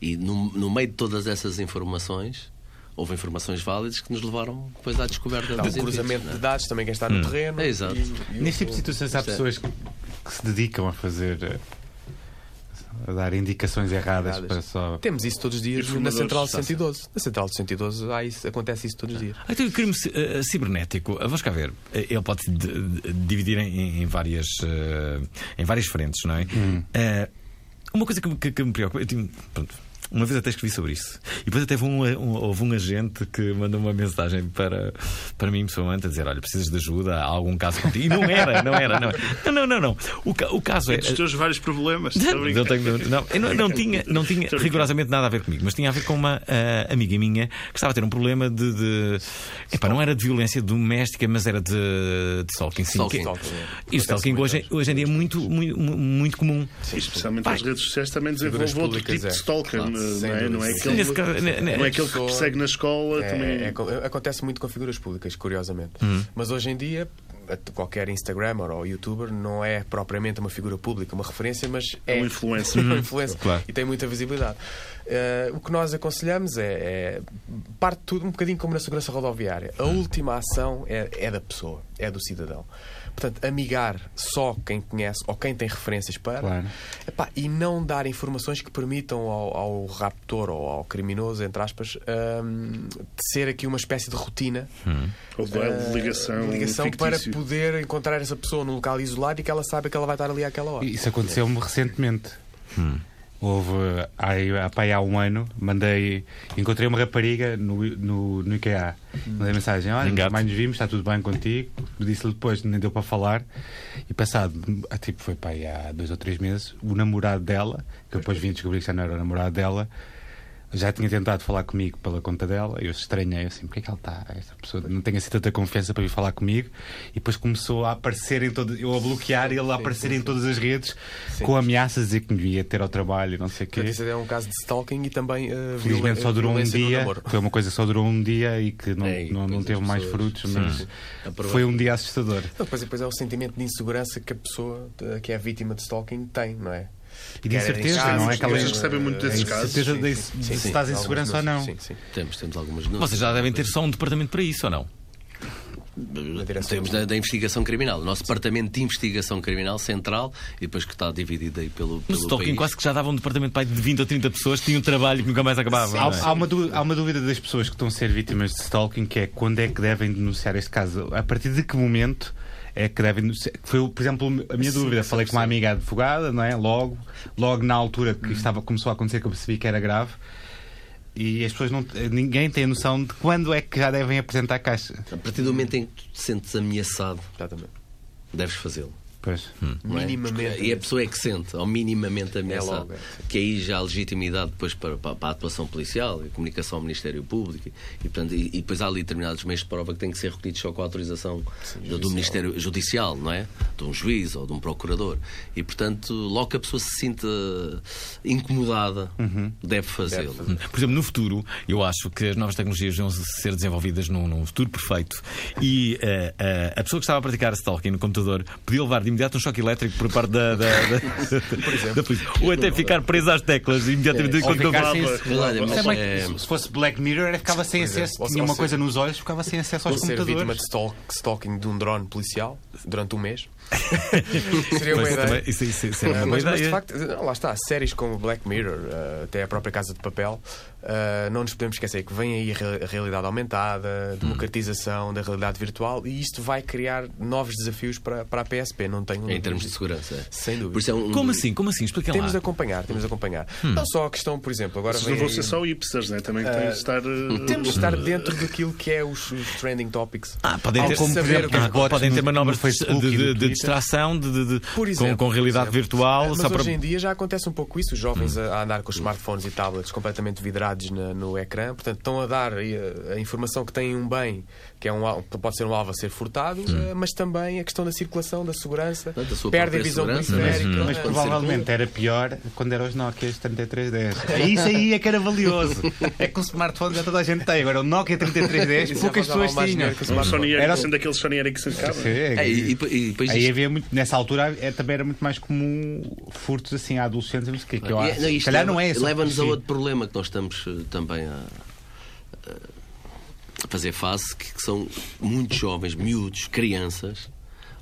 E 0.00 0.16
no, 0.16 0.50
no 0.52 0.70
meio 0.70 0.88
de 0.88 0.94
todas 0.94 1.26
essas 1.26 1.58
informações, 1.58 2.50
houve 2.96 3.12
informações 3.14 3.60
válidas 3.62 4.00
que 4.00 4.10
nos 4.12 4.22
levaram 4.22 4.70
depois 4.76 4.98
à 4.98 5.06
descoberta 5.06 5.52
Há 5.54 5.62
dos 5.62 5.76
um 5.76 5.80
cruzamento 5.80 6.14
indivíduos, 6.14 6.34
de 6.36 6.40
dados, 6.40 6.66
também 6.66 6.86
quem 6.86 6.92
está 6.92 7.08
no 7.08 7.22
terreno. 7.22 7.60
É, 7.60 7.66
exato. 7.68 7.94
e- 7.96 8.36
e 8.36 8.40
Neste 8.40 8.60
tipo 8.60 8.70
de 8.70 8.76
situações 8.78 9.14
há 9.14 9.18
é- 9.18 9.22
pessoas 9.22 9.58
que, 9.58 9.68
que 9.68 10.32
se 10.32 10.44
dedicam 10.44 10.88
a 10.88 10.92
fazer. 10.92 11.60
A 13.06 13.12
dar 13.12 13.32
indicações 13.34 13.92
erradas 13.92 14.36
Erradas. 14.36 14.48
para 14.48 14.62
só. 14.62 14.98
Temos 14.98 15.24
isso 15.24 15.40
todos 15.40 15.58
os 15.58 15.62
dias 15.62 15.88
na 15.94 16.10
Central 16.10 16.44
de 16.44 16.50
está 16.50 16.62
112. 16.62 17.02
Na 17.14 17.20
Central 17.20 17.46
de 17.46 17.54
112 17.56 18.10
há 18.12 18.24
isso, 18.24 18.46
acontece 18.48 18.86
isso 18.86 18.96
todos 18.96 19.14
os 19.16 19.20
dias. 19.20 19.36
Ah, 19.46 19.52
Então, 19.52 19.66
o 19.66 19.70
crime 19.72 19.92
eh, 20.14 20.42
cibernético, 20.42 21.12
eh, 21.20 21.24
vamos 21.24 21.42
cá 21.42 21.50
ver, 21.50 21.72
eh, 21.94 22.06
ele 22.10 22.22
pode 22.22 22.42
dividir 23.26 23.58
em, 23.58 24.02
em 24.02 24.06
várias, 24.06 24.46
eh, 24.64 25.20
em 25.58 25.64
várias 25.64 25.86
frentes, 25.86 26.20
não 26.24 26.34
é? 26.34 26.46
Eh, 26.94 27.28
uma 27.94 28.04
coisa 28.04 28.20
que, 28.20 28.28
me- 28.28 28.36
que- 28.36 28.52
que 28.52 28.62
me 28.64 28.72
preocupa, 28.72 29.00
eu 29.02 29.28
pronto, 29.54 29.74
uma 30.10 30.24
vez 30.26 30.38
até 30.38 30.50
escrevi 30.50 30.72
sobre 30.74 30.92
isso, 30.92 31.18
e 31.42 31.44
depois 31.46 31.64
até 31.64 31.74
houve 31.74 31.84
um, 31.86 32.02
um- 32.04 32.34
houve 32.36 32.64
um 32.64 32.72
agente 32.72 33.26
que 33.26 33.52
mandou 33.52 33.80
uma 33.80 33.92
mensagem 33.92 34.44
para, 34.48 34.92
para 35.36 35.50
mim, 35.50 35.66
pessoalmente, 35.66 36.06
a 36.06 36.08
dizer: 36.10 36.26
Olha, 36.26 36.40
precisas 36.40 36.68
de 36.68 36.76
ajuda, 36.76 37.16
há 37.16 37.24
algum 37.24 37.56
caso 37.56 37.80
contigo. 37.82 38.06
E 38.06 38.08
não 38.08 38.24
era, 38.24 38.62
não 38.62 38.74
era, 38.74 38.98
não. 39.00 39.10
Não, 39.46 39.52
não, 39.52 39.66
não. 39.66 39.80
não. 39.80 39.96
O, 40.24 40.30
o 40.56 40.60
caso 40.62 40.92
é. 40.92 40.98
Dos 40.98 41.12
teus 41.12 41.32
vários 41.34 41.58
problemas. 41.58 42.14
Não, 42.16 42.40
brincar. 42.40 42.64
tenho- 42.64 42.98
não, 43.08 43.26
não, 43.40 43.54
não 43.54 43.70
tinha, 43.70 44.04
não 44.06 44.24
tinha 44.24 44.48
rigorosamente 44.50 45.10
nada 45.10 45.26
a 45.26 45.30
ver 45.30 45.42
comigo, 45.42 45.64
mas 45.64 45.74
tinha 45.74 45.88
a 45.88 45.92
ver 45.92 46.04
com 46.04 46.14
uma 46.14 46.40
ah, 46.48 46.92
amiga 46.92 47.18
minha 47.18 47.46
que 47.48 47.54
estava 47.76 47.90
a 47.90 47.94
ter 47.94 48.04
um 48.04 48.08
problema 48.10 48.48
de. 48.50 48.72
de 48.72 49.18
epá, 49.72 49.88
não 49.88 50.00
era 50.00 50.14
de 50.14 50.24
violência 50.24 50.60
doméstica, 50.62 51.26
mas 51.28 51.46
era 51.46 51.60
de, 51.60 51.72
de 51.72 52.52
stalking. 52.52 52.84
Sim, 52.84 52.92
Stalking. 52.92 53.18
Stalking, 53.20 53.48
é. 53.54 53.64
E 53.92 53.96
o 53.96 53.98
stalking 53.98 54.36
hoje, 54.36 54.64
hoje 54.70 54.90
em 54.92 54.94
dia 54.94 55.04
é 55.04 55.08
muito, 55.08 55.40
muito, 55.40 55.78
muito 55.78 56.36
comum. 56.36 56.66
E 56.92 56.98
especialmente 56.98 57.48
as 57.48 57.62
redes 57.62 57.82
sociais 57.84 58.10
também 58.10 58.32
desenvolvem 58.32 58.66
Figuras 58.68 58.88
outro 58.94 59.00
tipo 59.00 59.20
de 59.20 59.26
é. 59.26 59.30
Não 59.98 60.34
é? 60.36 60.48
Não 60.48 60.64
é 60.64 60.70
aquele, 60.70 60.94
Nesse 60.96 61.12
caso, 61.12 61.32
né, 61.32 61.60
né, 61.60 61.76
não 61.76 61.84
é 61.84 61.88
aquele 61.88 62.08
que 62.08 62.18
persegue 62.18 62.56
na 62.56 62.64
escola 62.64 63.24
É, 63.24 63.28
também. 63.30 63.62
é 63.64 63.72
co- 63.72 63.88
acontece 64.04 64.44
muito 64.44 64.60
com 64.60 64.68
figuras 64.68 64.98
públicas, 64.98 65.34
curiosamente. 65.36 65.92
Hum. 66.02 66.24
Mas 66.34 66.50
hoje 66.50 66.70
em 66.70 66.76
dia, 66.76 67.08
qualquer 67.74 68.08
Instagrammer 68.08 68.70
ou 68.70 68.86
youtuber 68.86 69.32
não 69.32 69.64
é 69.64 69.82
propriamente 69.88 70.40
uma 70.40 70.50
figura 70.50 70.76
pública, 70.76 71.14
uma 71.14 71.24
referência, 71.24 71.68
mas 71.68 71.84
é 72.06 72.20
um 72.22 72.26
influencer. 72.26 72.80
uma 72.82 72.96
influência 72.98 73.38
Claro. 73.38 73.62
e 73.66 73.72
tem 73.72 73.84
muita 73.84 74.06
visibilidade. 74.06 74.56
Eh, 75.06 75.50
o 75.54 75.60
que 75.60 75.72
nós 75.72 75.94
aconselhamos 75.94 76.58
é, 76.58 76.64
é 76.64 77.20
parte 77.80 78.00
de 78.00 78.04
tudo 78.04 78.26
um 78.26 78.30
bocadinho 78.30 78.58
como 78.58 78.74
na 78.74 78.80
segurança 78.80 79.10
rodoviária. 79.10 79.72
A 79.78 79.84
última 79.84 80.36
ação 80.36 80.84
é, 80.86 81.08
é 81.16 81.30
da 81.30 81.40
pessoa, 81.40 81.80
é 81.98 82.10
do 82.10 82.20
cidadão. 82.22 82.64
Portanto, 83.18 83.44
amigar 83.44 84.00
só 84.14 84.56
quem 84.64 84.80
conhece 84.80 85.24
ou 85.26 85.34
quem 85.34 85.52
tem 85.52 85.66
referências 85.66 86.16
para 86.16 86.38
Claro. 86.38 86.66
Epá, 87.06 87.28
e 87.34 87.48
não 87.48 87.84
dar 87.84 88.06
informações 88.06 88.60
que 88.60 88.70
permitam 88.70 89.22
ao, 89.22 89.56
ao 89.56 89.86
raptor 89.86 90.48
ou 90.50 90.68
ao 90.68 90.84
criminoso, 90.84 91.42
entre 91.42 91.60
aspas, 91.60 91.98
hum, 92.44 92.86
de 92.88 93.32
ser 93.32 93.48
aqui 93.48 93.66
uma 93.66 93.76
espécie 93.76 94.08
de 94.08 94.14
rotina 94.14 94.68
Ou 95.36 95.44
de 95.44 95.58
eh, 95.58 95.90
ligação, 95.92 96.48
ligação 96.48 96.90
para 96.92 97.18
poder 97.18 97.82
encontrar 97.82 98.22
essa 98.22 98.36
pessoa 98.36 98.64
num 98.64 98.76
local 98.76 99.00
isolado 99.00 99.40
e 99.40 99.44
que 99.44 99.50
ela 99.50 99.64
sabe 99.64 99.90
que 99.90 99.96
ela 99.96 100.06
vai 100.06 100.14
estar 100.14 100.30
ali 100.30 100.44
àquela 100.44 100.70
hora. 100.70 100.84
Isso 100.84 101.08
aconteceu-me 101.08 101.58
recentemente. 101.58 102.30
Houve 103.40 103.70
há, 104.18 104.32
há, 104.32 104.96
há 104.96 105.00
um 105.00 105.16
ano, 105.16 105.48
mandei. 105.56 106.24
Encontrei 106.56 106.88
uma 106.88 106.98
rapariga 106.98 107.56
no, 107.56 107.84
no, 107.84 108.42
no 108.42 108.54
IKEA. 108.56 108.96
Mandei 109.26 109.52
mensagem: 109.52 109.92
Olha, 109.92 110.08
Engate. 110.08 110.32
mais 110.32 110.44
nos 110.44 110.54
vimos, 110.54 110.74
está 110.74 110.88
tudo 110.88 111.08
bem 111.08 111.22
contigo. 111.22 111.70
Disse-lhe 112.00 112.32
depois, 112.32 112.64
nem 112.64 112.80
deu 112.80 112.90
para 112.90 113.02
falar. 113.02 113.44
E 114.10 114.14
passado, 114.14 114.54
ah, 114.90 114.98
tipo, 114.98 115.22
foi 115.22 115.36
pá, 115.36 115.50
aí 115.50 115.64
há 115.66 115.92
dois 115.92 116.10
ou 116.10 116.16
três 116.16 116.38
meses, 116.38 116.74
o 116.82 116.94
namorado 116.96 117.44
dela, 117.44 117.84
que 118.10 118.16
eu 118.16 118.20
depois 118.20 118.38
vim 118.38 118.52
descobrir 118.52 118.80
que 118.80 118.86
já 118.86 118.92
não 118.92 119.04
era 119.04 119.14
o 119.14 119.18
namorado 119.18 119.52
dela, 119.52 119.88
já 120.72 120.92
tinha 120.92 121.08
tentado 121.08 121.42
falar 121.42 121.64
comigo 121.64 121.98
pela 121.98 122.20
conta 122.20 122.46
dela. 122.46 122.78
Eu 122.80 122.90
estranhei 122.90 123.46
assim: 123.46 123.66
porque 123.66 123.80
é 123.80 123.82
que 123.82 123.88
ela 123.88 123.98
está? 123.98 124.26
Esta 124.36 124.54
pessoa 124.60 124.84
não 124.86 125.00
tem 125.00 125.16
assim 125.16 125.30
tanta 125.30 125.50
confiança 125.50 125.94
para 125.94 126.02
vir 126.02 126.08
falar 126.08 126.32
comigo. 126.32 126.68
E 127.10 127.14
depois 127.14 127.36
começou 127.36 127.84
a 127.84 127.92
aparecer 127.92 128.42
em 128.42 128.50
todo, 128.50 128.74
eu 128.76 128.94
a 128.94 129.00
bloquear 129.00 129.52
e 129.52 129.58
ele 129.58 129.70
a 129.70 129.74
aparecer 129.74 130.12
em 130.12 130.20
todas 130.20 130.44
as 130.44 130.58
redes 130.58 130.94
com 131.42 131.56
ameaças 131.56 132.04
a 132.04 132.06
dizer 132.06 132.20
que 132.20 132.34
me 132.34 132.42
ia 132.42 132.64
ter 132.64 132.82
ao 132.82 132.88
trabalho 132.88 133.34
e 133.34 133.38
não 133.38 133.48
sei 133.48 133.66
o 133.66 133.70
quê. 133.70 133.80
Isso 133.80 134.02
é 134.02 134.16
um 134.16 134.26
caso 134.26 134.48
de 134.48 134.54
stalking 134.60 135.02
e 135.04 135.10
também 135.10 135.52
uh, 135.52 135.78
Felizmente 135.78 136.20
só 136.20 136.32
durou 136.32 136.52
um 136.52 136.62
dia, 136.62 137.06
foi 137.24 137.38
uma 137.38 137.50
coisa 137.50 137.70
que 137.70 137.74
só 137.74 137.86
durou 137.86 138.04
um 138.04 138.22
dia 138.22 138.60
e 138.60 138.72
que 138.72 138.94
não, 138.94 139.06
É, 139.06 139.24
e 139.26 139.32
não, 139.32 139.46
não 139.46 139.62
teve 139.62 139.80
mais 139.80 140.04
frutos, 140.04 140.50
sim, 140.50 140.58
mas 140.58 140.76
sim. 140.76 140.86
Foi 141.50 141.64
um 141.64 141.76
dia 141.76 141.94
assustador. 141.94 142.42
Não, 142.58 142.64
depois, 142.64 142.82
depois 142.82 143.00
é 143.00 143.06
o 143.06 143.12
sentimento 143.12 143.54
de 143.56 143.64
insegurança 143.64 144.20
que 144.20 144.32
a 144.32 144.36
pessoa 144.36 144.90
que 145.22 145.32
é 145.32 145.38
vítima 145.38 145.74
de 145.74 145.82
stalking 145.82 146.26
tem, 146.26 146.54
não 146.54 146.72
é? 146.72 146.88
E 147.44 147.48
de 147.48 147.56
incerteza, 147.56 147.98
casa, 148.00 148.16
não 148.16 148.30
é 148.30 148.34
aquela 148.34 148.52
gajos 148.54 148.72
recebem 148.72 149.00
muito 149.00 149.20
desses 149.26 149.44
casos. 149.44 149.70
incerteza 149.70 149.98
de, 149.98 150.14
sim, 150.16 150.38
de 150.38 150.44
sim, 150.44 150.56
se 150.56 150.66
estás 150.68 150.90
em 150.90 150.96
segurança 150.96 151.36
ou 151.38 151.42
não. 151.42 151.64
Sim, 151.64 151.76
sim. 151.78 151.94
Temos, 152.14 152.36
temos 152.36 152.56
algumas 152.56 152.84
denúncias. 152.84 153.10
Vocês 153.10 153.20
já 153.20 153.32
devem 153.32 153.52
ter 153.52 153.64
só 153.66 153.82
um 153.82 153.90
departamento 153.90 154.30
para 154.30 154.42
isso, 154.42 154.66
ou 154.66 154.70
não? 154.70 154.86
Temos 156.68 156.90
da, 156.90 157.04
da 157.04 157.16
investigação 157.16 157.64
criminal, 157.64 158.00
o 158.00 158.04
nosso 158.04 158.22
departamento 158.22 158.70
de 158.70 158.82
investigação 158.82 159.40
criminal 159.40 159.80
central 159.80 160.32
e 160.58 160.60
depois 160.62 160.84
que 160.84 160.92
está 160.92 161.10
dividido 161.10 161.58
aí 161.58 161.68
pelo, 161.68 161.96
No 161.96 162.02
pelo 162.02 162.18
stalking 162.20 162.44
país. 162.46 162.56
quase 162.56 162.76
que 162.76 162.84
já 162.84 162.92
dava 162.92 163.08
um 163.08 163.16
departamento 163.16 163.64
de 163.64 163.82
20 163.82 164.00
ou 164.00 164.06
30 164.06 164.30
pessoas 164.30 164.60
que 164.60 164.66
tinham 164.66 164.78
um 164.78 164.82
trabalho 164.82 165.22
que 165.22 165.28
nunca 165.28 165.42
mais 165.42 165.58
acabava. 165.58 165.96
não 165.96 166.12
é? 166.12 166.20
Há, 166.20 166.26
há 166.26 166.32
uma 166.32 166.46
dú- 166.46 166.70
há 166.72 166.80
uma 166.82 166.94
dúvida 166.94 167.20
das 167.20 167.40
pessoas 167.40 167.68
que 167.68 167.74
estão 167.74 167.88
a 167.88 167.90
ser 167.90 168.08
vítimas 168.12 168.52
de 168.52 168.62
stalking 168.62 169.06
que 169.06 169.18
é 169.18 169.26
quando 169.26 169.58
é 169.58 169.66
que 169.66 169.80
devem 169.80 170.12
denunciar 170.12 170.54
este 170.54 170.70
caso? 170.70 171.08
A 171.12 171.22
partir 171.24 171.52
de 171.52 171.64
que 171.64 171.76
momento 171.76 172.32
é 172.84 172.88
que 172.88 173.02
devem? 173.02 173.30
Foi, 173.64 173.88
por 173.88 174.00
exemplo, 174.02 174.26
a 174.48 174.56
minha 174.56 174.70
Sim, 174.70 174.78
dúvida. 174.84 175.02
Falei 175.02 175.26
com 175.26 175.32
uma 175.32 175.42
amiga 175.42 175.72
advogada, 175.72 176.32
não 176.32 176.42
é? 176.42 176.54
Logo, 176.54 176.96
logo 177.36 177.62
na 177.64 177.74
altura 177.74 178.12
Hum. 178.12 178.26
que 178.28 178.32
estava, 178.32 178.62
começou 178.62 178.90
a 178.90 178.92
acontecer 178.92 179.20
que 179.20 179.26
eu 179.26 179.30
percebi 179.30 179.58
que 179.58 179.66
era 179.66 179.80
grave. 179.80 180.12
E 181.16 181.44
as 181.44 181.50
pessoas 181.50 181.70
não. 181.72 181.84
Ninguém 182.12 182.48
tem 182.48 182.62
a 182.64 182.66
noção 182.68 183.02
de 183.02 183.12
quando 183.14 183.52
é 183.52 183.60
que 183.60 183.78
já 183.78 183.90
devem 183.90 184.18
apresentar 184.18 184.54
a 184.54 184.58
caixa. 184.60 184.94
A 185.10 185.16
partir 185.16 185.42
do 185.42 185.52
momento 185.52 185.74
em 185.74 185.86
que 185.86 186.04
tu 186.04 186.12
te 186.12 186.20
sentes 186.22 186.54
ameaçado, 186.54 187.18
Exatamente. 187.36 187.70
deves 188.32 188.54
fazê-lo. 188.54 188.92
Pois. 189.20 189.50
é? 189.62 189.88
Minimamente. 189.88 190.62
E 190.62 190.72
a 190.72 190.76
pessoa 190.76 191.02
é 191.02 191.06
que 191.06 191.18
sente, 191.18 191.56
ou 191.56 191.66
minimamente 191.66 192.38
ameaçada. 192.38 192.78
logo, 192.78 192.92
é, 192.92 192.96
sim. 192.96 193.22
que 193.28 193.38
aí 193.38 193.60
já 193.60 193.78
há 193.78 193.80
legitimidade 193.80 194.50
depois 194.52 194.74
para, 194.74 194.96
para, 194.96 195.14
para 195.14 195.28
a 195.28 195.32
atuação 195.32 195.66
policial, 195.66 196.22
a 196.24 196.28
comunicação 196.28 196.78
ao 196.78 196.82
Ministério 196.82 197.22
Público, 197.22 197.68
e, 197.68 198.08
portanto, 198.08 198.34
e, 198.34 198.46
e 198.46 198.60
depois 198.60 198.80
há 198.80 198.86
ali 198.86 199.02
determinados 199.02 199.44
meios 199.44 199.60
de 199.60 199.66
prova 199.66 199.92
que 199.92 199.98
têm 199.98 200.10
que 200.10 200.18
ser 200.18 200.30
recolhidos 200.30 200.60
só 200.60 200.72
com 200.72 200.82
a 200.82 200.84
autorização 200.84 201.42
do, 201.84 201.98
do 201.98 202.10
Ministério 202.10 202.58
Judicial, 202.58 203.16
não 203.16 203.32
é? 203.32 203.46
De 203.76 203.84
um 203.84 203.92
juiz 203.92 204.36
ou 204.36 204.46
de 204.46 204.52
um 204.52 204.60
procurador. 204.60 205.18
E, 205.54 205.62
portanto, 205.62 206.12
logo 206.12 206.48
que 206.48 206.56
a 206.56 206.60
pessoa 206.60 206.80
se 206.80 206.90
sinta 206.98 207.28
incomodada, 208.24 209.10
deve 209.62 209.86
fazê-lo. 209.86 210.34
Por 210.34 210.78
exemplo, 210.78 210.94
no 210.94 211.02
futuro, 211.02 211.44
eu 211.66 211.82
acho 211.82 212.10
que 212.10 212.28
as 212.28 212.36
novas 212.36 212.54
tecnologias 212.54 212.96
vão 212.96 213.10
ser 213.10 213.54
desenvolvidas 213.54 214.08
num, 214.08 214.26
num 214.26 214.46
futuro 214.46 214.70
perfeito 214.70 215.22
e 215.60 215.98
eh, 216.00 216.34
eh, 216.38 216.74
a 216.76 216.82
pessoa 216.82 217.00
que 217.00 217.04
estava 217.04 217.18
a 217.18 217.22
praticar 217.22 217.52
stalking 217.52 217.90
no 217.90 217.98
computador 217.98 218.44
podia 218.64 218.82
levar 218.82 219.02
de 219.02 219.10
imediato 219.18 219.36
um 219.36 219.40
choque 219.40 219.60
elétrico 219.60 219.96
por 219.98 220.10
parte 220.12 220.30
da, 220.30 220.54
da, 220.54 220.66
da, 220.66 220.98
da 221.94 222.02
polícia. 222.02 222.28
Ou 222.40 222.52
até 222.52 222.70
ficar 222.70 223.02
presa 223.02 223.34
às 223.34 223.42
teclas 223.42 223.88
imediatamente 223.88 224.40
falava. 224.40 224.98
Olha, 224.98 225.66
mas 225.66 225.78
Isso 225.78 225.90
é 225.90 226.18
é- 226.18 226.38
Se 226.38 226.46
fosse 226.46 226.70
Black 226.70 227.00
Mirror, 227.00 227.28
era 227.28 227.38
ficava 227.38 227.64
sem 227.64 227.82
exemplo, 227.82 228.04
acesso. 228.04 228.22
ou- 228.22 228.28
Tinha 228.28 228.42
ou 228.42 228.48
uma 228.48 228.56
coisa 228.56 228.76
nos 228.78 228.96
olhos, 228.96 229.18
ficava 229.18 229.42
sem 229.42 229.58
acesso 229.58 229.88
Ou 229.88 229.92
aos 229.94 230.00
ser 230.00 230.08
vítima 230.16 230.26
computadores. 230.26 230.58
de 230.58 230.64
stalk- 230.64 230.96
stalking 231.10 231.58
de 231.58 231.66
um 231.68 231.76
drone 231.78 232.06
policial 232.06 232.58
durante 232.86 233.14
um 233.16 233.18
mês. 233.18 233.48
Seria 234.78 234.94
uma 234.94 235.02
ideia. 235.10 235.26
também, 235.26 235.42
isso, 235.46 235.64
isso, 235.64 235.86
isso 235.88 236.06
é 236.06 236.08
uma 236.08 236.26
boa 236.26 236.40
mas, 236.42 236.60
de 236.60 236.70
facto, 236.70 236.94
não, 236.96 237.24
lá 237.24 237.32
está, 237.32 237.54
séries 237.66 237.92
como 237.92 238.16
Black 238.18 238.48
Mirror, 238.48 238.78
ah, 238.92 239.24
até 239.24 239.42
a 239.42 239.48
própria 239.48 239.70
Casa 239.70 239.92
de 239.92 240.00
Papel, 240.00 240.40
ah, 240.82 241.28
não 241.30 241.42
nos 241.42 241.52
podemos 241.54 241.76
esquecer 241.76 242.02
que 242.04 242.12
vem 242.14 242.34
aí 242.34 242.52
a 242.52 242.54
re- 242.54 242.84
a 242.84 242.86
realidade 242.86 243.26
aumentada, 243.26 244.12
a 244.12 244.16
democratização 244.16 245.12
da 245.12 245.22
realidade 245.22 245.58
virtual 245.58 246.06
e 246.06 246.20
isto 246.20 246.40
vai 246.42 246.62
criar 246.62 247.04
novos 247.18 247.54
desafios 247.56 247.98
para, 247.98 248.24
para 248.24 248.42
a 248.42 248.44
PSP, 248.44 248.88
não 248.88 249.04
tenho 249.04 249.30
em 249.30 249.40
termos 249.40 249.62
de 249.62 249.70
segurança. 249.70 250.26
Sem 250.30 250.54
dúvida. 250.56 250.72
Por 250.72 250.78
isso 250.80 250.90
é 250.90 250.94
um- 250.94 251.12
Como 251.12 251.30
assim? 251.30 251.52
Como 251.54 251.70
assim? 251.70 251.84
Expliquem 251.84 252.12
Temos 252.12 252.30
de 252.30 252.36
lá. 252.36 252.38
acompanhar, 252.38 252.84
temos 252.84 253.02
de 253.02 253.06
acompanhar. 253.06 253.46
Não 253.62 253.84
só 253.86 254.06
a 254.06 254.10
questão, 254.10 254.38
por 254.38 254.50
exemplo, 254.52 254.78
agora 254.78 254.94
Vocês 254.94 255.06
vem 255.06 255.14
não 255.16 255.26
vão 255.26 255.34
ser 255.34 255.42
só 255.42 255.62
hipsters, 255.64 256.10
né? 256.10 256.20
também 256.20 256.44
têm 256.44 256.68
de 256.70 256.76
estar. 256.76 256.98
eh, 256.98 257.46
Temos 257.46 257.68
de 257.68 257.74
estar 257.74 257.96
dentro 257.96 258.34
daquilo 258.36 258.72
que 258.72 258.90
é 258.90 259.04
os, 259.04 259.30
os 259.32 259.46
trending 259.60 259.88
topics. 259.90 260.36
Ah, 260.42 260.58
podem 260.58 260.86
ter, 260.86 260.96
como, 260.96 261.12
saber- 261.14 261.38
exemplo, 261.40 261.58
ah, 261.60 261.68
bots 261.68 261.88
podem 261.90 262.10
ter 262.10 262.16
no- 262.16 262.24
manobras 262.24 262.58
no 262.88 263.00
de, 263.00 263.10
de- 263.16 263.34
de 263.34 263.48
distração 263.48 264.18
de, 264.18 264.30
de- 264.30 264.58
de- 264.58 264.66
Por 264.74 264.88
exemplo, 264.88 265.12
com, 265.16 265.16
com 265.18 265.24
por 265.26 265.34
realidade 265.34 265.64
exemplo. 265.68 265.80
virtual. 265.80 266.28
Mas 266.30 266.38
só 266.38 266.48
para... 266.48 266.60
hoje 266.60 266.70
em 266.72 266.78
dia 266.78 266.98
já 266.98 267.10
acontece 267.10 267.48
um 267.48 267.52
pouco 267.52 267.78
isso. 267.80 267.94
Os 267.94 267.98
jovens 268.00 268.36
a, 268.36 268.56
a 268.58 268.62
andar 268.62 268.82
com 268.82 268.90
os 268.90 268.96
smartphones 268.96 269.44
e 269.44 269.50
tablets 269.50 269.90
completamente 269.90 270.42
vidrados 270.42 270.67
na- 270.90 271.14
no 271.14 271.36
ecrã. 271.38 271.74
Portanto, 271.74 271.98
estão 271.98 272.20
a 272.20 272.26
dar 272.26 272.54
aí 272.54 272.74
a, 272.76 273.14
a 273.14 273.20
informação 273.20 273.64
que 273.64 273.72
têm 273.72 273.96
um 273.96 274.08
bem, 274.08 274.44
que 274.80 274.86
é 274.88 274.92
um, 274.92 275.00
pode 275.22 275.56
ser 275.56 275.64
um 275.64 275.74
alvo 275.74 275.90
a 275.90 275.94
ser 275.94 276.08
furtado, 276.08 276.62
eh, 276.68 276.94
mas 276.94 277.10
também 277.12 277.58
a 277.60 277.64
questão 277.64 277.84
da 277.84 277.92
circulação, 277.92 278.44
da 278.44 278.52
segurança. 278.52 279.12
Portanto, 279.12 279.32
a 279.32 279.66
visão 279.82 280.04
segurança, 280.04 280.32
periférica. 280.36 280.68
mas- 280.68 280.86
Mas 280.86 280.98
eh, 280.98 281.00
provavelmente 281.02 281.70
era 281.70 281.86
pior 281.86 282.36
quando 282.54 282.72
eram 282.72 282.86
os 282.86 282.94
Nokia 282.94 283.32
3310. 283.40 284.16
Isso 284.48 284.66
aí 284.68 284.94
é 284.94 284.98
que 284.98 285.08
era 285.08 285.18
valioso. 285.20 285.80
É 286.18 286.26
que 286.26 286.38
o 286.38 286.42
smartphone 286.42 286.94
já 286.94 287.02
toda 287.02 287.18
a 287.18 287.22
gente 287.22 287.44
tem. 287.44 287.60
Agora 287.60 287.80
o 287.80 287.82
Nokia 287.82 288.16
3310 288.16 288.90
Isso 288.90 289.00
poucas 289.00 289.26
pessoas 289.26 289.52
tinham. 289.54 289.92
que 289.94 290.02
o 290.02 290.24
Sony 290.24 290.52
Era- 290.54 290.64
Ericsson, 290.64 290.90
daqueles 290.90 291.16
Sony 291.16 291.36
Ericsson 291.36 291.70
que 291.70 291.76
cabem. 291.76 292.02
É, 292.06 292.48
e, 292.48 292.72
e- 292.72 293.16
e 293.24 293.30
Aí 293.30 293.48
havia 293.48 293.68
muito, 293.68 293.86
nessa 293.92 294.16
altura 294.16 294.56
é, 294.60 294.70
também 294.70 294.94
era 294.94 295.04
muito 295.04 295.18
mais 295.22 295.38
comum 295.38 296.02
furtos 296.30 296.72
assim 296.72 296.98
a 296.98 297.04
adolescentes, 297.04 297.48
não 297.48 297.56
sei 297.58 297.64
o 297.64 297.68
quê, 297.68 297.80
que 297.80 297.92
eu 297.92 297.98
E- 298.04 298.10
acho. 298.10 298.20
não, 298.20 298.28
Se 298.28 298.36
isto 298.36 298.44
calhar 298.46 298.62
leva- 298.62 298.72
não 298.72 298.80
é. 298.80 298.92
Leva-nos 298.92 299.38
a 299.40 299.44
outro 299.44 299.66
problema 299.66 300.06
que 300.06 300.14
nós 300.14 300.26
estamos 300.26 300.57
eh, 300.66 300.82
também 300.90 301.24
a, 301.26 301.44
a 303.64 303.68
fazer 303.68 303.92
face, 303.92 304.34
que, 304.36 304.52
que 304.54 304.62
são 304.62 304.86
muitos 305.20 305.56
jovens, 305.58 305.94
miúdos, 305.94 306.46
crianças. 306.46 307.28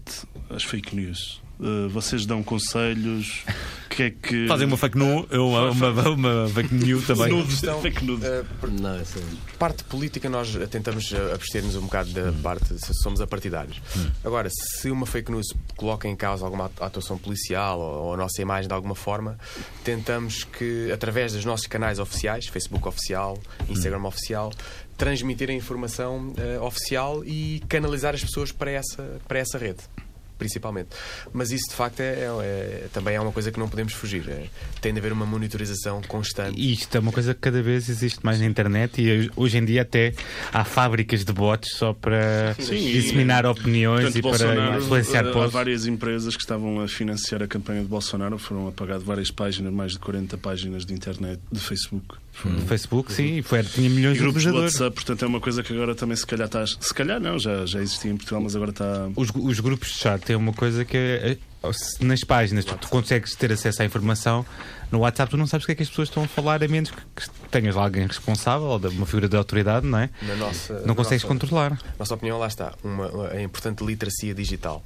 as 0.51 0.63
fake 0.65 0.95
news? 0.97 1.41
Uh, 1.59 1.89
vocês 1.89 2.27
dão 2.27 2.43
conselhos? 2.43 3.43
Que 3.89 4.03
é 4.03 4.11
que. 4.11 4.47
Fazem 4.47 4.67
uma 4.67 4.77
fake 4.77 4.99
news, 4.99 5.27
uma, 5.33 5.71
uma, 5.71 6.09
uma 6.11 6.49
fake 6.51 6.75
news 6.75 7.07
também. 7.07 7.43
Questão, 7.47 7.81
fake 7.81 8.05
news. 8.05 8.23
eh, 8.23 8.45
por 8.61 8.71
Não, 8.71 8.95
essa- 8.97 9.19
parte 9.59 9.83
política 9.85 10.29
nós 10.29 10.55
eh, 10.55 10.67
tentamos 10.67 11.11
eh, 11.13 11.33
abster-nos 11.33 11.75
um 11.77 11.83
bocado 11.83 12.11
da 12.11 12.31
parte 12.43 12.79
se 12.79 12.93
somos 13.03 13.23
apartidários. 13.23 13.81
Agora, 14.23 14.51
se 14.51 14.91
uma 14.91 15.07
fake 15.07 15.33
news 15.33 15.47
coloca 15.79 16.07
em 16.07 16.15
causa 16.15 16.45
alguma 16.45 16.67
atu- 16.67 16.85
atuação 16.85 17.17
policial 17.17 17.81
ou, 17.81 18.05
ou 18.09 18.15
a 18.15 18.17
nossa 18.19 18.43
imagem 18.43 18.69
de 18.69 18.75
alguma 18.75 18.95
forma, 18.95 19.39
tentamos 19.83 20.45
que, 20.45 20.93
através 20.93 21.33
dos 21.33 21.47
nossos 21.47 21.67
canais 21.67 21.99
oficiais, 21.99 22.47
Facebook 22.49 22.87
oficial, 22.87 23.39
Instagram 23.67 24.03
oficial, 24.05 24.53
transmitir 24.97 25.51
a 25.51 25.53
informação 25.53 26.33
eh, 26.37 26.59
oficial 26.61 27.25
e 27.25 27.63
canalizar 27.69 28.15
as 28.15 28.23
pessoas 28.23 28.53
para 28.53 28.71
essa, 28.71 29.21
para 29.27 29.39
essa 29.39 29.59
rede. 29.59 29.81
Principalmente. 30.39 30.91
Mas 31.33 31.51
isso 31.51 31.71
de 31.71 31.75
facto 31.75 32.01
é, 32.01 32.05
é- 32.05 32.27
é- 32.43 32.87
também 32.93 33.15
é 33.15 33.21
uma 33.21 33.33
coisa 33.33 33.51
que 33.51 33.59
não 33.59 33.69
podemos 33.69 33.93
fugir. 33.95 34.29
É, 34.29 34.47
tem 34.81 34.93
de 34.93 34.99
haver 34.99 35.13
uma 35.13 35.25
monitorização 35.27 36.03
constante. 36.03 36.61
E 36.61 36.73
Isto 36.75 36.97
é 36.97 37.01
uma 37.01 37.13
coisa 37.13 37.33
que 37.35 37.41
cada 37.41 37.63
vez 37.63 37.89
existe 37.89 38.19
mais 38.23 38.39
na 38.39 38.47
internet 38.47 39.01
e 39.01 39.31
hoje 39.35 39.57
em 39.59 39.65
dia 39.65 39.83
até 39.83 40.13
há 40.53 40.65
fábricas 40.65 41.25
de 41.25 41.33
bots 41.33 41.71
só 41.77 41.93
para 41.93 42.55
Sim, 42.59 42.75
disseminar 42.77 43.45
e, 43.45 43.49
opiniões 43.49 44.13
Portanto, 44.13 44.19
e 44.19 44.23
para 44.23 44.31
Bolsonaro, 44.31 44.83
influenciar 44.83 45.25
uh, 45.25 45.29
Há 45.29 45.33
posts. 45.33 45.53
várias 45.53 45.87
empresas 45.87 46.37
que 46.37 46.43
estavam 46.43 46.81
a 46.81 46.89
financiar 46.89 47.43
a 47.43 47.47
campanha 47.47 47.81
de 47.81 47.89
Bolsonaro, 47.89 48.39
foram 48.39 48.69
apagadas 48.69 49.03
várias 49.03 49.31
páginas, 49.31 49.73
mais 49.73 49.93
de 49.93 49.99
40 49.99 50.37
páginas 50.39 50.85
de 50.85 50.93
internet, 50.93 51.41
de 51.51 51.61
Facebook. 51.61 52.17
Foram 52.33 52.57
No 52.57 52.67
Facebook, 52.67 53.11
sim, 53.13 53.41
foi, 53.41 53.63
tinha 53.63 53.89
milhões 53.89 54.17
E 54.17 54.19
de 54.19 54.23
grupos 54.25 54.43
de 54.43 54.49
utilizadores. 54.49 54.75
WhatsApp, 54.75 54.95
portanto 54.95 55.25
é 55.25 55.29
uma 55.29 55.41
coisa 55.41 55.63
que 55.63 55.73
agora 55.73 55.95
também 55.95 56.15
se 56.17 56.27
calhar 56.27 56.47
está. 56.47 56.67
Se 56.67 56.93
calhar 56.93 57.19
não, 57.19 57.39
já, 57.39 57.65
já 57.65 57.81
existia 57.81 58.11
em 58.11 58.17
Portugal, 58.17 58.43
mas 58.43 58.55
agora 58.55 58.73
está. 58.73 59.09
Os, 59.17 59.31
os 59.35 59.59
grupos 59.61 59.89
de 59.89 59.95
chat 60.01 60.26
tem 60.27 60.37
uma 60.37 60.53
coisa 60.53 60.85
que 60.85 60.97
é, 60.97 61.37
é, 61.65 61.73
se 61.73 62.05
nas 62.05 62.23
páginas 62.23 62.65
tu, 62.65 62.77
tu 62.77 62.89
consegues 62.89 63.35
ter 63.35 63.51
acesso 63.53 63.81
à 63.83 63.85
informação, 63.85 64.45
no 64.91 64.99
WhatsApp 65.01 65.31
tu 65.31 65.37
não 65.37 65.47
sabes 65.47 65.65
o 65.65 65.67
que 65.67 65.73
é 65.73 65.75
que 65.77 65.83
as 65.83 65.89
pessoas 65.89 66.09
estão 66.09 66.25
a 66.25 66.29
falar, 66.29 66.63
a 66.63 66.69
menos 66.69 66.91
que, 66.91 66.97
que 66.97 67.31
tenhas 67.51 67.75
lá 67.75 67.83
alguém 67.85 68.07
responsável 68.07 68.67
ou 68.67 68.79
de- 68.79 68.89
uma 68.89 69.07
figura 69.07 69.29
de 69.29 69.37
autoridade, 69.37 69.87
não 69.87 69.99
é? 69.99 70.11
Na 70.23 70.37
nossa, 70.37 70.75
Não 70.81 70.89
na 70.89 70.95
consegues 70.95 71.23
nossa- 71.25 71.35
controlar. 71.35 71.81
Nossa 71.99 72.15
opinião, 72.15 72.39
lá 72.39 72.47
está. 72.47 72.75
Uma, 72.85 73.09
uma- 73.09 73.29
a 73.31 73.43
importante 73.43 73.85
literacia 73.85 74.35
digital. 74.35 74.85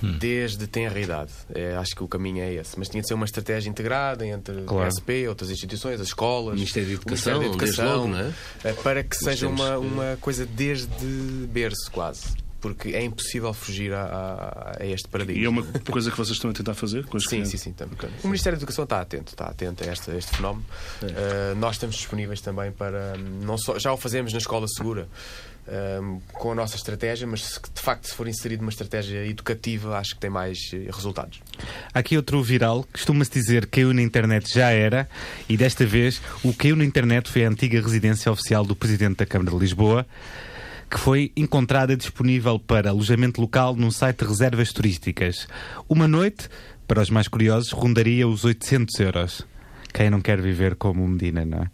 Desde 0.00 0.66
tenra 0.68 1.00
idade. 1.00 1.32
É, 1.52 1.74
acho 1.76 1.96
que 1.96 2.04
o 2.04 2.08
caminho 2.08 2.40
é 2.40 2.54
esse. 2.54 2.78
Mas 2.78 2.88
tinha 2.88 3.00
de 3.02 3.08
ser 3.08 3.14
uma 3.14 3.24
estratégia 3.24 3.68
integrada 3.68 4.24
entre 4.24 4.62
Claro. 4.62 4.86
a 4.86 4.90
SP, 4.94 5.26
outras 5.28 5.50
instituições, 5.50 6.00
as 6.00 6.06
escolas, 6.08 6.54
Ministério 6.54 6.96
da 6.96 7.02
o 7.02 7.06
Ministério 7.06 7.40
da 7.40 7.46
Educação, 7.46 7.84
desde 7.84 7.96
logo, 7.96 8.08
não 8.08 8.18
é? 8.20 8.32
eh, 8.64 8.72
Para 8.74 9.02
que 9.02 9.16
seja 9.16 9.48
uma, 9.48 9.70
que- 9.70 9.76
uma 9.86 10.18
coisa 10.20 10.46
desde 10.46 10.86
berço, 11.52 11.90
quase. 11.90 12.36
Porque 12.62 12.90
é 12.90 13.02
impossível 13.04 13.52
fugir 13.52 13.92
a, 13.92 14.02
a- 14.04 14.76
a 14.82 14.86
este 14.86 15.06
paradigma. 15.08 15.42
E 15.42 15.44
é 15.44 15.48
uma 15.48 15.62
coisa 15.90 16.10
que 16.10 16.16
vocês 16.16 16.36
estão 16.36 16.50
a 16.50 16.54
tentar 16.54 16.72
fazer 16.74 17.04
com 17.04 17.16
as 17.18 17.24
Sim, 17.24 17.28
crianças? 17.30 17.50
sim, 17.50 17.58
sim. 17.58 17.72
tam- 17.72 17.88
tam- 17.88 18.08
O 18.22 18.28
Ministério 18.28 18.56
da 18.56 18.60
Educação 18.62 18.84
está 18.84 19.00
atento, 19.00 19.32
está 19.32 19.46
atento 19.46 19.82
a 19.86 19.92
este, 19.92 20.10
a 20.10 20.16
este 20.16 20.36
fenómeno. 20.36 20.64
Uh, 21.02 21.54
nós 21.56 21.74
estamos 21.74 21.96
disponíveis 21.96 22.40
também 22.40 22.72
para. 22.72 23.16
Não 23.18 23.58
só, 23.58 23.78
já 23.78 23.92
o 23.92 23.96
fazemos 23.98 24.32
na 24.32 24.38
escola 24.38 24.66
segura. 24.68 25.06
hum, 26.00 26.20
com 26.32 26.50
a 26.52 26.54
nossa 26.56 26.74
estratégia, 26.76 27.24
mas 27.26 27.44
se 27.44 27.60
de 27.74 27.80
facto 27.80 28.06
se 28.08 28.14
for 28.14 28.26
inserido 28.26 28.62
uma 28.62 28.70
estratégia 28.70 29.24
educativa, 29.26 29.96
acho 29.96 30.14
que 30.14 30.20
tem 30.20 30.28
mais 30.30 30.58
eh, 30.72 30.88
resultados. 30.90 31.40
Há 31.94 32.00
aqui 32.00 32.16
outro 32.16 32.42
viral, 32.42 32.84
costuma-se 32.92 33.30
dizer 33.30 33.66
que 33.66 33.72
caiu 33.80 33.92
na 33.94 34.02
internet 34.02 34.52
já 34.52 34.70
era, 34.70 35.08
e 35.48 35.56
desta 35.56 35.86
vez 35.86 36.20
o 36.42 36.52
caiu 36.52 36.74
na 36.74 36.84
internet 36.84 37.30
foi 37.30 37.44
a 37.44 37.48
antiga 37.48 37.80
residência 37.80 38.30
oficial 38.32 38.64
do 38.64 38.74
Presidente 38.74 39.18
da 39.18 39.26
Câmara 39.26 39.52
de 39.52 39.56
Lisboa, 39.58 40.04
que 40.92 41.00
foi 41.00 41.32
encontrada 41.34 41.96
disponível 41.96 42.58
para 42.58 42.90
alojamento 42.90 43.40
local 43.40 43.74
num 43.74 43.90
site 43.90 44.18
de 44.18 44.26
reservas 44.26 44.74
turísticas. 44.74 45.48
Uma 45.88 46.06
noite, 46.06 46.50
para 46.86 47.00
os 47.00 47.08
mais 47.08 47.26
curiosos, 47.28 47.72
rondaria 47.72 48.28
os 48.28 48.44
800 48.44 49.00
euros. 49.00 49.46
Quem 49.90 50.10
não 50.10 50.20
quer 50.20 50.38
viver 50.42 50.74
como 50.74 51.08
Medina, 51.08 51.46
não 51.46 51.62
é? 51.62 51.70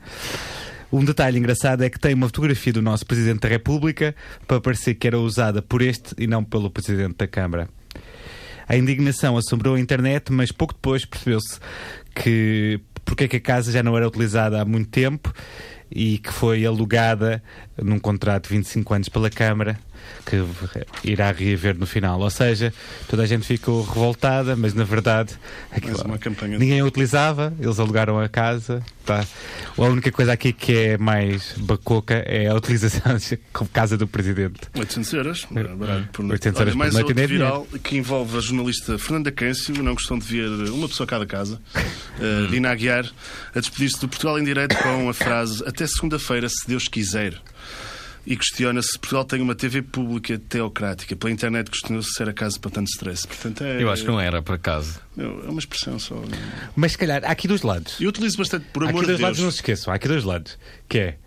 Um 0.92 1.04
detalhe 1.04 1.36
engraçado 1.36 1.82
é 1.82 1.90
que 1.90 1.98
tem 1.98 2.14
uma 2.14 2.28
fotografia 2.28 2.72
do 2.72 2.80
nosso 2.80 3.04
Presidente 3.04 3.40
da 3.40 3.48
República 3.48 4.14
para 4.46 4.60
parecer 4.60 4.94
que 4.94 5.08
era 5.08 5.18
usada 5.18 5.60
por 5.60 5.82
este 5.82 6.14
e 6.16 6.28
não 6.28 6.44
pelo 6.44 6.70
Presidente 6.70 7.16
da 7.18 7.26
Câmara. 7.26 7.68
A 8.68 8.76
indignação 8.76 9.36
assombrou 9.36 9.74
a 9.74 9.80
internet, 9.80 10.32
mas 10.32 10.52
pouco 10.52 10.74
depois 10.74 11.04
percebeu-se 11.04 11.58
que 12.14 12.80
porque 13.04 13.24
é 13.24 13.28
que 13.28 13.36
a 13.38 13.40
casa 13.40 13.72
já 13.72 13.82
não 13.82 13.96
era 13.96 14.06
utilizada 14.06 14.60
há 14.60 14.64
muito 14.64 14.90
tempo 14.90 15.32
e 15.90 16.18
que 16.18 16.32
foi 16.32 16.64
alugada 16.64 17.42
num 17.80 17.98
contrato 17.98 18.48
de 18.48 18.56
25 18.56 18.94
anos 18.94 19.08
pela 19.08 19.30
Câmara, 19.30 19.78
que 20.26 20.36
irá 21.04 21.30
reaver 21.32 21.76
no 21.78 21.86
final. 21.86 22.20
Ou 22.20 22.30
seja, 22.30 22.72
toda 23.08 23.22
a 23.22 23.26
gente 23.26 23.46
ficou 23.46 23.82
revoltada, 23.82 24.54
mas 24.56 24.74
na 24.74 24.84
verdade 24.84 25.34
aquilo- 25.70 25.98
ninguém 26.58 26.80
a 26.80 26.84
utilizava, 26.84 27.52
eles 27.58 27.78
alugaram 27.78 28.18
a 28.18 28.28
casa. 28.28 28.82
Tá. 29.04 29.24
A 29.76 29.82
única 29.82 30.12
coisa 30.12 30.32
aqui 30.32 30.52
que 30.52 30.76
é 30.76 30.98
mais 30.98 31.54
bacoca 31.56 32.14
é 32.26 32.46
a 32.48 32.54
utilização 32.54 33.16
como 33.54 33.70
casa 33.72 33.96
do 33.96 34.06
Presidente. 34.06 34.60
800 34.76 35.12
euros, 35.14 35.46
é 35.54 35.62
barato 35.62 36.08
por 36.12 36.22
noite. 36.24 36.46
800 36.48 36.60
Olha, 36.60 36.62
euros 36.62 36.74
por 36.74 36.78
mais 36.78 36.92
noite 36.92 37.04
outro 37.06 37.20
ainda 37.22 37.22
é 37.22 37.36
viral 37.36 37.66
que 37.82 37.96
envolve 37.96 38.36
a 38.36 38.40
jornalista 38.40 38.98
Fernanda 38.98 39.32
Câncio, 39.32 39.82
não 39.82 39.94
gostam 39.94 40.18
de 40.18 40.26
ver 40.26 40.70
uma 40.70 40.88
pessoa 40.88 41.06
a 41.06 41.08
cada 41.08 41.24
casa, 41.26 41.58
uh, 41.74 42.48
Dina 42.52 42.70
Aguiar, 42.70 43.06
a 43.54 43.60
despedir-se 43.60 43.98
do 44.00 44.08
Portugal 44.08 44.38
em 44.38 44.44
direto 44.44 44.76
com 44.76 45.08
a 45.08 45.14
frase 45.14 45.64
até 45.66 45.86
segunda-feira, 45.86 46.46
se 46.48 46.68
Deus 46.68 46.86
quiser. 46.86 47.40
E 48.30 48.36
questiona 48.36 48.82
se 48.82 48.98
Portugal 48.98 49.24
tem 49.24 49.40
uma 49.40 49.54
TV 49.54 49.80
pública 49.80 50.38
teocrática. 50.38 51.16
Pela 51.16 51.32
internet 51.32 51.70
questionou-se 51.70 52.10
se 52.12 52.20
era 52.22 52.30
caso 52.30 52.60
para 52.60 52.70
tanto 52.72 52.88
stress. 52.88 53.26
Portanto, 53.26 53.64
é, 53.64 53.82
Eu 53.82 53.90
acho 53.90 54.02
que 54.02 54.08
não 54.08 54.20
era, 54.20 54.42
por 54.42 54.54
acaso. 54.56 55.00
é 55.16 55.22
uma 55.48 55.58
expressão 55.58 55.98
só. 55.98 56.22
Mas 56.76 56.92
se 56.92 56.98
calhar, 56.98 57.24
há 57.24 57.28
aqui 57.30 57.48
dois 57.48 57.62
lados. 57.62 57.98
Eu 57.98 58.10
utilizo 58.10 58.36
bastante, 58.36 58.66
por 58.70 58.84
Há 58.84 58.90
amor 58.90 58.98
aqui 58.98 59.06
de 59.06 59.12
dois 59.12 59.20
lados, 59.20 59.38
Deus. 59.38 59.44
não 59.46 59.50
se 59.50 59.56
esqueçam. 59.58 59.90
Há 59.90 59.96
aqui 59.96 60.08
dois 60.08 60.24
lados. 60.24 60.58
Que 60.86 60.98
é, 60.98 61.18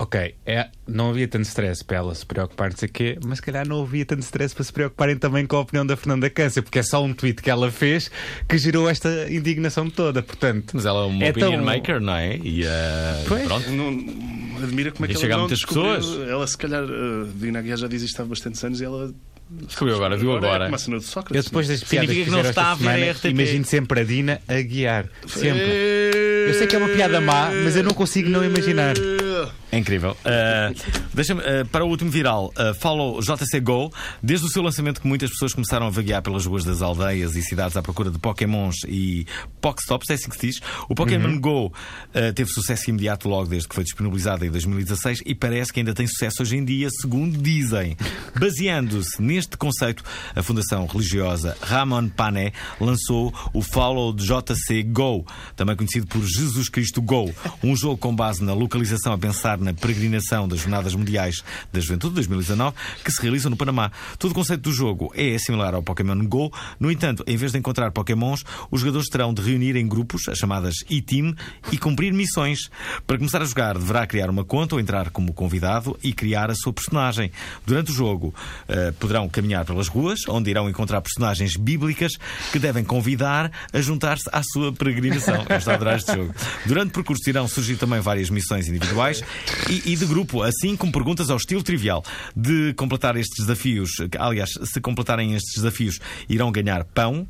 ok, 0.00 0.34
é, 0.46 0.68
não 0.88 1.10
havia 1.10 1.28
tanto 1.28 1.44
stress 1.44 1.84
para 1.84 1.98
ela 1.98 2.14
se 2.14 2.24
preocupar, 2.24 2.70
não 2.70 2.76
sei 2.78 2.88
o 2.88 2.92
quê, 2.92 3.18
mas 3.24 3.36
se 3.38 3.42
calhar 3.42 3.68
não 3.68 3.82
havia 3.82 4.04
tanto 4.06 4.22
stress 4.22 4.54
para 4.54 4.64
se 4.64 4.72
preocuparem 4.72 5.16
também 5.16 5.44
com 5.46 5.56
a 5.56 5.60
opinião 5.60 5.84
da 5.86 5.94
Fernanda 5.96 6.30
Câncer, 6.30 6.62
porque 6.62 6.78
é 6.78 6.82
só 6.82 7.04
um 7.04 7.12
tweet 7.12 7.42
que 7.42 7.50
ela 7.50 7.70
fez 7.70 8.10
que 8.48 8.56
gerou 8.56 8.88
esta 8.88 9.26
indignação 9.30 9.90
toda. 9.90 10.22
Portanto, 10.22 10.70
Mas 10.72 10.86
ela 10.86 11.02
é 11.02 11.06
uma 11.06 11.24
É 11.24 11.30
opinion 11.30 11.50
tão- 11.52 11.64
maker, 11.64 12.00
não 12.00 12.16
é? 12.16 12.36
E 12.42 12.64
uh, 12.64 12.68
Pois. 13.28 13.42
pronto. 13.44 13.70
Não, 13.70 13.88
admira 14.64 14.90
como 14.90 15.04
é 15.04 15.08
que 15.08 15.14
E 15.14 15.24
ela 15.24 15.28
não 15.32 15.38
muitas 15.40 15.60
pessoas. 15.64 16.06
Ela, 16.28 16.46
se 16.46 16.56
calhar, 16.56 16.82
uh, 16.82 17.28
Dina 17.36 17.58
Aguiar 17.58 17.76
já 17.78 17.86
diz 17.86 18.00
isto 18.02 18.20
há 18.22 18.24
bastantes 18.24 18.64
anos 18.64 18.80
e 18.80 18.84
ela. 18.84 19.12
Descobriu 19.66 19.96
agora, 19.96 20.16
viu 20.16 20.32
É 20.32 20.36
agora. 20.36 20.64
como 20.66 20.76
a 20.76 20.78
cena 20.78 20.98
de 20.98 21.04
Sócrates. 21.04 21.36
eu 21.36 21.42
depois 21.42 21.66
das 21.66 21.82
piadas 21.82 22.08
Significa 22.08 22.24
que 22.24 22.30
não 22.30 22.38
fizeram 22.38 22.50
está 22.50 22.62
esta 22.72 22.72
a 22.92 22.96
ver 22.96 23.16
semana, 23.16 23.40
imagino 23.42 23.64
sempre 23.64 24.00
a 24.00 24.04
Dina 24.04 24.40
a 24.46 24.60
guiar. 24.62 25.06
Sempre. 25.26 25.60
Eu 26.48 26.54
sei 26.54 26.66
que 26.68 26.76
é 26.76 26.78
uma 26.78 26.88
piada 26.88 27.20
má, 27.20 27.50
mas 27.64 27.74
eu 27.76 27.82
não 27.82 27.90
consigo 27.92 28.28
não 28.30 28.44
imaginar. 28.44 28.94
É 29.72 29.78
incrível. 29.78 30.16
Uh, 30.24 30.74
Deixa-me, 31.14 31.40
uh, 31.40 31.66
para 31.66 31.84
o 31.84 31.88
último 31.88 32.10
viral, 32.10 32.52
uh, 32.56 32.74
follow 32.74 33.20
JC 33.20 33.60
Go. 33.60 33.92
Desde 34.20 34.46
o 34.46 34.48
seu 34.48 34.62
lançamento, 34.62 35.00
que 35.00 35.06
muitas 35.06 35.30
pessoas 35.30 35.54
começaram 35.54 35.86
a 35.86 35.90
vaguear 35.90 36.22
pelas 36.22 36.44
ruas 36.44 36.64
das 36.64 36.82
aldeias 36.82 37.36
e 37.36 37.42
cidades 37.42 37.76
à 37.76 37.82
procura 37.82 38.10
de 38.10 38.18
Pokémons 38.18 38.76
e 38.88 39.26
Pokestops, 39.60 40.10
é 40.10 40.14
assim 40.14 40.28
que 40.28 40.36
se 40.36 40.46
diz. 40.46 40.60
O 40.88 40.94
Pokémon 40.94 41.38
Go 41.38 41.66
uh, 41.66 42.32
teve 42.34 42.50
sucesso 42.50 42.90
imediato 42.90 43.28
logo 43.28 43.48
desde 43.48 43.68
que 43.68 43.74
foi 43.74 43.84
disponibilizado 43.84 44.44
em 44.44 44.50
2016 44.50 45.22
e 45.24 45.34
parece 45.34 45.72
que 45.72 45.78
ainda 45.78 45.94
tem 45.94 46.06
sucesso 46.06 46.42
hoje 46.42 46.56
em 46.56 46.64
dia, 46.64 46.88
segundo 46.90 47.38
dizem. 47.38 47.96
Baseando-se 48.38 49.22
neste 49.22 49.56
conceito, 49.56 50.02
a 50.34 50.42
fundação 50.42 50.86
religiosa 50.86 51.56
Ramon 51.62 52.08
Pané 52.08 52.52
lançou 52.80 53.32
o 53.52 53.62
Follow 53.62 54.12
JC 54.14 54.82
Go, 54.82 55.24
também 55.54 55.76
conhecido 55.76 56.08
por 56.08 56.24
Jesus 56.24 56.68
Cristo 56.68 57.00
Go, 57.00 57.32
um 57.62 57.76
jogo 57.76 57.98
com 57.98 58.14
base 58.14 58.42
na 58.42 58.52
localização 58.52 59.12
a 59.12 59.18
pensar 59.18 59.59
na 59.60 59.74
peregrinação 59.74 60.48
das 60.48 60.60
Jornadas 60.60 60.94
Mundiais 60.94 61.42
da 61.72 61.80
Juventude 61.80 62.14
2019, 62.14 62.76
que 63.04 63.12
se 63.12 63.20
realiza 63.22 63.50
no 63.50 63.56
Panamá. 63.56 63.90
Todo 64.18 64.32
o 64.32 64.34
conceito 64.34 64.62
do 64.62 64.72
jogo 64.72 65.12
é 65.14 65.36
similar 65.38 65.74
ao 65.74 65.82
Pokémon 65.82 66.24
Go, 66.26 66.52
no 66.78 66.90
entanto, 66.90 67.24
em 67.26 67.36
vez 67.36 67.52
de 67.52 67.58
encontrar 67.58 67.90
Pokémons, 67.92 68.44
os 68.70 68.80
jogadores 68.80 69.08
terão 69.08 69.32
de 69.32 69.42
reunir 69.42 69.76
em 69.76 69.86
grupos, 69.86 70.28
as 70.28 70.38
chamadas 70.38 70.74
e-team, 70.88 71.34
e 71.70 71.78
cumprir 71.78 72.12
missões. 72.12 72.70
Para 73.06 73.18
começar 73.18 73.42
a 73.42 73.44
jogar, 73.44 73.78
deverá 73.78 74.06
criar 74.06 74.30
uma 74.30 74.44
conta 74.44 74.74
ou 74.74 74.80
entrar 74.80 75.10
como 75.10 75.32
convidado 75.32 75.98
e 76.02 76.12
criar 76.12 76.50
a 76.50 76.54
sua 76.54 76.72
personagem. 76.72 77.30
Durante 77.66 77.90
o 77.90 77.94
jogo, 77.94 78.34
eh, 78.68 78.92
poderão 78.92 79.28
caminhar 79.28 79.64
pelas 79.64 79.88
ruas, 79.88 80.20
onde 80.28 80.50
irão 80.50 80.68
encontrar 80.68 81.00
personagens 81.00 81.56
bíblicas 81.56 82.12
que 82.52 82.58
devem 82.58 82.84
convidar 82.84 83.50
a 83.72 83.80
juntar-se 83.80 84.28
à 84.32 84.42
sua 84.42 84.72
peregrinação. 84.72 85.44
Eu 85.48 85.56
estou 85.56 85.72
a 85.72 85.76
adorar 85.76 85.96
este 85.96 86.14
jogo. 86.14 86.34
Durante 86.66 86.90
o 86.90 86.92
percurso 86.92 87.28
irão 87.28 87.46
surgir 87.48 87.76
também 87.76 88.00
várias 88.00 88.30
missões 88.30 88.68
individuais 88.68 89.22
e, 89.68 89.92
e 89.92 89.96
de 89.96 90.06
grupo, 90.06 90.42
assim 90.42 90.76
como 90.76 90.92
perguntas 90.92 91.30
ao 91.30 91.36
estilo 91.36 91.62
trivial. 91.62 92.04
De 92.34 92.74
completar 92.74 93.16
estes 93.16 93.46
desafios, 93.46 93.90
aliás, 94.18 94.50
se 94.64 94.80
completarem 94.80 95.34
estes 95.34 95.62
desafios, 95.62 95.98
irão 96.28 96.50
ganhar 96.50 96.84
pão, 96.84 97.26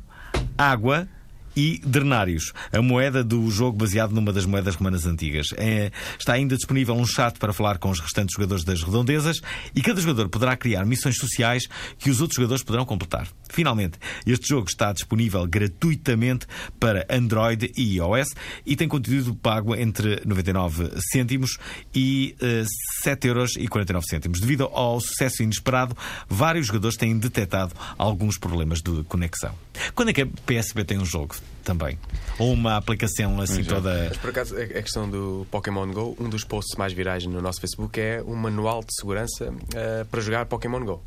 água 0.57 1.07
e 1.55 1.81
drenários, 1.85 2.53
a 2.71 2.81
moeda 2.81 3.23
do 3.23 3.49
jogo 3.49 3.77
baseado 3.77 4.11
numa 4.11 4.31
das 4.31 4.45
moedas 4.45 4.75
romanas 4.75 5.05
antigas. 5.05 5.47
É- 5.57 5.91
está 6.19 6.33
ainda 6.33 6.55
disponível 6.55 6.95
um 6.95 7.05
chat 7.05 7.37
para 7.39 7.53
falar 7.53 7.77
com 7.77 7.89
os 7.89 7.99
restantes 7.99 8.35
jogadores 8.35 8.63
das 8.63 8.83
redondezas 8.83 9.41
e 9.75 9.81
cada 9.81 9.99
jogador 9.99 10.29
poderá 10.29 10.55
criar 10.55 10.85
missões 10.85 11.17
sociais 11.17 11.63
que 11.97 12.09
os 12.09 12.21
outros 12.21 12.35
jogadores 12.35 12.63
poderão 12.63 12.85
completar. 12.85 13.27
Finalmente, 13.49 13.97
este 14.25 14.47
jogo 14.47 14.67
está 14.67 14.93
disponível 14.93 15.45
gratuitamente 15.47 16.45
para 16.79 17.05
Android 17.09 17.71
e 17.75 17.95
iOS 17.97 18.29
e 18.65 18.75
tem 18.75 18.87
conteúdo 18.87 19.35
pago 19.35 19.75
entre 19.75 20.21
99 20.25 20.91
cêntimos 21.11 21.57
e 21.93 22.35
eh, 22.41 22.63
7 23.03 23.27
euros 23.27 23.57
49 23.71 24.05
cêntimos. 24.07 24.39
Devido 24.39 24.65
ao 24.65 24.99
sucesso 24.99 25.41
inesperado, 25.41 25.95
vários 26.29 26.67
jogadores 26.67 26.97
têm 26.97 27.17
detectado 27.17 27.73
alguns 27.97 28.37
problemas 28.37 28.81
de 28.81 29.03
conexão. 29.03 29.55
Quando 29.95 30.09
é 30.09 30.13
que 30.13 30.21
a 30.21 30.27
PSP 30.27 30.83
tem 30.83 30.97
um 30.97 31.05
jogo 31.05 31.35
também? 31.63 31.97
Ou 32.37 32.53
uma 32.53 32.77
aplicação 32.77 33.39
assim 33.39 33.63
toda. 33.63 34.07
Mas 34.09 34.17
por 34.17 34.29
acaso, 34.31 34.55
a 34.57 34.65
questão 34.65 35.09
do 35.09 35.45
Pokémon 35.51 35.87
Go, 35.91 36.15
um 36.19 36.29
dos 36.29 36.43
posts 36.43 36.77
mais 36.77 36.93
virais 36.93 37.25
no 37.25 37.41
nosso 37.41 37.61
Facebook 37.61 37.99
é 37.99 38.21
um 38.25 38.35
manual 38.35 38.81
de 38.81 38.93
segurança 38.99 39.53
eh, 39.75 40.05
para 40.09 40.21
jogar 40.21 40.45
Pokémon 40.45 40.83
Go. 40.83 41.03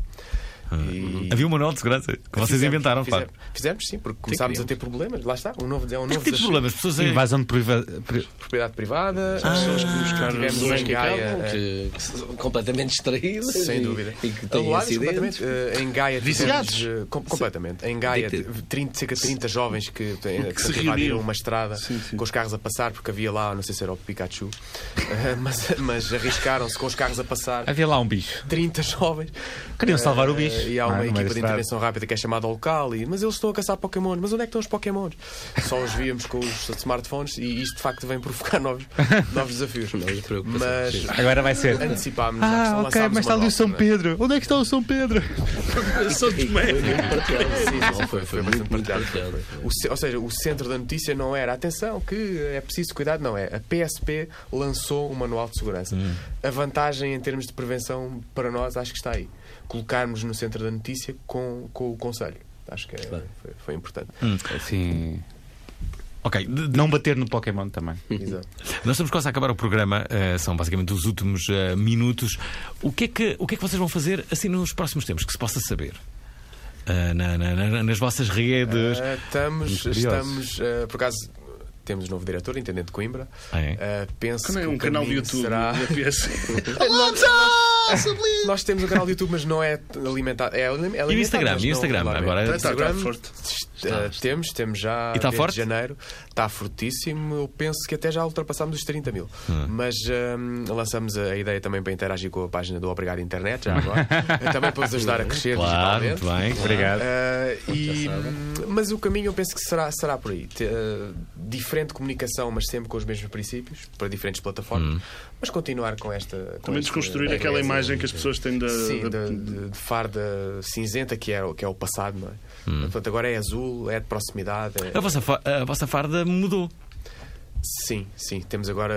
E- 0.72 1.28
Havia 1.32 1.46
um 1.46 1.50
manual 1.50 1.72
de 1.72 1.78
segurança 1.78 2.12
que 2.12 2.20
vocês 2.32 2.50
Fizemos, 2.50 2.74
inventaram, 2.74 3.04
pá. 3.04 3.18
fizemos, 3.20 3.34
fizemos, 3.54 3.86
sim, 3.88 3.98
porque 3.98 4.18
começámos 4.20 4.58
a 4.60 4.64
ter 4.64 4.76
problemas. 4.76 5.24
Lá 5.24 5.34
está, 5.34 5.52
um 5.62 5.66
novo, 5.66 5.84
é 5.92 5.98
um 5.98 6.06
Que 6.08 6.14
novo 6.14 6.24
tipo 6.24 6.36
de 6.36 6.42
problemas? 6.42 6.72
Pessoas 6.74 6.98
em- 7.00 7.08
Invasão 7.10 7.38
de 7.40 7.46
priva... 7.46 7.84
pri- 8.06 8.28
Propriedade 8.38 8.72
privada, 8.74 9.40
Ah. 9.42 9.50
pessoas 9.50 9.84
que 9.84 9.90
buscaram 9.98 10.32
tivemos 10.32 10.62
em 10.80 10.84
que 10.84 10.92
Gaia. 10.92 11.22
Eh, 11.44 11.50
que, 11.50 11.90
que 11.96 12.02
são 12.02 12.26
completamente 12.36 12.88
distraídas 12.90 13.52
Sem 13.52 13.80
e, 13.80 13.84
dúvida. 13.84 14.14
e 14.22 14.28
que 14.30 14.46
têm 14.46 14.74
acidentes. 14.74 15.38
completamente. 15.38 15.44
Eh, 15.44 15.80
em 15.82 15.92
Gaia 15.92 16.20
Viciados. 16.20 16.74
tivemos, 16.74 17.02
eh, 17.02 17.06
com- 17.10 17.22
completamente. 17.22 17.86
Em 17.86 17.98
Gaia, 17.98 18.26
Addicted. 18.26 18.62
30, 18.68 18.98
cerca 18.98 19.14
de 19.14 19.20
30 19.20 19.48
jovens 19.48 19.88
que, 19.88 20.16
têm- 20.20 20.42
que 20.52 20.60
se 20.62 20.80
invadiram 20.80 21.20
uma 21.20 21.32
estrada 21.32 21.76
Sim, 21.76 22.00
sim. 22.10 22.16
com 22.16 22.24
os 22.24 22.30
carros 22.30 22.52
a 22.54 22.58
passar, 22.58 22.90
porque 22.92 23.10
havia 23.10 23.30
lá, 23.32 23.54
não 23.54 23.62
sei 23.62 23.74
se 23.74 23.82
era 23.82 23.92
o 23.92 23.96
Pikachu, 23.96 24.48
eh, 24.98 25.36
mas, 25.38 25.68
mas 25.78 26.12
arriscaram-se 26.12 26.76
com 26.78 26.86
os 26.86 26.94
carros 26.94 27.18
a 27.20 27.24
passar. 27.24 27.64
Havia 27.68 27.86
lá 27.86 27.98
um 28.00 28.06
bicho. 28.06 28.44
30 28.48 28.82
jovens. 28.82 29.30
Queriam 29.78 29.98
salvar 29.98 30.28
o 30.28 30.34
bicho. 30.34 30.53
E 30.66 30.80
há 30.80 30.84
é? 30.84 30.86
uma 30.86 31.06
equipa 31.06 31.34
de 31.34 31.40
intervenção 31.40 31.78
rápida 31.78 32.06
que 32.06 32.14
é 32.14 32.16
chamada 32.16 32.46
ao 32.46 32.52
local, 32.52 32.94
e, 32.94 33.04
mas 33.06 33.22
eles 33.22 33.34
estão 33.34 33.50
a 33.50 33.54
caçar 33.54 33.76
Pokémon. 33.76 34.16
Mas 34.20 34.32
onde 34.32 34.42
é 34.42 34.46
que 34.46 34.50
estão 34.50 34.60
os 34.60 34.66
Pokémons? 34.66 35.14
Só 35.62 35.82
os 35.82 35.92
víamos 35.92 36.26
com 36.26 36.38
os 36.38 36.68
smartphones 36.68 37.38
e 37.38 37.62
isto 37.62 37.76
de 37.76 37.82
facto 37.82 38.06
vem 38.06 38.20
provocar 38.20 38.58
novos, 38.60 38.84
novos 39.32 39.52
desafios. 39.52 39.90
Mas. 40.44 41.08
Agora 41.18 41.42
vai 41.42 41.54
ser. 41.54 41.80
antecipámos 41.82 42.42
Ah, 42.42 42.82
ok, 42.86 43.02
mas 43.08 43.18
está 43.18 43.34
ali 43.34 43.46
o 43.46 43.50
São? 43.50 43.74
Pedro. 43.74 44.16
Onde 44.20 44.34
é 44.34 44.38
que 44.38 44.44
está 44.44 44.56
o 44.56 44.64
São 44.64 44.82
Pedro? 44.82 45.22
São 46.10 46.32
Tomé. 46.32 46.66
Foi, 48.26 48.42
muito, 48.42 48.64
partilhado. 48.68 49.04
ou 49.90 49.96
seja, 49.96 50.18
o 50.18 50.30
centro 50.30 50.68
da 50.68 50.78
notícia 50.78 51.14
não 51.14 51.34
era 51.34 51.52
atenção, 51.52 52.00
que 52.00 52.38
é 52.52 52.60
preciso 52.60 52.94
cuidado, 52.94 53.22
não 53.22 53.36
é. 53.36 53.46
A 53.46 53.60
PSP 53.60 54.28
lançou 54.52 55.10
um 55.10 55.14
manual 55.14 55.48
de 55.48 55.58
segurança. 55.58 55.96
A 56.42 56.50
vantagem 56.50 57.14
em 57.14 57.20
termos 57.20 57.46
de 57.46 57.52
prevenção 57.52 58.20
para 58.34 58.50
nós 58.50 58.76
acho 58.76 58.92
que 58.92 58.98
está 58.98 59.12
aí. 59.12 59.28
Colocarmos 59.68 60.22
no 60.24 60.34
centro 60.34 60.62
da 60.64 60.70
notícia 60.70 61.14
com, 61.26 61.68
com 61.72 61.90
o 61.92 61.96
Conselho. 61.96 62.36
Acho 62.68 62.88
que 62.88 62.96
é- 62.96 63.08
foi, 63.08 63.22
foi 63.64 63.74
importante. 63.74 64.08
Assim. 64.54 65.22
Ok, 66.22 66.46
de- 66.46 66.68
de- 66.68 66.76
Não 66.76 66.88
bater 66.88 67.16
no 67.16 67.26
Pokémon 67.28 67.68
também. 67.68 67.96
Exato. 68.08 68.48
nós 68.84 68.92
estamos 68.94 69.10
quase 69.10 69.26
a 69.28 69.30
acabar 69.30 69.50
o 69.50 69.54
programa, 69.54 70.06
eh, 70.08 70.38
são 70.38 70.56
basicamente 70.56 70.92
os 70.92 71.04
últimos 71.04 71.42
eh, 71.50 71.76
minutos. 71.76 72.38
O 72.80 72.90
que, 72.90 73.04
é 73.04 73.08
que, 73.08 73.36
o 73.38 73.46
que 73.46 73.54
é 73.54 73.56
que 73.58 73.62
vocês 73.62 73.78
vão 73.78 73.88
fazer 73.88 74.24
assim 74.30 74.48
nos 74.48 74.72
próximos 74.72 75.04
tempos, 75.04 75.24
que 75.24 75.32
se 75.32 75.38
possa 75.38 75.60
saber? 75.60 75.92
Eh, 76.86 77.12
na- 77.14 77.36
na- 77.36 77.54
na- 77.54 77.82
nas 77.82 77.98
vossas 77.98 78.28
redes. 78.30 78.98
Estamos, 79.26 79.84
estamos 79.86 80.56
por 80.88 80.96
acaso, 80.96 81.30
temos 81.84 82.08
novo 82.08 82.24
diretor, 82.24 82.56
intendente 82.56 82.86
de 82.86 82.92
Coimbra. 82.92 83.28
É. 83.52 83.76
Ah, 83.80 84.06
penso 84.18 84.46
Também 84.46 84.62
que 84.64 84.68
um 84.68 84.74
o 84.74 84.78
canal 84.78 85.04
de 85.04 85.12
YouTube 85.12 85.42
será... 85.42 85.74
PS. 85.88 86.28
Nós 88.46 88.64
temos 88.64 88.84
um 88.84 88.86
canal 88.86 89.04
de 89.04 89.12
YouTube, 89.12 89.32
mas 89.32 89.44
não 89.44 89.62
é 89.62 89.78
alimentado. 89.94 90.56
É, 90.56 90.66
alim- 90.68 90.96
é 90.96 91.02
alimentado, 91.02 91.12
E 91.12 91.16
o 91.16 91.20
Instagram? 91.20 91.56
E 91.60 91.68
o 91.68 91.72
Instagram? 91.72 92.00
Agora- 92.00 92.44
Está, 92.44 92.56
está 92.56 92.70
Instagram, 92.70 92.94
forte. 93.88 94.16
eh, 94.16 94.20
temos, 94.20 94.48
temos 94.48 94.78
já 94.78 95.12
E 95.14 95.16
está 95.16 95.28
desde 95.28 95.36
forte? 95.36 95.56
janeiro. 95.56 95.96
Está 96.28 96.48
fortíssimo. 96.48 97.34
Eu 97.34 97.48
penso 97.48 97.78
que 97.88 97.94
até 97.94 98.10
já 98.10 98.24
ultrapassámos 98.24 98.76
os 98.76 98.82
30 98.84 99.12
mil. 99.12 99.28
Hum. 99.48 99.66
Mas 99.68 99.94
hum, 100.38 100.64
lançamos 100.68 101.16
a 101.16 101.36
ideia 101.36 101.60
também 101.60 101.82
para 101.82 101.92
interagir 101.92 102.30
com 102.30 102.44
a 102.44 102.48
página 102.48 102.78
do 102.80 102.88
Obrigado 102.88 103.20
Internet, 103.20 103.64
já 103.66 103.76
agora. 103.76 104.04
também 104.52 104.72
para 104.72 104.86
vos 104.86 104.94
ajudar 104.94 105.20
a 105.20 105.24
crescer 105.24 105.56
Claro, 105.56 106.00
digitalmente. 106.04 106.24
muito 106.24 106.54
bem. 106.54 106.62
Obrigado. 106.64 107.00
Ah, 107.02 107.72
e, 107.72 108.08
hum, 108.08 108.64
mas 108.68 108.90
o 108.90 108.98
caminho 108.98 109.26
eu 109.26 109.32
penso 109.32 109.54
que 109.54 109.60
será, 109.60 109.90
será 109.92 110.16
por 110.18 110.32
aí. 110.32 110.46
Te- 110.46 110.64
ah, 110.66 111.12
diferente 111.36 111.92
comunicação, 111.94 112.50
mas 112.50 112.64
sempre 112.70 112.88
com 112.88 112.96
os 112.96 113.04
mesmos 113.04 113.28
princípios, 113.30 113.80
para 113.98 114.08
diferentes 114.08 114.40
plataformas. 114.40 115.00
Mas 115.44 115.50
continuar 115.50 115.94
com 115.96 116.10
esta. 116.10 116.36
com 116.36 116.58
Também 116.66 116.80
este- 116.80 116.90
desconstruir 116.92 117.30
eh, 117.30 117.34
aquela 117.36 117.60
imagem 117.60 117.98
que 117.98 118.06
as 118.06 118.12
pessoas 118.12 118.38
têm 118.38 118.58
da. 118.58 118.68
Sim, 118.68 119.08
da- 119.10 119.26
de, 119.26 119.36
de- 119.36 119.68
de 119.70 119.76
farda 119.78 120.20
cinzenta 120.62 121.16
que 121.18 121.32
é, 121.32 121.44
o- 121.44 121.52
que 121.54 121.64
é 121.64 121.68
o 121.68 121.74
passado, 121.74 122.18
não 122.18 122.28
é? 122.28 122.80
Portanto, 122.82 123.06
agora 123.08 123.28
é 123.30 123.36
azul, 123.36 123.90
é 123.90 124.00
de 124.00 124.06
proximidade. 124.06 124.74
é- 124.82 124.96
A 124.96 125.00
vossa, 125.00 125.22
a 125.44 125.64
vossa 125.66 125.86
farda 125.86 126.24
mudou. 126.24 126.70
Sim, 127.64 128.06
sim. 128.16 128.40
Temos 128.40 128.68
agora 128.68 128.94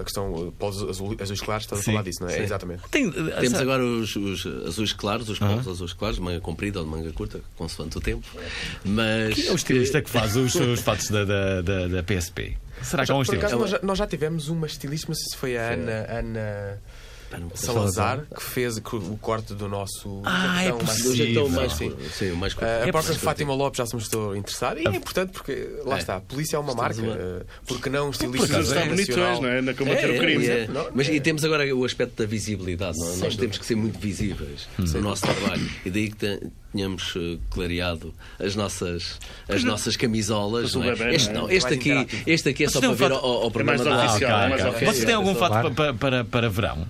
a 0.00 0.02
questão 0.04 0.52
polos 0.58 0.82
azul, 0.82 1.16
azuis 1.20 1.40
claros, 1.40 1.64
estás 1.64 1.80
a 1.80 1.84
Sim, 1.84 1.92
falar 1.92 2.02
disso, 2.02 2.20
não 2.22 2.28
é? 2.28 2.32
sim. 2.32 2.42
Exatamente. 2.42 2.82
Tem, 2.90 3.06
eh, 3.08 3.12
Temos 3.12 3.44
essa- 3.52 3.62
agora 3.62 3.84
os, 3.84 4.16
os 4.16 4.46
azuis 4.66 4.92
claros, 4.92 5.28
os 5.28 5.38
polos 5.38 5.66
azuis 5.68 5.92
claros, 5.92 6.18
manga 6.18 6.40
comprida 6.40 6.80
ou 6.80 6.84
de 6.84 6.90
manga 6.90 7.12
curta, 7.12 7.40
consoante 7.56 7.96
o 7.96 8.00
tempo. 8.00 8.26
Mas. 8.84 9.34
Quem 9.34 9.46
é 9.46 9.52
o 9.52 9.54
estilista 9.54 10.02
que 10.02 10.10
faz 10.10 10.34
os, 10.36 10.54
os 10.54 10.80
fatos 10.80 11.08
da, 11.10 11.24
da, 11.24 11.62
da, 11.62 11.86
da 11.88 12.02
PSP? 12.02 12.56
Será 12.82 13.04
que 13.06 13.12
é 13.12 13.14
um 13.14 13.22
Por 13.22 13.36
acaso, 13.36 13.54
estilista? 13.54 13.56
nós, 13.56 13.70
já, 13.70 13.78
nós 13.82 13.98
já 13.98 14.06
tivemos 14.06 14.48
uma 14.48 14.66
estilista, 14.66 15.06
não 15.08 15.14
sei 15.14 15.26
se 15.30 15.36
foi 15.36 15.56
a 15.56 15.72
Ana, 15.72 16.06
Ana. 16.10 16.82
Salazar, 17.54 18.24
que 18.34 18.42
fez 18.42 18.76
o 18.78 18.82
o 18.96 19.16
corte 19.18 19.54
do 19.54 19.68
nosso. 19.68 20.20
Ah, 20.24 20.62
é 20.64 20.72
possível. 20.72 21.10
Hoje 21.10 21.38
é 21.38 21.48
mais. 21.48 21.72
sim. 21.72 21.92
Sim, 22.12 22.30
o 22.32 22.36
mais 22.36 22.52
A- 22.52 22.56
curto. 22.56 22.64
A 22.68 22.72
É 22.74 22.78
própria 22.82 23.02
possível. 23.02 23.20
Fátima 23.20 23.54
Lopes 23.54 23.78
já 23.78 23.86
se 23.86 23.94
mostrou 23.94 24.36
interessada 24.36 24.80
e 24.80 24.86
é 24.86 24.90
importante 24.96 25.32
porque, 25.32 25.68
lá 25.84 25.96
É. 25.96 25.98
está, 25.98 26.16
a 26.16 26.20
polícia 26.20 26.56
é 26.56 26.58
uma 26.60 26.72
Estamos 26.72 26.98
marca. 26.98 27.20
eh, 27.20 27.42
Porque 27.66 27.90
não 27.90 28.10
estilista 28.10 28.60
estão 28.60 28.86
bonitões, 28.88 29.08
nacional. 29.08 29.42
não 29.42 29.48
é? 29.48 29.60
Na 29.62 29.74
combater 29.74 30.10
É, 30.10 30.16
o 30.16 30.18
crime. 30.18 30.46
é, 30.46 30.60
é. 30.64 30.68
Não, 30.68 30.88
Mas 30.94 31.08
é. 31.08 31.14
e 31.14 31.20
temos 31.20 31.44
agora 31.44 31.74
o 31.74 31.84
aspecto 31.84 32.22
da 32.22 32.26
visibilidade. 32.28 32.98
não 32.98 33.12
é? 33.14 33.16
Nós 33.16 33.36
temos 33.36 33.58
que 33.58 33.66
ser 33.66 33.74
muito 33.74 33.98
visíveis 33.98 34.68
no 34.78 35.00
nosso 35.00 35.22
trabalho. 35.22 35.68
E 35.84 35.90
daí 35.90 36.10
que 36.10 36.16
te- 36.16 36.40
tenhamos 36.72 37.14
eh, 37.16 37.38
clareado 37.50 38.12
as 38.38 38.54
nossas, 38.56 39.18
as 39.48 39.62
nossas 39.64 39.96
camisolas. 39.96 40.74
O 40.74 40.80
não 40.80 40.86
é? 40.86 40.94
bebé, 40.94 41.14
Este, 41.14 41.32
não 41.32 41.48
é? 41.48 41.54
este, 41.54 41.74
aqui, 41.74 41.90
interativo. 41.90 42.22
este 42.26 42.48
aqui 42.48 42.64
é 42.64 42.68
só 42.68 42.80
tem 42.80 42.88
para 42.94 43.06
um 43.06 43.08
ver 43.08 43.12
ao, 43.14 43.24
ao 43.44 43.50
programa 43.50 43.82
Ah, 43.84 44.48
é. 44.48 44.84
Vocês 44.84 45.04
têm 45.04 45.14
algum 45.14 45.34
fato 45.34 45.50
Claro. 45.52 45.70
para, 45.74 45.94
para, 45.94 46.24
para 46.24 46.48
verão? 46.50 46.86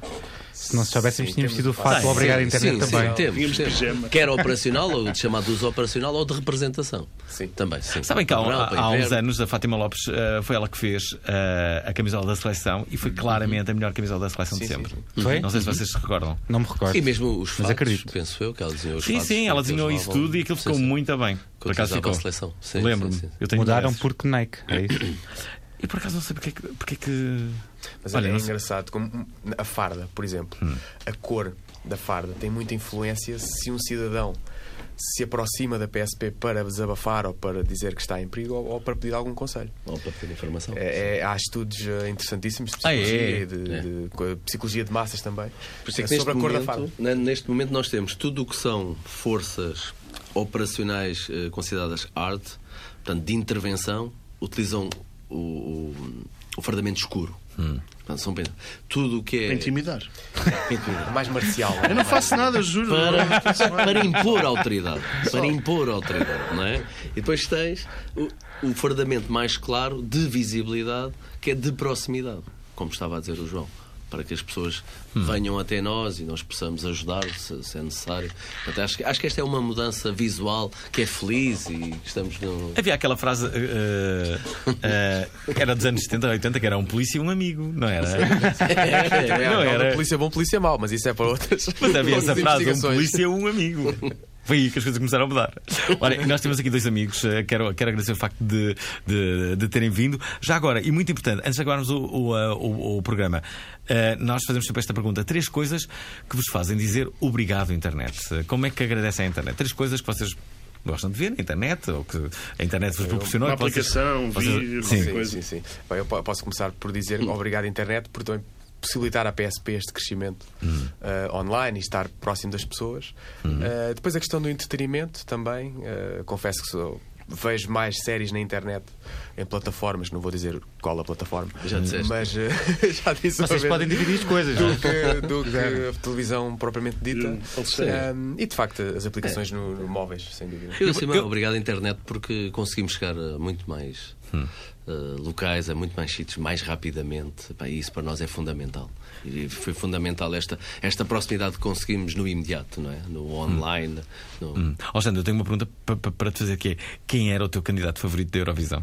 Se 0.55 0.75
não 0.77 0.85
soubéssemos, 0.85 1.31
Sim, 1.33 1.35
tínhamos 1.35 1.57
tido 1.57 1.71
o 1.71 1.73
fato 1.73 2.07
obrigado 2.07 2.39
à 2.39 2.41
Sim, 2.43 2.47
internet 2.47 2.85
sim, 2.85 2.91
também. 2.91 3.09
Sim, 3.11 3.15
temos, 3.17 3.35
Tínhamos 3.35 3.57
temos. 3.57 3.73
pijama. 3.75 4.09
Quer 4.09 4.29
operacional, 4.31 4.89
ou 4.91 5.11
de 5.11 5.19
chamado 5.19 5.45
de 5.47 5.51
uso 5.51 5.69
operacional, 5.69 6.15
ou 6.15 6.25
de 6.25 6.33
representação. 6.33 7.09
Sim. 7.29 7.49
Também, 7.49 7.83
sim. 7.83 8.03
Sabem 8.05 8.25
que 8.25 8.33
há, 8.33 8.37
há- 8.37 8.91
uns 8.91 8.95
inverno. 8.97 9.17
anos 9.19 9.41
a 9.41 9.47
Fátima 9.49 9.77
Lopes 9.77 10.07
eh, 10.09 10.41
foi 10.43 10.55
ela 10.55 10.69
que 10.69 10.79
fez 10.79 11.17
eh, 11.27 11.83
a 11.85 11.93
camisola 11.93 12.25
da 12.27 12.37
seleção 12.37 12.87
e 12.89 12.97
foi 12.97 13.11
claramente 13.11 13.71
a 13.71 13.75
melhor 13.75 13.93
camisola 13.93 14.21
da 14.21 14.31
seleção 14.31 14.57
de 14.59 14.67
sempre. 14.69 14.93
sim, 15.15 15.23
Foi? 15.23 15.41
Não 15.41 15.51
sei 15.51 15.61
se 15.61 15.67
vocês 15.67 15.89
se 15.91 15.97
recordam. 15.99 16.39
Não 16.49 16.61
me 16.61 16.67
recordo. 16.67 16.97
E 16.97 17.03
mesmo 17.03 17.27
os 17.41 17.49
Mas 17.49 17.57
fatos, 17.57 17.71
acredito. 17.73 18.13
penso 18.13 18.43
eu, 18.45 18.55
que 18.55 18.63
ela 18.63 18.73
desenhou 18.73 18.99
os 18.99 19.05
Sim, 19.05 19.15
fatos 19.15 19.27
sim, 19.29 19.49
ela 19.49 19.61
desenhou 19.61 19.91
isso 19.91 20.09
tudo 20.11 20.37
e 20.37 20.43
aquilo 20.43 20.57
ficou 20.57 20.75
sim. 20.75 20.83
muito 20.83 21.19
bem. 21.19 21.37
Por 21.59 21.73
acaso 21.73 21.95
ficou. 21.97 22.13
a 22.13 22.15
seleção. 22.15 22.55
Sim, 22.61 22.81
Lembro-me. 22.81 23.13
sim, 23.13 23.21
sim. 23.23 23.31
Eu 23.41 23.49
tenho 23.49 23.61
Mudaram 23.61 23.93
porque 23.95 24.29
Nike. 24.29 24.59
É 24.69 24.83
isso? 24.87 25.49
E 25.83 25.87
por 25.89 25.99
acaso 25.99 26.15
não 26.15 26.23
sei 26.23 26.35
porque 26.35 26.95
é 26.95 26.97
que. 26.97 27.51
Porque 27.89 27.97
é. 27.97 28.01
Mas 28.03 28.15
Olha, 28.15 28.29
é 28.29 28.37
engraçado, 28.37 28.91
como 28.91 29.27
a 29.57 29.65
farda, 29.65 30.09
por 30.15 30.25
exemplo, 30.25 30.59
a 31.07 31.13
cor 31.13 31.55
da 31.85 31.97
farda 31.97 32.33
tem 32.41 32.51
muita 32.51 32.75
influência 32.75 33.39
se 33.39 33.71
um 33.71 33.79
cidadão 33.79 34.33
se 34.97 35.25
aproxima 35.25 35.77
da 35.77 35.89
PSP 35.89 36.31
para 36.31 36.63
desabafar 36.63 37.27
ou 37.27 37.35
para 37.35 37.65
dizer 37.65 37.95
que 37.97 38.01
está 38.01 38.23
em 38.23 38.29
perigo 38.29 38.55
ou, 38.55 38.65
ou 38.67 38.81
para 38.81 38.95
pedir 38.95 39.13
algum 39.13 39.35
conselho. 39.35 39.71
Ou 39.85 39.99
para 39.99 40.13
ter 40.13 40.31
informação. 40.31 40.73
É- 40.77 41.19
é- 41.19 41.23
há 41.25 41.35
estudos 41.35 41.79
eh, 41.85 42.09
interessantíssimos 42.09 42.71
de 42.71 42.77
Ah, 42.85 42.95
é? 42.95 43.03
psicologia, 43.03 43.39
e 43.41 43.47
de, 43.47 43.73
É. 43.75 43.81
de- 43.81 44.09
co- 44.11 44.37
psicologia 44.47 44.85
de 44.85 44.93
massas 44.93 45.21
também 45.21 45.51
Por 45.83 45.91
isso 45.91 46.01
é 46.01 46.05
que 46.05 46.17
sobre 46.17 46.31
a 46.33 46.35
cor 46.37 46.53
da 46.53 46.61
momento, 46.61 46.65
farda. 46.67 46.89
né, 46.99 47.15
neste 47.17 47.49
momento 47.51 47.71
nós 47.73 47.89
temos 47.89 48.15
tudo 48.15 48.43
o 48.43 48.47
que 48.47 48.55
são 48.55 48.95
forças 49.05 49.93
operacionais 50.33 51.27
eh, 51.29 51.49
consideradas 51.51 52.07
hard, 52.15 52.43
portanto, 53.03 53.25
de 53.25 53.35
intervenção, 53.35 54.13
utilizam 54.41 54.89
o, 55.29 55.37
o, 55.37 55.95
o 56.57 56.63
fardamento 56.63 57.01
escuro. 57.01 57.35
Portanto, 57.57 58.19
são 58.19 58.35
tudo 58.87 59.21
o 59.21 59.23
que 59.23 59.45
é 59.45 59.47
Para 59.47 59.55
intimidar. 59.55 60.03
Mais 61.13 61.29
marcial. 61.29 61.75
Eu 61.89 61.95
não 61.95 62.05
faço 62.05 62.37
nada, 62.37 62.61
juro. 62.61 62.89
para, 62.89 63.41
para 63.85 64.05
impor 64.05 64.45
autoridade. 64.45 65.01
Para 65.31 65.47
impor 65.47 65.89
autoridade, 65.89 66.55
não 66.55 66.65
é? 66.65 66.85
E 67.13 67.15
depois 67.17 67.47
tens 67.47 67.89
o, 68.15 68.29
o 68.63 68.75
fardamento 68.75 69.33
mais 69.33 69.57
claro 69.57 70.03
de 70.03 70.27
visibilidade, 70.27 71.15
que 71.41 71.53
é 71.53 71.55
de 71.55 71.73
proximidade, 71.73 72.43
como 72.75 72.91
estava 72.91 73.17
a 73.17 73.21
dizer 73.21 73.39
o 73.39 73.47
João. 73.47 73.67
Para 74.15 74.25
que 74.25 74.35
as 74.35 74.43
pessoas 74.43 74.83
venham 75.15 75.59
até 75.59 75.81
nós 75.83 76.19
e 76.21 76.25
nós 76.25 76.43
possamos 76.43 76.85
ajudar 76.87 77.25
se, 77.37 77.63
se 77.65 77.79
é 77.79 77.83
necessário. 77.83 78.31
Portanto, 78.65 78.85
acho, 78.85 78.97
que- 78.97 79.05
acho 79.05 79.21
que 79.21 79.27
esta 79.27 79.41
é 79.41 79.45
uma 79.45 79.61
mudança 79.61 80.13
visual 80.13 80.71
que 80.93 81.03
é 81.03 81.07
feliz 81.07 81.67
e 81.69 81.75
que 81.75 82.07
estamos 82.09 82.39
no. 82.41 82.73
Havia 82.77 82.95
aquela 82.95 83.17
frase 83.17 83.47
eh, 83.53 84.39
eh, 84.83 85.29
que 85.55 85.61
era 85.63 85.75
dos 85.75 85.85
anos 85.85 86.03
70 86.05 86.27
ou 86.27 86.33
80 86.33 86.61
que 86.61 86.67
era 86.67 86.79
um 86.79 86.85
polícia 86.85 87.19
e 87.19 87.21
um 87.21 87.31
amigo, 87.31 87.73
não 87.75 87.89
era? 87.89 88.07
Também 88.09 89.47
há 89.47 89.51
Não 89.55 89.61
era. 89.63 89.93
polícia 89.95 90.17
bom, 90.19 90.31
polícia 90.31 90.61
mau, 90.61 90.79
mas 90.79 90.93
isso 90.93 91.09
é 91.09 91.15
para 91.15 91.27
outras. 91.27 91.67
Mas 91.81 91.95
havia 91.97 92.17
essa 92.17 92.35
frase, 92.37 92.71
um 92.71 92.81
polícia 92.81 93.23
e 93.23 93.27
um 93.27 93.47
amigo. 93.47 93.95
Foi 94.45 94.57
aí 94.59 94.71
que 94.71 94.79
as 94.79 94.85
coisas 94.85 94.99
começaram 94.99 95.25
a 95.25 95.29
mudar. 95.29 95.53
Olha, 96.01 96.21
e 96.21 96.27
nós 96.27 96.41
temos 96.41 96.59
aqui 96.59 96.69
dois 96.71 96.87
amigos, 96.87 97.25
eh, 97.25 97.43
quero, 97.45 97.73
quero 97.75 97.91
agradecer 97.91 98.13
o 98.13 98.17
facto 98.17 98.37
de, 98.41 98.75
de, 99.07 99.57
de 99.57 99.69
terem 99.69 99.91
vindo. 99.91 100.21
Já 100.41 100.57
agora, 100.57 100.81
e 100.81 100.91
muito 100.91 101.11
importante, 101.13 101.41
antes 101.41 101.55
de 101.55 101.63
acabarmos 101.63 101.89
o, 101.91 101.99
o, 102.05 102.37
eh, 102.39 102.53
o- 102.55 102.99
o 102.99 103.03
programa, 103.03 103.43
eh, 103.89 104.17
nós 104.21 104.43
fazemos 104.47 104.67
sempre 104.67 104.81
esta 104.81 104.93
pergunta: 104.93 105.25
três 105.25 105.49
coisas 105.49 105.87
que 106.29 106.37
vos 106.37 106.47
fazem 106.51 106.77
dizer 106.77 107.09
obrigado, 107.21 107.73
internet. 107.73 108.19
Como 108.47 108.67
é 108.67 108.71
que 108.71 108.83
agradecem 108.85 109.27
à 109.27 109.29
internet? 109.29 109.57
Três 109.57 109.73
coisas 109.73 110.01
que 110.01 110.07
vocês 110.07 110.31
gostam 110.85 111.11
de 111.11 111.19
ver 111.19 111.31
na 111.31 111.37
internet, 111.41 111.91
ou 111.91 112.05
que 112.05 112.19
a 112.59 112.63
internet 112.63 112.95
vos 112.99 113.07
proporcionou. 113.07 113.49
Uma 113.49 113.57
que 113.57 113.63
vocês- 113.63 113.87
aplicação, 113.89 114.31
vocês- 114.31 114.55
vídeo, 114.61 114.83
Sim. 114.83 115.03
Sim, 115.05 115.11
coisa. 115.13 115.31
sim, 115.31 115.41
sim. 115.43 115.63
Bem, 115.89 115.99
eu 115.99 116.05
po- 116.05 116.23
posso 116.23 116.43
começar 116.45 116.71
por 116.73 116.93
dizer 116.93 117.23
obrigado, 117.23 117.65
internet, 117.67 118.09
por 118.11 118.23
também 118.23 118.45
possibilitar 118.85 119.27
à 119.27 119.33
PSP 119.33 119.73
este 119.73 119.93
crescimento 119.93 120.47
eh, 121.01 121.29
online 121.33 121.79
e 121.79 121.81
estar 121.81 122.09
próximo 122.21 122.53
das 122.53 122.65
pessoas. 122.65 123.15
Eh, 123.45 123.95
depois 123.95 124.15
a 124.15 124.21
questão 124.21 124.41
do 124.41 124.49
entretenimento 124.49 125.25
também. 125.27 125.75
eh, 125.83 126.23
confesso 126.27 126.63
que 126.63 126.69
sou- 126.69 127.01
vejo 127.27 127.71
mais 127.71 127.97
séries 128.05 128.31
na 128.33 128.39
internet 128.39 128.85
em 129.39 129.47
plataformas, 129.47 130.11
não 130.11 130.21
vou 130.21 130.31
dizer 130.31 130.61
qual 130.83 131.01
a 131.01 131.05
plataforma, 131.05 131.51
Já 131.65 131.81
disseste. 131.81 132.07
mas 132.07 132.29
já 133.03 133.13
disse 133.15 133.39
Vocês 133.41 133.63
vez. 133.63 133.73
podem 133.73 133.89
dividir 133.89 134.17
as 134.17 134.25
coisas. 134.25 134.55
é? 134.55 134.61
do 134.61 134.77
que, 134.79 135.27
do 135.27 135.43
que 135.51 135.57
a 135.57 135.93
televisão 136.03 136.55
propriamente 136.55 136.99
dita. 137.01 137.29
Um, 138.15 138.35
e 138.39 138.45
de 138.47 138.55
facto 138.55 138.83
as 138.95 139.07
aplicações 139.07 139.51
no, 139.51 139.75
no 139.75 139.89
móveis, 139.89 140.23
sem 140.35 140.47
dúvida. 140.47 140.75
Eu, 140.79 140.91
acima, 140.91 141.17
eu- 141.17 141.25
obrigado 141.25 141.55
à 141.55 141.57
internet 141.57 141.99
porque 142.05 142.51
conseguimos 142.51 142.93
chegar 142.93 143.17
a 143.19 143.39
muito 143.39 143.69
mais 143.71 144.15
eh, 144.87 144.93
locais, 145.19 145.69
a 145.71 145.75
muito 145.75 145.95
mais 145.97 146.13
sítios, 146.13 146.37
mais 146.39 146.61
rapidamente. 146.63 147.53
Pá, 147.55 147.69
e 147.69 147.79
isso 147.79 147.93
para 147.93 148.03
nós 148.03 148.21
é 148.21 148.27
fundamental. 148.27 148.91
E 149.25 149.49
foi 149.49 149.73
fundamental 149.73 150.35
esta, 150.35 150.59
esta 150.83 151.05
proximidade 151.05 151.55
que 151.57 151.61
conseguimos 151.61 152.15
no 152.15 152.27
imediato, 152.29 152.81
não 152.81 152.91
é? 152.91 152.99
No 153.09 153.33
online. 153.33 154.01
No... 154.41 154.57
Hum. 154.59 154.75
Sandra, 155.01 155.21
eu 155.21 155.25
tenho 155.25 155.37
uma 155.39 155.45
pergunta 155.45 155.69
pa- 155.87 155.97
pa- 155.97 156.11
para 156.11 156.31
te 156.31 156.41
fazer 156.41 156.57
que 156.57 156.71
é 156.71 156.77
quem 157.07 157.33
era 157.33 157.45
o 157.45 157.49
teu 157.49 157.63
candidato 157.63 157.99
favorito 158.01 158.31
da 158.31 158.39
Eurovisão? 158.39 158.83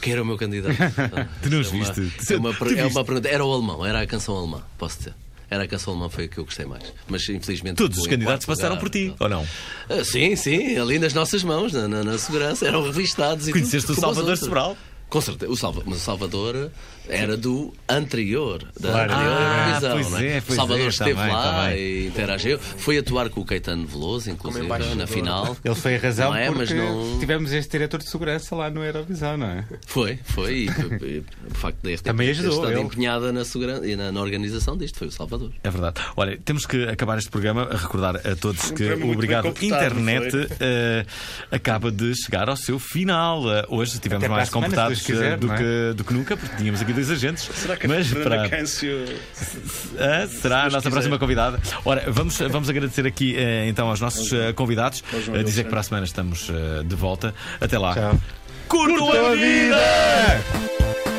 Quem 0.00 0.12
era 0.12 0.22
o 0.22 0.26
meu 0.26 0.36
candidato? 0.36 0.74
Tu 1.42 1.48
não 1.50 1.60
os 1.60 1.68
É 1.68 1.70
uma- 1.74 1.84
viste? 1.92 2.32
É 2.32 2.36
uma, 2.36 2.52
Tu 2.52 2.58
per- 2.64 2.78
é 2.78 2.86
uma 2.86 3.04
pergunta. 3.04 3.28
Era 3.28 3.44
o 3.44 3.52
alemão, 3.52 3.86
era 3.86 4.00
a 4.02 4.06
canção 4.06 4.36
alemã, 4.36 4.62
posso 4.76 4.98
dizer. 4.98 5.14
Era 5.48 5.64
a 5.64 5.68
canção 5.68 5.92
alemã, 5.92 6.08
foi 6.08 6.24
a 6.24 6.28
que 6.28 6.38
eu 6.38 6.44
gostei 6.44 6.64
mais. 6.66 6.92
Mas 7.08 7.28
infelizmente. 7.28 7.76
Todos 7.76 7.98
os 7.98 8.06
candidatos 8.06 8.46
passaram 8.46 8.70
lugar. 8.76 8.80
por 8.80 8.90
ti, 8.90 9.14
ou 9.20 9.28
não? 9.28 9.46
Ah, 9.88 10.02
sim, 10.02 10.34
sim, 10.34 10.76
ali 10.78 10.98
nas 10.98 11.12
nossas 11.14 11.42
mãos, 11.44 11.72
na, 11.72 11.86
na- 11.86 12.02
na 12.02 12.18
segurança, 12.18 12.66
eram 12.66 12.82
revistados 12.82 13.48
e 13.48 13.52
Conheceste 13.52 13.86
tudo, 13.86 13.98
o 13.98 14.00
Salvador. 14.00 14.36
Sobral? 14.38 14.76
Com 15.12 15.20
certeza, 15.20 15.52
o 15.52 15.56
Salva, 15.56 15.82
mas 15.84 15.98
o 15.98 16.00
Salvador 16.00 16.70
era 17.08 17.36
do 17.36 17.72
anterior, 17.88 18.64
da 18.78 18.90
Claro. 18.90 19.12
anterior 19.12 19.32
Ah, 19.32 19.78
pois 19.92 20.12
é? 20.14 20.36
é, 20.36 20.38
o 20.38 20.42
pois 20.42 20.56
Salvador 20.56 20.84
é, 20.84 20.88
esteve 20.88 21.14
tá 21.14 21.22
bem, 21.24 21.32
lá 21.32 21.42
tá 21.52 21.76
e 21.76 22.06
interagiu. 22.06 22.58
Foi 22.58 22.98
atuar 22.98 23.28
com 23.30 23.40
o 23.40 23.44
Caetano 23.44 23.86
Veloso, 23.86 24.30
inclusive, 24.30 24.66
na 24.96 25.06
final. 25.06 25.56
Ele 25.64 25.74
foi 25.74 25.96
a 25.96 25.98
razão 25.98 26.30
Não 26.30 26.36
é, 26.36 26.50
mas 26.50 26.68
porque 26.70 26.74
não- 26.74 27.18
tivemos 27.18 27.52
este 27.52 27.70
diretor 27.70 27.98
de 27.98 28.08
segurança 28.08 28.54
lá 28.54 28.70
no 28.70 28.84
Eurovisão, 28.84 29.36
não 29.36 29.46
é? 29.46 29.64
Foi, 29.86 30.18
foi. 30.24 30.52
E, 30.52 30.66
e, 31.04 31.24
o 31.50 31.54
facto 31.54 31.76
de 31.82 31.82
ter 31.96 32.00
Também 32.00 32.30
ajudou, 32.30 32.52
estado 32.54 32.72
ele. 32.72 32.80
empenhada 32.80 33.32
na, 33.32 33.44
segurança, 33.44 33.86
e 33.86 33.96
na, 33.96 34.12
na 34.12 34.20
organização 34.20 34.76
disto 34.76 34.98
foi 34.98 35.08
o 35.08 35.12
Salvador. 35.12 35.50
É 35.62 35.70
verdade. 35.70 36.00
Olha, 36.16 36.38
temos 36.44 36.66
que 36.66 36.84
acabar 36.88 37.18
este 37.18 37.30
programa 37.30 37.68
a 37.70 37.76
recordar 37.76 38.16
a 38.16 38.36
todos 38.36 38.70
que 38.70 38.84
o 38.84 39.10
Obrigado 39.12 39.48
Internet 39.48 40.48
eh, 40.60 41.04
acaba 41.50 41.90
de 41.90 42.14
chegar 42.14 42.48
ao 42.48 42.56
seu 42.56 42.78
final. 42.78 43.42
Eh, 43.52 43.64
hoje 43.68 43.98
tivemos 43.98 44.24
Até 44.24 44.28
para 44.28 44.36
mais 44.36 44.48
a 44.48 44.52
semana, 44.52 44.68
se 44.68 44.74
completados 44.76 44.98
Deus 44.98 45.06
quiser, 45.06 45.32
eh, 45.32 45.36
do, 45.36 45.52
é? 45.52 45.56
que, 45.56 45.94
do 45.96 46.04
que 46.04 46.14
nunca, 46.14 46.36
porque 46.36 46.56
tínhamos 46.56 46.80
aqui 46.80 46.91
dois 46.92 47.10
agentes. 47.10 47.48
Será 47.54 47.76
que 47.76 47.86
a 47.86 47.88
Mas 47.88 48.08
Fernanda 48.08 48.36
para, 48.36 48.48
Câncio... 48.48 49.04
Ah, 49.98 50.26
será 50.26 50.62
a 50.62 50.64
nossa 50.64 50.78
quiser. 50.78 50.90
próxima 50.90 51.18
convidada. 51.18 51.60
Ora, 51.84 52.04
vamos, 52.08 52.38
vamos 52.38 52.68
agradecer 52.68 53.06
aqui 53.06 53.36
eh, 53.36 53.68
então 53.68 53.88
aos 53.88 54.00
nossos 54.00 54.32
eh, 54.32 54.52
convidados. 54.52 55.02
Eh, 55.32 55.42
dizer 55.42 55.64
que 55.64 55.70
para 55.70 55.80
a 55.80 55.82
semana 55.82 56.04
estamos 56.04 56.50
de 56.84 56.94
volta. 56.94 57.34
Até 57.60 57.78
lá. 57.78 57.94
Tchau. 57.94 58.20
Curtam 58.68 59.26
a 59.26 59.34
vida! 59.34 61.11